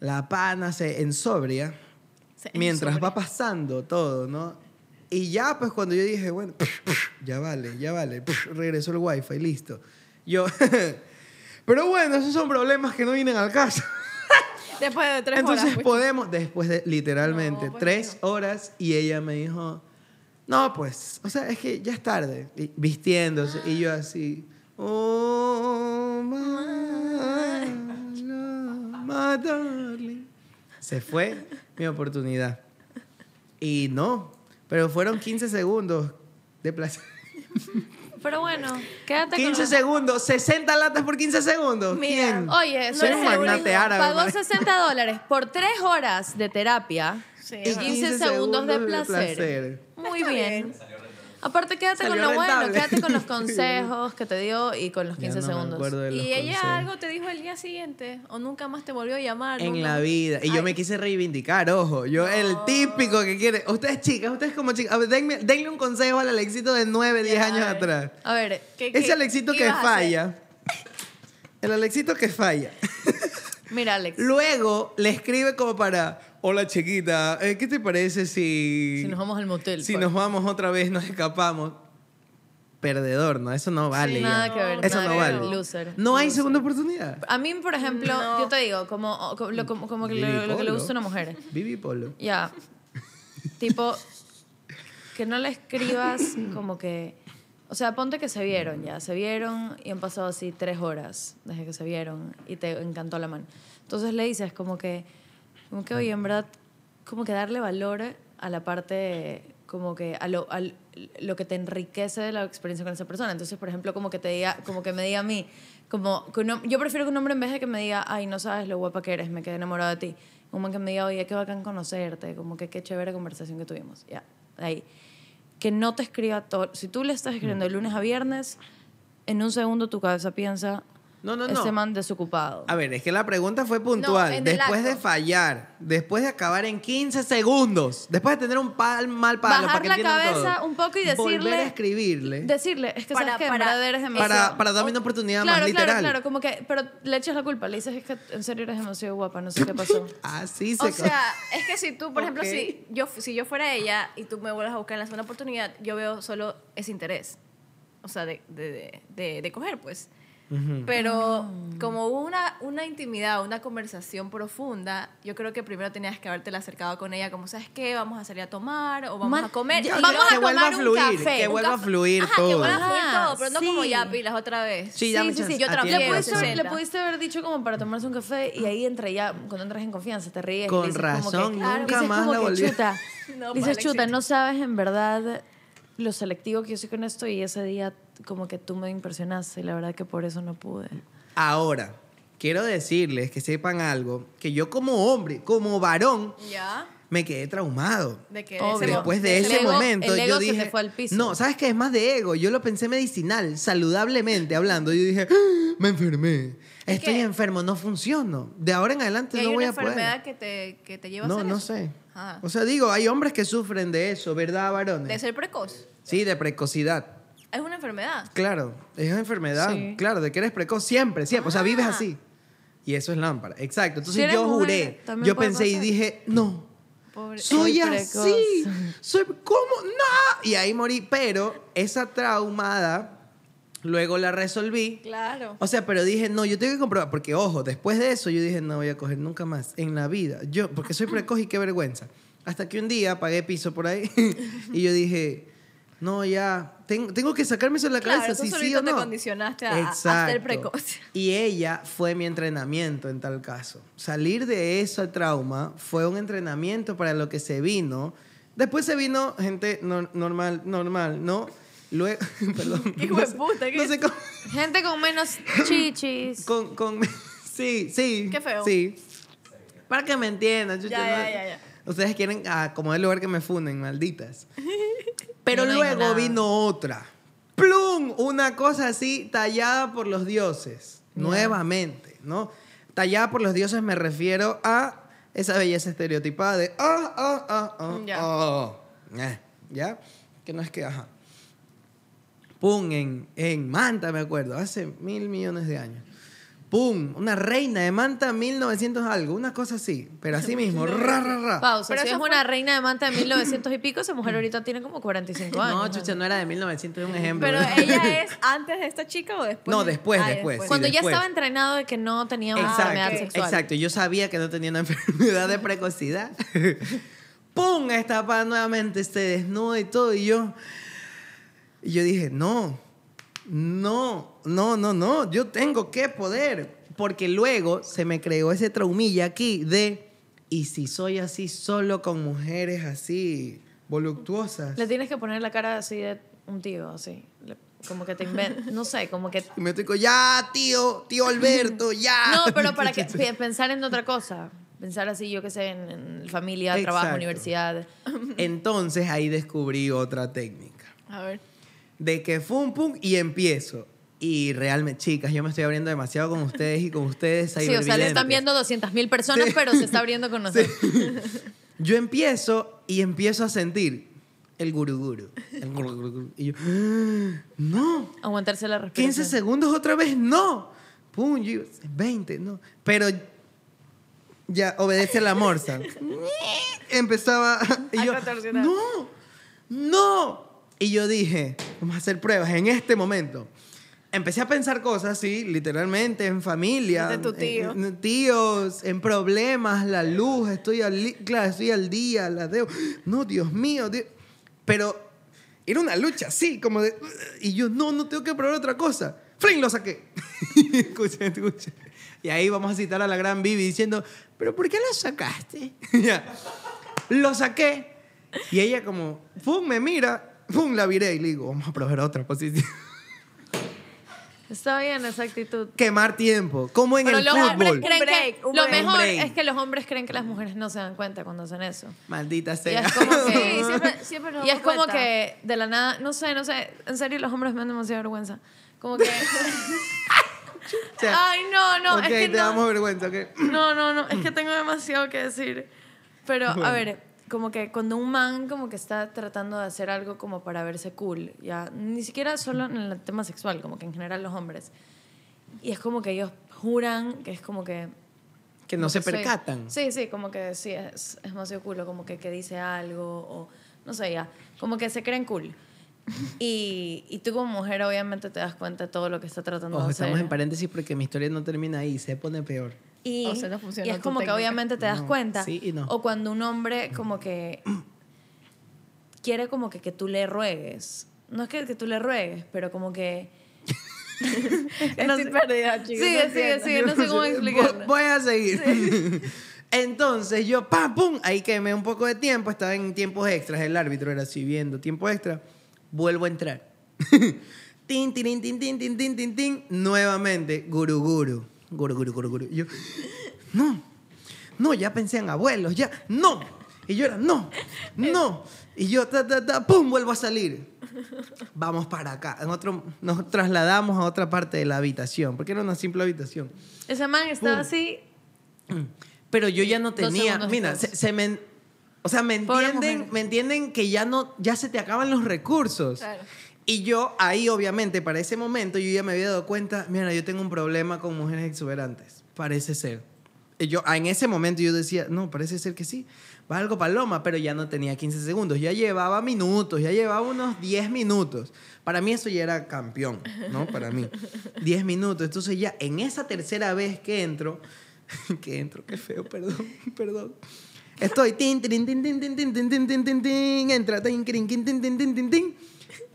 [0.00, 1.72] La pana se ensobria
[2.34, 3.10] Se mientras ensobria.
[3.10, 4.56] va pasando todo, ¿no?
[5.08, 6.54] Y ya, pues cuando yo dije, bueno,
[7.24, 9.80] ya vale, ya vale, regresó el wifi, listo.
[10.26, 10.46] Yo,
[11.64, 13.82] pero bueno, esos son problemas que no vienen al caso.
[14.80, 15.74] Después de tres Entonces horas.
[15.76, 15.84] pues.
[15.84, 19.80] podemos, después de literalmente No, pues, tres horas, y ella me dijo,
[20.48, 24.44] no, pues, o sea, es que ya es tarde, y vistiéndose, y yo así,
[24.76, 27.70] oh, my,
[29.04, 30.26] my darling.
[30.80, 31.46] Se fue
[31.76, 32.58] mi oportunidad.
[33.60, 34.32] Y no,
[34.66, 36.10] pero fueron 15 segundos
[36.64, 37.04] de placer.
[38.22, 38.68] Pero bueno,
[39.06, 41.96] quédate 15 con segundos, 60 latas por 15 segundos.
[41.98, 42.48] Mira, ¿Quién?
[42.50, 44.00] Oye, No Soy no un magnate árabe.
[44.00, 44.32] Pagó man.
[44.32, 48.28] 60 dólares por 3 horas de terapia Sí, y es 15, verdad.
[48.28, 49.06] segundos de 15 placer.
[49.08, 49.80] segundos de placer.
[49.96, 50.74] Muy Está bien.
[51.44, 52.72] Aparte, quédate Salió con lo bueno, rentable.
[52.72, 55.74] quédate con los consejos que te dio y con los Ya 15 no me segundos.
[55.74, 56.64] acuerdo de los ¿Y ella consejos.
[56.70, 58.20] algo te dijo el día siguiente?
[58.28, 59.60] ¿O nunca más te volvió a llamar?
[59.60, 60.38] En nunca la vida.
[60.42, 62.06] Y yo me quise reivindicar, ojo.
[62.06, 63.64] Yo, el típico que quiere.
[63.66, 64.92] Ustedes chicas, ustedes como chicas.
[64.92, 68.10] A ver, denme- denle un consejo al Alexito de 9, 10 Ya, años a atrás.
[68.22, 70.38] A ver, ¿Qué- Ese qué- Alexito qué que falla.
[71.60, 72.70] El Alexito que falla.
[73.70, 74.16] mira, Alex.
[74.18, 76.20] Luego le escribe como para.
[76.44, 78.98] Hola chiquita, eh, ¿qué te parece si.
[79.02, 79.84] Si nos vamos al motel.
[79.84, 80.04] si pues.
[80.04, 81.72] nos vamos otra vez, nos escapamos?
[82.80, 83.52] Perdedor, ¿no?
[83.52, 84.20] Eso no vale.
[84.20, 84.28] ya.
[84.28, 84.84] nada que ver.
[84.84, 85.38] Eso nada no vale.
[85.54, 85.94] Loser.
[85.96, 87.22] No hay segunda oportunidad.
[87.28, 88.40] A mí, por ejemplo, No.
[88.40, 90.94] yo te digo, como, como, lo- como- como que lo, lo que le gusta a
[90.98, 91.36] una mujer.
[91.52, 92.12] Vivi Polo.
[92.18, 92.50] Ya.
[93.58, 93.94] tipo,
[95.16, 97.14] que no le escribas como que,
[97.68, 101.36] o sea, ponte que se vieron ya, se vieron y han pasado así tres horas
[101.44, 103.44] desde que se vieron y te encantó la mano.
[103.82, 105.04] Entonces le dices como que,
[105.72, 106.44] como que, oye, en verdad,
[107.06, 108.02] como que darle valor
[108.36, 110.74] a la parte, como que a lo, al-
[111.18, 113.32] lo que te enriquece de la experiencia con esa persona.
[113.32, 115.46] Entonces, por ejemplo, como que te diga, como que me diga a mí,
[115.88, 118.04] como, que un hom- yo prefiero que un hombre en vez de que me diga,
[118.06, 120.14] ay, no sabes lo guapa que eres, me quedé enamorado de ti,
[120.50, 124.04] como que me diga, oye, qué bacán conocerte, como que qué chévere conversación que tuvimos,
[124.06, 124.22] ya,
[124.58, 124.84] ahí.
[125.58, 128.58] Que no te escriba todo, si tú le estás escribiendo de lunes a viernes,
[129.26, 130.82] en un segundo tu cabeza piensa,
[131.22, 131.52] No, no, no.
[131.54, 132.64] este man desocupado.
[132.66, 134.34] A ver, es que la pregunta fue puntual.
[134.38, 139.06] No, después de fallar, después de acabar en 15 segundos, después de tener un pal,
[139.06, 142.40] mal palo, Bajar para que la cabeza todo, un poco y Volver decirle- a escribirle
[142.42, 144.28] Decirle, es que Para- sabes que para- verdad eres demasiado...
[144.46, 145.86] para, para darme una oportunidad claro, más literal.
[145.86, 148.64] Claro, claro, como que, pero le echas la culpa, le dices, es que en serio
[148.64, 150.04] eres demasiado guapa, no sé qué pasó.
[150.24, 151.22] Así se O sea,
[151.54, 154.50] es que si tú, por ejemplo, si yo, si yo fuera ella y tú me
[154.50, 157.38] vuelves a buscar en la segunda oportunidad, yo veo solo ese interés.
[158.02, 160.08] O sea, de, de, de, de- de coger, pues.
[160.86, 166.28] Pero como hubo una, una intimidad, una conversación profunda, yo creo que primero tenías que
[166.28, 167.94] haberte acercado con ella, como, ¿sabes qué?
[167.94, 169.82] Vamos a salir a tomar o vamos Man- a comer.
[169.82, 171.84] ya, Y vamos que a vuelva a tomar un fluir, café, que vuelva a café.
[171.84, 172.48] fluir Ajá, todo.
[172.48, 173.88] que vuelva a fluir Ajá, todo, pero no como sí.
[173.88, 174.94] ya pilas otra vez.
[174.94, 175.58] Sí, dame chance.
[175.58, 176.04] yo A trabajo tiempo.
[176.04, 176.70] Le pudiste, haber, le 60.
[176.70, 179.90] pudiste haber dicho como para tomarse un café y ahí entre ya, cuando entras en
[179.90, 180.66] confianza, te ríes.
[180.66, 182.96] y Con dices como que- razón, claro, nunca dices más como la que, Chuta,
[183.38, 185.42] No, dices, chuta, no sabes en verdad
[185.98, 187.92] lo selectivo que yo soy con esto y ese día
[188.24, 190.88] como que tú me impresionaste y la verdad que por eso no pude.
[191.34, 191.94] Ahora,
[192.38, 196.86] quiero decirles que sepan algo, que yo como hombre, como varón, Ya.
[197.10, 198.18] me quedé traumado.
[198.30, 200.64] De ese- Después de El ese ego- momento, el ego yo se dije.
[200.64, 201.14] te fue al piso.
[201.16, 201.68] No, ¿sabes qué?
[201.68, 202.34] Es más de ego.
[202.34, 204.92] Yo lo pensé medicinal, saludablemente hablando.
[204.92, 206.56] Yo dije, "Ah, me enfermé.
[206.86, 208.50] Estoy que- enfermo, no funciono.
[208.58, 209.88] De ahora en adelante hay no voy una a poder.
[209.90, 211.66] enfermedad que te, que te lleva a No, hacer no eso.
[211.74, 211.90] sé.
[212.42, 215.08] O sea, digo, hay hombres que sufren de eso, ¿verdad, varones?
[215.08, 215.88] De ser precoz.
[216.02, 217.06] Sí, de precocidad.
[217.50, 218.30] Es una enfermedad.
[218.32, 219.70] Claro, es una enfermedad.
[219.72, 219.94] Sí.
[219.98, 221.48] Claro, de que eres precoz siempre, siempre.
[221.48, 221.90] O sea, vives Ah.
[221.90, 222.16] así.
[222.84, 223.54] Y eso es lámpara.
[223.58, 224.00] Exacto.
[224.00, 226.66] Entonces Si yo juré, yo pensé y dije, no.
[227.14, 228.64] Pobre- Soy así.
[229.00, 229.60] Soy ¿cómo?
[229.84, 230.42] No.
[230.50, 233.21] Y ahí morí, pero esa traumada
[233.82, 235.00] luego la resolví.
[235.02, 235.56] Claro.
[235.58, 238.40] O sea, pero dije, no, yo tengo que comprobar, porque ojo, después de eso yo
[238.40, 240.40] dije, no voy a coger nunca más en la vida.
[240.50, 242.06] Yo, porque soy precoz y qué vergüenza.
[242.44, 244.10] Hasta que un día pagué piso por ahí
[244.72, 245.48] y yo dije,
[246.00, 248.82] no, ya, tengo, tengo que sacarme eso de la Claro, cabeza, si sí solito o
[248.82, 248.96] te no.
[248.96, 249.94] condicionaste a- a
[250.26, 250.82] ser precoz.
[251.12, 253.80] Y ella fue mi entrenamiento en tal caso.
[253.94, 258.14] Salir de ese trauma fue un entrenamiento para lo que se vino.
[258.56, 261.46] Después se vino gente nor- normal, normal, ¿no?
[261.92, 262.18] Luego,
[262.56, 262.94] perdón.
[262.98, 263.88] Hijo de puta, ¿qué No es?
[263.90, 264.14] sé cómo.
[264.50, 265.38] Gente con menos
[265.68, 266.44] chichis.
[266.44, 267.00] Con, con,
[267.44, 268.28] sí, sí.
[268.32, 268.64] Qué feo.
[268.64, 268.96] Sí.
[269.88, 271.22] Para que me entiendan, chucha, Ya, ¿no?
[271.24, 271.60] ya, ya, ya.
[271.84, 274.46] Ustedes quieren ah, como el lugar que me funden, malditas.
[275.44, 277.04] Pero no luego vino otra.
[277.56, 278.14] ¡Plum!
[278.16, 281.02] Una cosa así tallada por los dioses.
[281.14, 282.50] Nuevamente, ¿no?
[282.94, 285.02] Tallada por los dioses me refiero a
[285.34, 288.16] esa belleza estereotipada de ah, ah, ah, ah, Ya.
[288.20, 288.76] ah.
[289.18, 289.38] Eh,
[289.70, 289.98] ¿Ya?
[290.46, 291.08] Que no es que, ajá.
[292.62, 296.02] Pum, en, en Manta, me acuerdo, hace mil millones de años.
[296.70, 301.38] Pum, una reina de Manta 1900 algo, una cosa así, pero así mismo, ra, ra,
[301.38, 301.60] ra.
[301.60, 301.88] Pausa.
[301.88, 304.36] Pero si eso es fue- una reina de manta de 1900 y pico, esa mujer
[304.36, 305.76] ahorita tiene como 45 años.
[305.76, 307.46] No, chucha, no era de 1900, es un ejemplo.
[307.46, 309.76] Pero ella es antes de esta chica o después.
[309.76, 310.68] No, después, Ah, después, sí.
[310.68, 311.12] Cuando ya después.
[311.12, 313.44] estaba entrenado de que no tenía una Exacto, enfermedad sexual.
[313.50, 313.74] exacto.
[313.74, 316.30] Yo sabía que no tenía una enfermedad de precocidad.
[317.54, 317.90] ¡Pum!
[317.90, 320.14] Esta pa nuevamente se desnuda y todo.
[320.14, 320.54] Y yo,
[321.82, 322.78] y yo dije, no,
[323.46, 325.30] no, no, no, no.
[325.30, 326.82] Yo tengo que poder.
[326.96, 330.10] Porque luego se me creó ese traumilla aquí de,
[330.50, 334.78] ¿y si soy así solo con mujeres así voluptuosas?
[334.78, 337.24] Le tienes que poner la cara así de un tío, así.
[337.88, 338.62] Como que te inventa.
[338.70, 339.42] No sé, como que.
[339.56, 342.32] Y me estoy con, ya, tío, tío Alberto, ya.
[342.46, 344.50] No, pero para que pe- pensar en otra cosa.
[344.78, 345.90] Pensar así, yo qué sé, en,
[346.22, 347.86] en familia, trabajo, universidad.
[348.36, 350.86] Entonces ahí descubrí otra técnica.
[351.08, 351.40] A ver.
[352.02, 353.86] De que fum, pum, y empiezo.
[354.18, 357.52] Y realmente, chicas, yo me estoy abriendo demasiado con ustedes y con ustedes.
[357.52, 359.52] Sí, o sea, le están viendo 200 mil personas, Sí.
[359.54, 360.68] pero se está abriendo con nosotros.
[361.78, 364.08] Yo empiezo y empiezo a sentir
[364.58, 365.30] el guruguru.
[365.52, 366.30] El guruguru.
[366.36, 368.12] Y yo, "Ah, no.
[368.22, 369.14] Aguantarse la respiración.
[369.14, 370.70] 15 segundos otra vez, no.
[371.12, 371.62] Pum, yo,
[371.96, 372.60] 20, no.
[372.84, 373.06] Pero
[374.48, 375.80] ya obedece a la morsa.
[376.90, 377.58] Empezaba.
[377.92, 378.12] Y yo,
[378.52, 379.08] no,
[379.68, 380.51] no.
[380.82, 383.46] Y yo dije, vamos a hacer pruebas en este momento.
[384.10, 387.06] empecé a pensar cosas, sí, literalmente, en familia.
[387.06, 387.70] De tu tío.
[387.70, 392.66] En, en tíos, en problemas, la luz, estoy al, claro, estoy al día, la debo.
[393.04, 393.88] No, Dios mío.
[393.90, 394.06] Dios-
[394.64, 395.10] Pero
[395.64, 396.96] era una lucha, sí, como de...
[397.40, 399.18] Y yo, no, no tengo que probar otra cosa.
[399.38, 399.60] ¡Fling!
[399.60, 400.02] Lo saqué.
[400.72, 401.70] escucha, escucha.
[402.24, 404.02] Y ahí vamos a citar a la gran Bibi diciendo,
[404.36, 405.74] ¿pero por qué lo sacaste?
[405.92, 406.24] Ya.
[407.08, 407.92] Lo saqué.
[408.50, 409.66] Y ella como, ¡pum!
[409.68, 410.74] Me mira, ¡pum!
[410.74, 412.64] La viré y le digo, vamos a probar otra posición.
[414.50, 415.68] Está bien esa actitud.
[415.76, 417.80] Quemar tiempo, como en Pero el los hombres fútbol.
[417.80, 418.70] creen Un break, que lo break.
[418.84, 421.62] mejor es que los hombres creen que las mujeres no se dan cuenta cuando hacen
[421.62, 421.86] eso.
[422.08, 422.80] Maldita Y sea.
[422.80, 424.92] es como que Sí, siempre, siempre nos y es como cuenta.
[424.92, 428.02] que de la nada, no sé, no sé, en serio los hombres me dan demasiada
[428.02, 428.40] vergüenza.
[428.78, 429.04] Como que
[430.96, 432.36] O sea, Ay, no, no, ok, es que te no.
[432.44, 433.14] damos vergüenza, ok.
[433.38, 435.66] No, no, no, es que tengo demasiado que decir.
[436.26, 436.72] Pero, a Bueno.
[436.72, 440.62] ver, como que cuando un man como que está tratando de hacer algo como para
[440.64, 444.34] verse cool, ya, ni siquiera solo en el tema sexual, como que en general los
[444.34, 444.70] hombres.
[445.62, 446.30] Y es como que ellos
[446.60, 447.88] juran que es como que...
[448.66, 449.70] Que no se que soy- percatan.
[449.70, 453.26] Sí, sí, como que sí, es, es demasiado cool, o como que, que dice algo,
[453.28, 453.48] o
[453.86, 454.28] no sé, ya,
[454.60, 455.54] como que se creen cool.
[456.38, 459.78] Y, y tú como mujer obviamente te das cuenta de todo lo que está tratando
[459.78, 460.04] Ojo, de hacer.
[460.06, 462.72] estamos en paréntesis porque mi historia no termina ahí, se pone peor.
[463.04, 464.24] Y, o sea, no y es como técnica.
[464.24, 465.44] que obviamente te das no, cuenta.
[465.44, 465.86] Sí y no.
[465.86, 467.62] O cuando un hombre como que
[469.22, 471.06] quiere como que, que tú le ruegues.
[471.28, 473.30] No es que, que tú le ruegues, pero como que...
[475.06, 476.06] no Estoy perdida, chicos.
[476.06, 476.82] Sigue, sigue, sigue.
[476.82, 477.86] No sé cómo explicarlo.
[477.86, 478.60] Voy a seguir.
[478.64, 479.20] Sí.
[479.70, 482.50] Entonces yo, pam, pum, ahí quemé un poco de tiempo.
[482.50, 483.62] Estaba en tiempos extras.
[483.62, 485.40] El árbitro era así viendo tiempo extra.
[485.90, 486.70] Vuelvo a entrar.
[487.86, 489.64] tin, tin, tin, tin, tin, tin, tin, tin.
[489.70, 492.46] Nuevamente, guru, guru guru, guru, guru, guru.
[492.50, 492.64] Y yo,
[493.52, 493.82] no,
[494.58, 496.40] no, ya pensé en abuelos, ya, no.
[496.86, 497.50] Y yo era, no,
[497.96, 498.44] no.
[498.76, 500.66] Y yo, ta, ta, ta, pum, vuelvo a salir.
[501.54, 502.38] Vamos para acá.
[502.40, 506.50] En otro, nos trasladamos a otra parte de la habitación, porque era una simple habitación.
[506.88, 507.60] Ese man estaba Pum.
[507.60, 507.98] así...
[509.30, 511.38] Pero yo ya no tenía, mira, se, se me,
[512.02, 516.00] o sea, me entienden, me entienden que ya no, ya se te acaban los recursos.
[516.00, 516.22] Claro.
[516.64, 520.24] Y yo ahí, obviamente, para ese momento, yo ya me había dado cuenta, mira, yo
[520.24, 523.02] tengo un problema con mujeres exuberantes, parece ser.
[523.58, 526.06] Y yo, ah, en ese momento yo decía, no, parece ser que sí,
[526.50, 530.60] va algo paloma, pero ya no tenía 15 segundos, ya llevaba minutos, ya llevaba unos
[530.60, 531.52] 10 minutos.
[531.84, 533.66] Para mí eso ya era campeón, ¿no?
[533.66, 534.08] Para mí.
[534.62, 535.24] 10 minutos.
[535.24, 537.60] Entonces ya en esa tercera vez que entro,
[538.40, 539.56] que entro, qué feo, perdón,
[539.96, 540.34] perdón.
[541.00, 544.46] Estoy tin, tin, tin, tin, tin, tin, tin, tin, tin, tin, tin, entra, tin, tin,
[544.46, 545.54] tin, tin, tin, tin, tin, tin.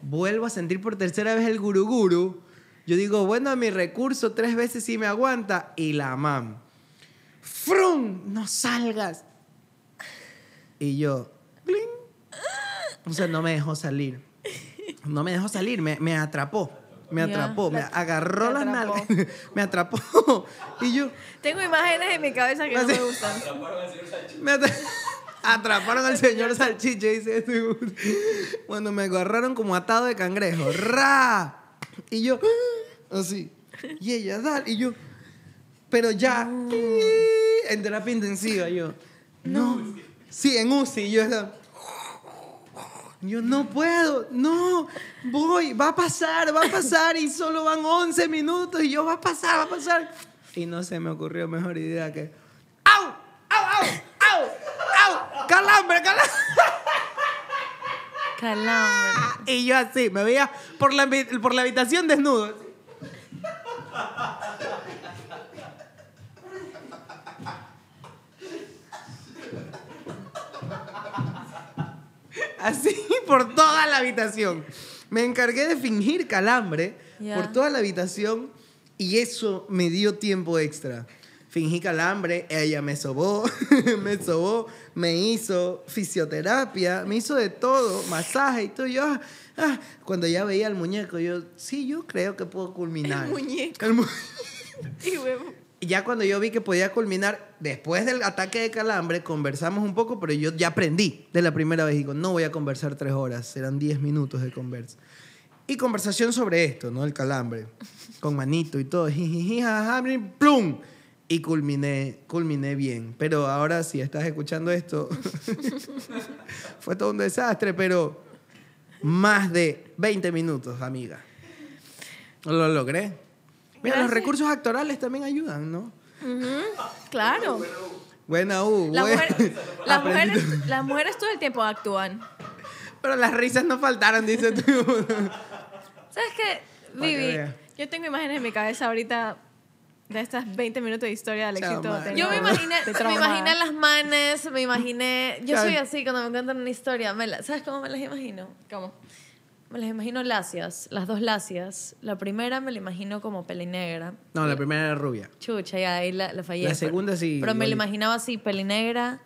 [0.01, 2.41] Vuelvo a sentir por tercera vez el guru guru.
[2.85, 5.73] Yo digo, bueno, mi recurso tres veces sí me aguanta.
[5.75, 6.57] Y la mam.
[7.41, 8.21] ¡Frum!
[8.33, 9.25] No salgas.
[10.79, 11.31] Y yo,
[11.65, 11.89] ¡bling!
[13.05, 14.21] O sea, no me dejó salir.
[15.05, 16.71] No me dejó salir, me, me atrapó.
[17.09, 19.03] Me atrapó, me agarró las nalgas.
[19.55, 20.45] Me atrapó.
[20.81, 21.09] Y yo,
[21.41, 23.41] Tengo imágenes en mi cabeza que no me gustan.
[24.41, 24.75] Me atra-
[25.43, 27.63] atraparon al señor salchicha, dice este.
[28.67, 30.71] Cuando me agarraron como atado de cangrejo.
[30.71, 31.77] ¡Ra!
[32.09, 32.39] Y yo,
[33.11, 33.51] así.
[33.99, 34.71] Y ella, dale.
[34.71, 34.93] Y yo,
[35.89, 36.49] pero ya.
[37.69, 38.93] En terapia intensiva, yo.
[39.43, 39.95] No.
[40.29, 41.01] Sí, en UCI.
[41.01, 41.23] Y yo.
[43.21, 44.87] Yo no puedo, no,
[45.23, 49.13] voy, va a pasar, va a pasar y solo van 11 minutos y yo va
[49.13, 50.13] a pasar, va a pasar.
[50.53, 52.31] Y no se me ocurrió mejor idea que,
[52.83, 53.05] ¡au!
[53.05, 53.15] ¡au!
[53.49, 54.16] ¡au!
[55.47, 56.31] ¡Calambre, calambre!
[58.39, 59.51] Calambre.
[59.53, 61.09] Y yo así, me veía por la,
[61.41, 62.55] por la habitación desnudo.
[72.59, 72.95] Así
[73.25, 74.65] por toda la habitación.
[75.09, 76.97] Me encargué de fingir calambre
[77.35, 78.51] por toda la habitación
[78.97, 81.05] y eso me dio tiempo extra.
[81.49, 83.45] Fingí calambre, ella me sobó,
[84.03, 88.85] me sobó, me hizo fisioterapia, me hizo de todo, masaje y todo.
[88.87, 89.21] Yo, ah,
[89.57, 89.79] ah.
[90.03, 93.25] cuando ya veía al muñeco, yo, sí, yo creo que puedo culminar.
[93.27, 93.85] El muñeco.
[93.85, 94.05] El mu-
[95.05, 95.53] Y huevo.
[95.81, 100.19] ya cuando yo vi que podía culminar, después del ataque de calambre, conversamos un poco,
[100.19, 101.95] pero yo ya aprendí de la primera vez.
[101.95, 104.97] Digo, no voy a conversar tres horas, serán diez minutos de conversa.
[105.65, 107.03] Y conversación sobre esto, ¿no?
[107.05, 107.67] El calambre,
[108.19, 109.61] con manito y todo, jijiji,
[110.37, 110.77] plum.
[111.29, 113.13] Y culminé, culminé bien.
[113.17, 115.09] Pero ahora si estás escuchando esto,
[116.79, 118.23] fue todo un desastre, pero
[119.01, 121.23] más de 20 minutos, amiga.
[122.43, 123.17] Lo logré.
[123.83, 125.91] Mira, los recursos actorales también ayudan, ¿no?
[127.09, 127.61] Claro.
[128.25, 128.87] Buena U.
[128.87, 129.01] Buena.
[129.03, 129.53] mujeres,
[129.85, 132.21] las, mujeres, las mujeres todo el tiempo actúan.
[133.01, 134.85] Pero las risas no faltaron, dice tú.
[136.09, 136.61] ¿Sabes qué,
[136.99, 137.53] que Vivi?
[137.77, 139.37] Yo tengo imágenes en mi cabeza ahorita
[140.09, 141.89] de estas 20 minutos de historia del Chao, éxito.
[141.89, 142.05] madre.
[142.13, 145.41] tengo- Yo me imaginé, me imaginé las manes, me imaginé.
[145.45, 147.13] Yo soy así cuando me cuentan una historia.
[147.13, 148.47] me la- ¿Sabes cómo me las imagino?
[148.69, 148.93] ¿Cómo?
[149.69, 151.97] Me las imagino lacias, las dos lacias.
[152.01, 154.13] La primera me la imagino como pelinegra.
[154.33, 155.29] No, la primera era rubia.
[155.39, 156.63] Chucha, ya ahí la, la fallé.
[156.63, 159.19] La pero- segunda sí, Pero me la imaginaba así, pelinegra,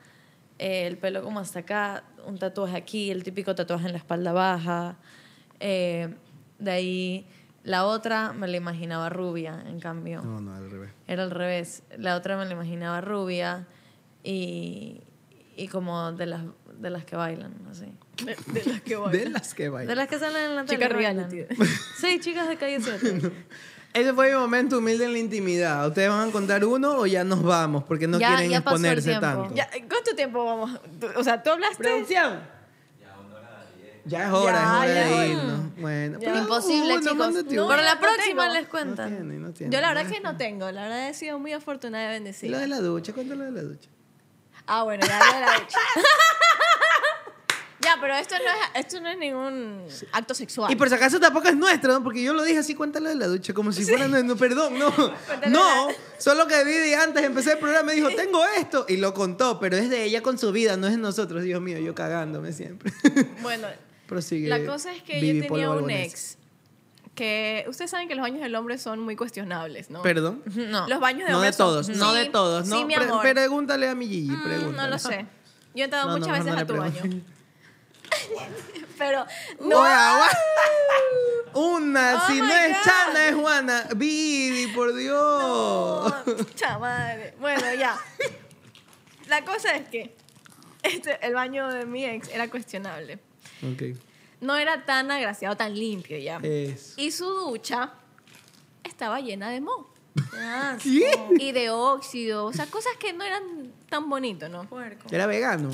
[0.57, 4.33] eh, el pelo como hasta acá, un tatuaje aquí, el típico tatuaje en la espalda
[4.33, 4.97] baja.
[5.59, 6.09] eh,
[6.57, 7.27] de ahí,
[7.63, 10.21] la otra me la imaginaba rubia, en cambio.
[10.23, 10.91] No, no, al revés.
[11.07, 11.83] Era al revés.
[11.97, 13.67] La otra me la imaginaba rubia
[14.23, 15.01] y,
[15.55, 16.41] y como de las,
[16.79, 17.85] de las que bailan, así.
[18.23, 19.11] De, de las que voy.
[19.11, 19.97] De las que De bailan.
[19.97, 21.03] las que salen en la Chicas tele.
[21.05, 21.29] bailan.
[21.31, 21.55] reality.
[21.97, 23.31] Sí, chicas de calle 7.
[23.93, 25.85] Ese fue mi momento humilde en la intimidad.
[25.87, 27.83] ¿Ustedes van a contar uno o ya nos vamos?
[27.83, 29.25] Porque no Ya- quieren ya pasó el exponerse tiempo.
[29.41, 29.55] tanto.
[29.55, 30.79] Ya, ¿Cuánto tiempo vamos?
[31.17, 31.83] O sea, tú hablaste.
[31.83, 32.39] Producción.
[34.05, 35.75] Ya es hora, Ya, es hora ya es de irnos.
[35.79, 37.33] Bueno, pero Imposible, uno, chicos.
[37.33, 37.67] No.
[37.67, 38.53] Pero la no próxima tengo.
[38.53, 39.73] les tiene, no tiene.
[39.75, 40.71] Yo la verdad que no tengo.
[40.71, 42.51] La verdad he sido muy afortunada y Y bendecida.
[42.51, 43.89] lo de la ducha, cuéntalo de la ducha.
[44.67, 45.77] Ah, bueno, ya lo de la ducha.
[47.81, 50.71] ya, pero esto no es, esto no es ningún acto sexual.
[50.71, 52.03] Y por si acaso tampoco es nuestro, ¿no?
[52.03, 54.77] Porque yo lo dije así, cuéntalo de la ducha, como si fuera, no, no, perdón,
[54.77, 54.91] no.
[55.49, 55.87] No,
[56.17, 59.77] solo que Vivi antes empecé el programa me dijo, tengo esto, y lo contó, pero
[59.77, 62.93] es de ella con su vida, no es de nosotros, Dios mío, yo cagándome siempre.
[63.41, 63.67] Bueno,
[64.11, 64.49] Prosigue.
[64.49, 66.37] la cosa es que Vivi yo tenía un ex
[67.15, 70.01] que ustedes saben que los baños del hombre son muy cuestionables, ¿no?
[70.01, 70.43] Perdón.
[70.45, 70.87] No.
[70.87, 72.77] Los baños de No hombre de todos, son- no Sí, de todos, ¿no?
[72.77, 73.21] Sí, mi Pre- amor.
[73.21, 74.77] pregúntale a mi Gigi, Mm, pregúntale.
[74.77, 75.25] no lo sé.
[75.73, 77.01] Yo he entrado No, no, muchas mejor veces no a tu preguntes.
[77.01, 77.21] baño.
[78.97, 79.25] Pero
[79.61, 79.83] No.
[79.83, 80.21] no.
[81.53, 82.83] Una, Oh si my no es God.
[82.83, 83.87] Chana, es Juana.
[83.95, 86.13] Vivi, por Dios.
[86.25, 87.33] Pucha madre.
[87.39, 87.97] Bueno, ya.
[89.27, 90.15] La cosa es que
[90.83, 93.19] este, el baño de mi ex era cuestionable.
[93.63, 93.97] Ok.
[94.41, 96.37] No era tan agraciado, tan limpio ya.
[96.41, 96.93] Es.
[96.97, 97.93] Y su ducha
[98.83, 99.93] estaba llena de moho.
[100.83, 101.11] ¿Qué?
[101.39, 102.45] Y de óxido.
[102.45, 104.63] O sea, cosas que no eran tan bonitos, ¿no?
[104.65, 105.07] puerco.
[105.11, 105.69] Era vegano.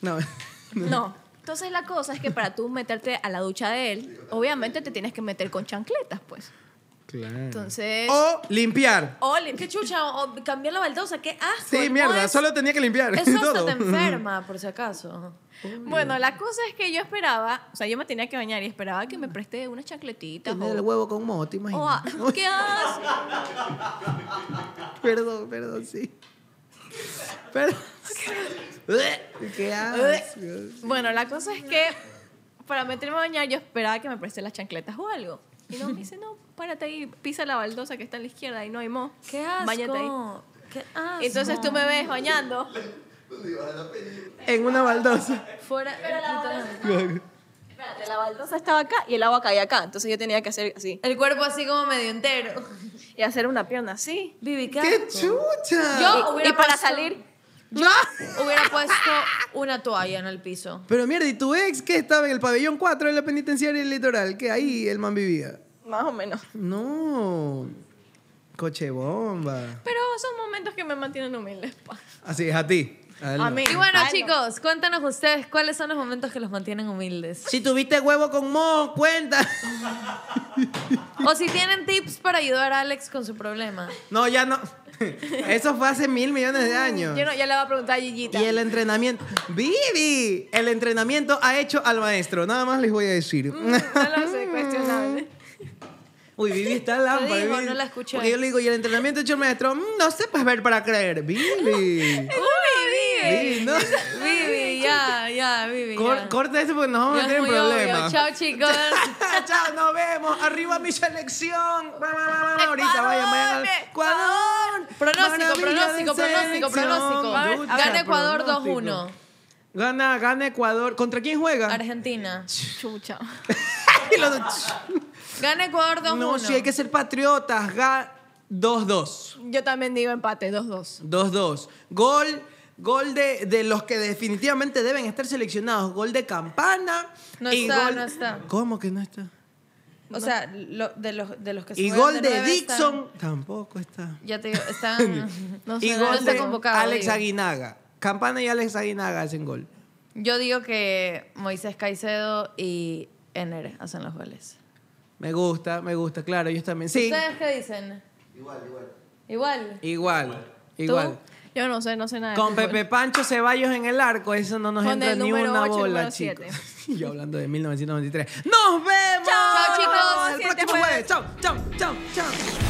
[0.00, 0.18] No.
[0.74, 1.14] No.
[1.40, 4.90] Entonces la cosa es que para tú meterte a la ducha de él, obviamente te
[4.90, 6.50] tienes que meter con chancletas, pues.
[7.06, 7.38] Claro.
[7.38, 8.10] Entonces...
[8.12, 9.16] O limpiar.
[9.20, 10.04] o ¿Qué limpi- chucha?
[10.16, 11.68] O cambiar la baldosa, qué asco.
[11.70, 13.14] Sí, mierda, es- solo tenía que limpiar.
[13.14, 13.64] Eso hasta todo.
[13.64, 15.32] te enferma, por si acaso.
[15.84, 18.66] Bueno, la cosa es que yo esperaba, o sea, yo me tenía que bañar y
[18.66, 20.54] esperaba que me preste unas chancletitas.
[20.54, 22.02] Tener o- el huevo con moho, ¿te o imaginas?
[22.04, 23.08] a- ¿Qué haces?
[25.02, 26.10] Perdón, perdón, sí.
[27.52, 27.76] Perdón.
[29.56, 30.80] ¿Qué haces?
[30.82, 31.82] Bueno, la cosa es que
[32.66, 35.40] para meterme a bañar yo esperaba que me preste las chancletas o algo.
[35.70, 38.64] Y no, me dice, no, párate ahí, pisa la baldosa que está a la izquierda
[38.64, 39.12] y no hay mo.
[39.30, 39.66] Qué asco.
[39.66, 40.08] Báñate ahí.
[40.72, 41.22] Qué asco.
[41.24, 42.68] Entonces tú me ves bañando.
[44.46, 45.44] En una baldosa.
[45.66, 45.92] Fuera.
[47.70, 49.84] Espérate, la baldosa estaba acá y el agua caía acá.
[49.84, 50.98] Entonces yo tenía que hacer así.
[51.02, 52.62] El cuerpo así como medio entero.
[53.16, 54.36] Y hacer una pierna así.
[54.40, 55.20] Vivi, qué ¡Qué asco.
[55.20, 56.00] chucha!
[56.00, 57.24] Yo Y- hubiera y para puesto- salir,
[57.70, 58.94] Hubiera puesto
[59.52, 60.82] una toalla en el piso.
[60.88, 63.90] Pero mierda, ¿y tu ex que estaba en el pabellón 4 de la penitenciaria del
[63.90, 64.38] litoral?
[64.38, 65.60] Que ahí el man vivía.
[65.84, 66.40] más o menos.
[66.54, 67.66] No.
[68.56, 69.80] Coche bomba.
[69.84, 71.72] Pero son momentos que me mantienen humilde.
[71.84, 71.98] pa.
[72.24, 72.98] Así es, a ti.
[73.20, 73.44] A él no.
[73.46, 73.64] A mí.
[73.70, 77.42] Y bueno, chicos, cuéntanos ustedes cuáles son los momentos que los mantienen humildes.
[77.48, 79.46] Si tuviste huevo con moho, cuenta.
[81.24, 83.88] O si tienen tips para ayudar a Alex con su problema.
[84.10, 84.58] No, ya no.
[85.48, 87.16] Eso fue hace mil millones de años.
[87.16, 88.40] Yo no, ya le voy a preguntar a Gigita.
[88.40, 89.24] Y el entrenamiento.
[89.48, 90.48] ¡Vivi!
[90.52, 92.46] El entrenamiento ha hecho al maestro.
[92.46, 93.52] Nada más les voy a decir.
[93.54, 95.28] No lo sé, cuestionable.
[96.36, 97.36] Uy, Vivi está lámpara.
[97.36, 97.54] digo?
[97.56, 97.66] Vivi.
[97.66, 98.16] No la escuché.
[98.16, 99.74] Porque yo le digo, y el entrenamiento ha hecho el maestro.
[99.74, 101.22] "Mm, no sepas ver para creer.
[101.22, 102.28] Vivi.
[103.24, 103.74] ¡Uy, Vivi, no.
[104.24, 105.94] Vivi, ya, ya, Vivi.
[105.96, 106.28] Cor- ya.
[106.28, 107.68] corta eso porque nos vamos a Ya meter es en muy obvio.
[107.78, 108.12] problemas.
[108.12, 108.70] Chao, chicos.
[109.46, 110.42] Chao, nos vemos.
[110.42, 111.92] Arriba mi selección.
[112.66, 114.88] Ahorita vayan, vayan al Ecuador.
[114.98, 117.56] Pronóstico, Maravilla de pronóstico, pronóstico, pronóstico.
[117.62, 118.80] Ducha, Gana Ecuador pronóstico.
[118.80, 119.10] 2-1.
[119.74, 120.96] Gana, gana Ecuador.
[120.96, 121.66] ¿Contra quién juega?
[121.72, 122.44] Argentina.
[122.80, 123.18] Chucha.
[124.10, 124.40] Y los-
[125.40, 126.16] Gana Ecuador 2-1.
[126.16, 127.74] No, sí, hay que ser patriotas.
[127.74, 128.12] Ga
[128.50, 129.50] 2-2.
[129.50, 131.02] Yo también digo empate, 2-2.
[131.02, 131.68] 2-2.
[131.90, 132.42] Gol,
[132.78, 135.92] gol de, de los que definitivamente deben estar seleccionados.
[135.92, 137.06] Gol de Campana.
[137.40, 138.38] No y está, gol- no está.
[138.48, 139.28] ¿Cómo que no está?
[140.10, 143.08] O sea, lo- de, los, de los que se Y gol de Dixon.
[143.18, 144.18] Tampoco está.
[144.24, 145.28] ya te digo, están.
[145.66, 147.12] No y sé, gol no está de convocado, Alex digo.
[147.12, 147.76] Aguinaga.
[147.98, 149.66] Campana y Alex Aguinaga hacen gol.
[150.14, 154.56] Yo digo que Moisés Caicedo y Ener hacen los goles.
[155.18, 156.88] Me gusta, me gusta, claro, ellos también.
[156.88, 158.02] Sí, ¿Ustedes qué dicen?
[158.36, 159.78] Igual, igual.
[159.82, 160.46] igual,
[160.78, 161.18] igual.
[161.58, 162.36] Yo no sé, no sé nada.
[162.36, 162.54] Con.
[162.54, 165.64] Pepe Pancho Ceballos en el arco, eso no nos Con entra el ni número una
[165.64, 166.46] el bola, número chicos.
[166.86, 168.46] Yo hablando de 1993.
[168.46, 169.28] ¡Nos vemos!
[169.28, 170.40] Chao, chicos.
[170.40, 171.06] El próximo jueves.
[171.06, 171.94] Chao, chao, chao.
[172.14, 172.67] chao.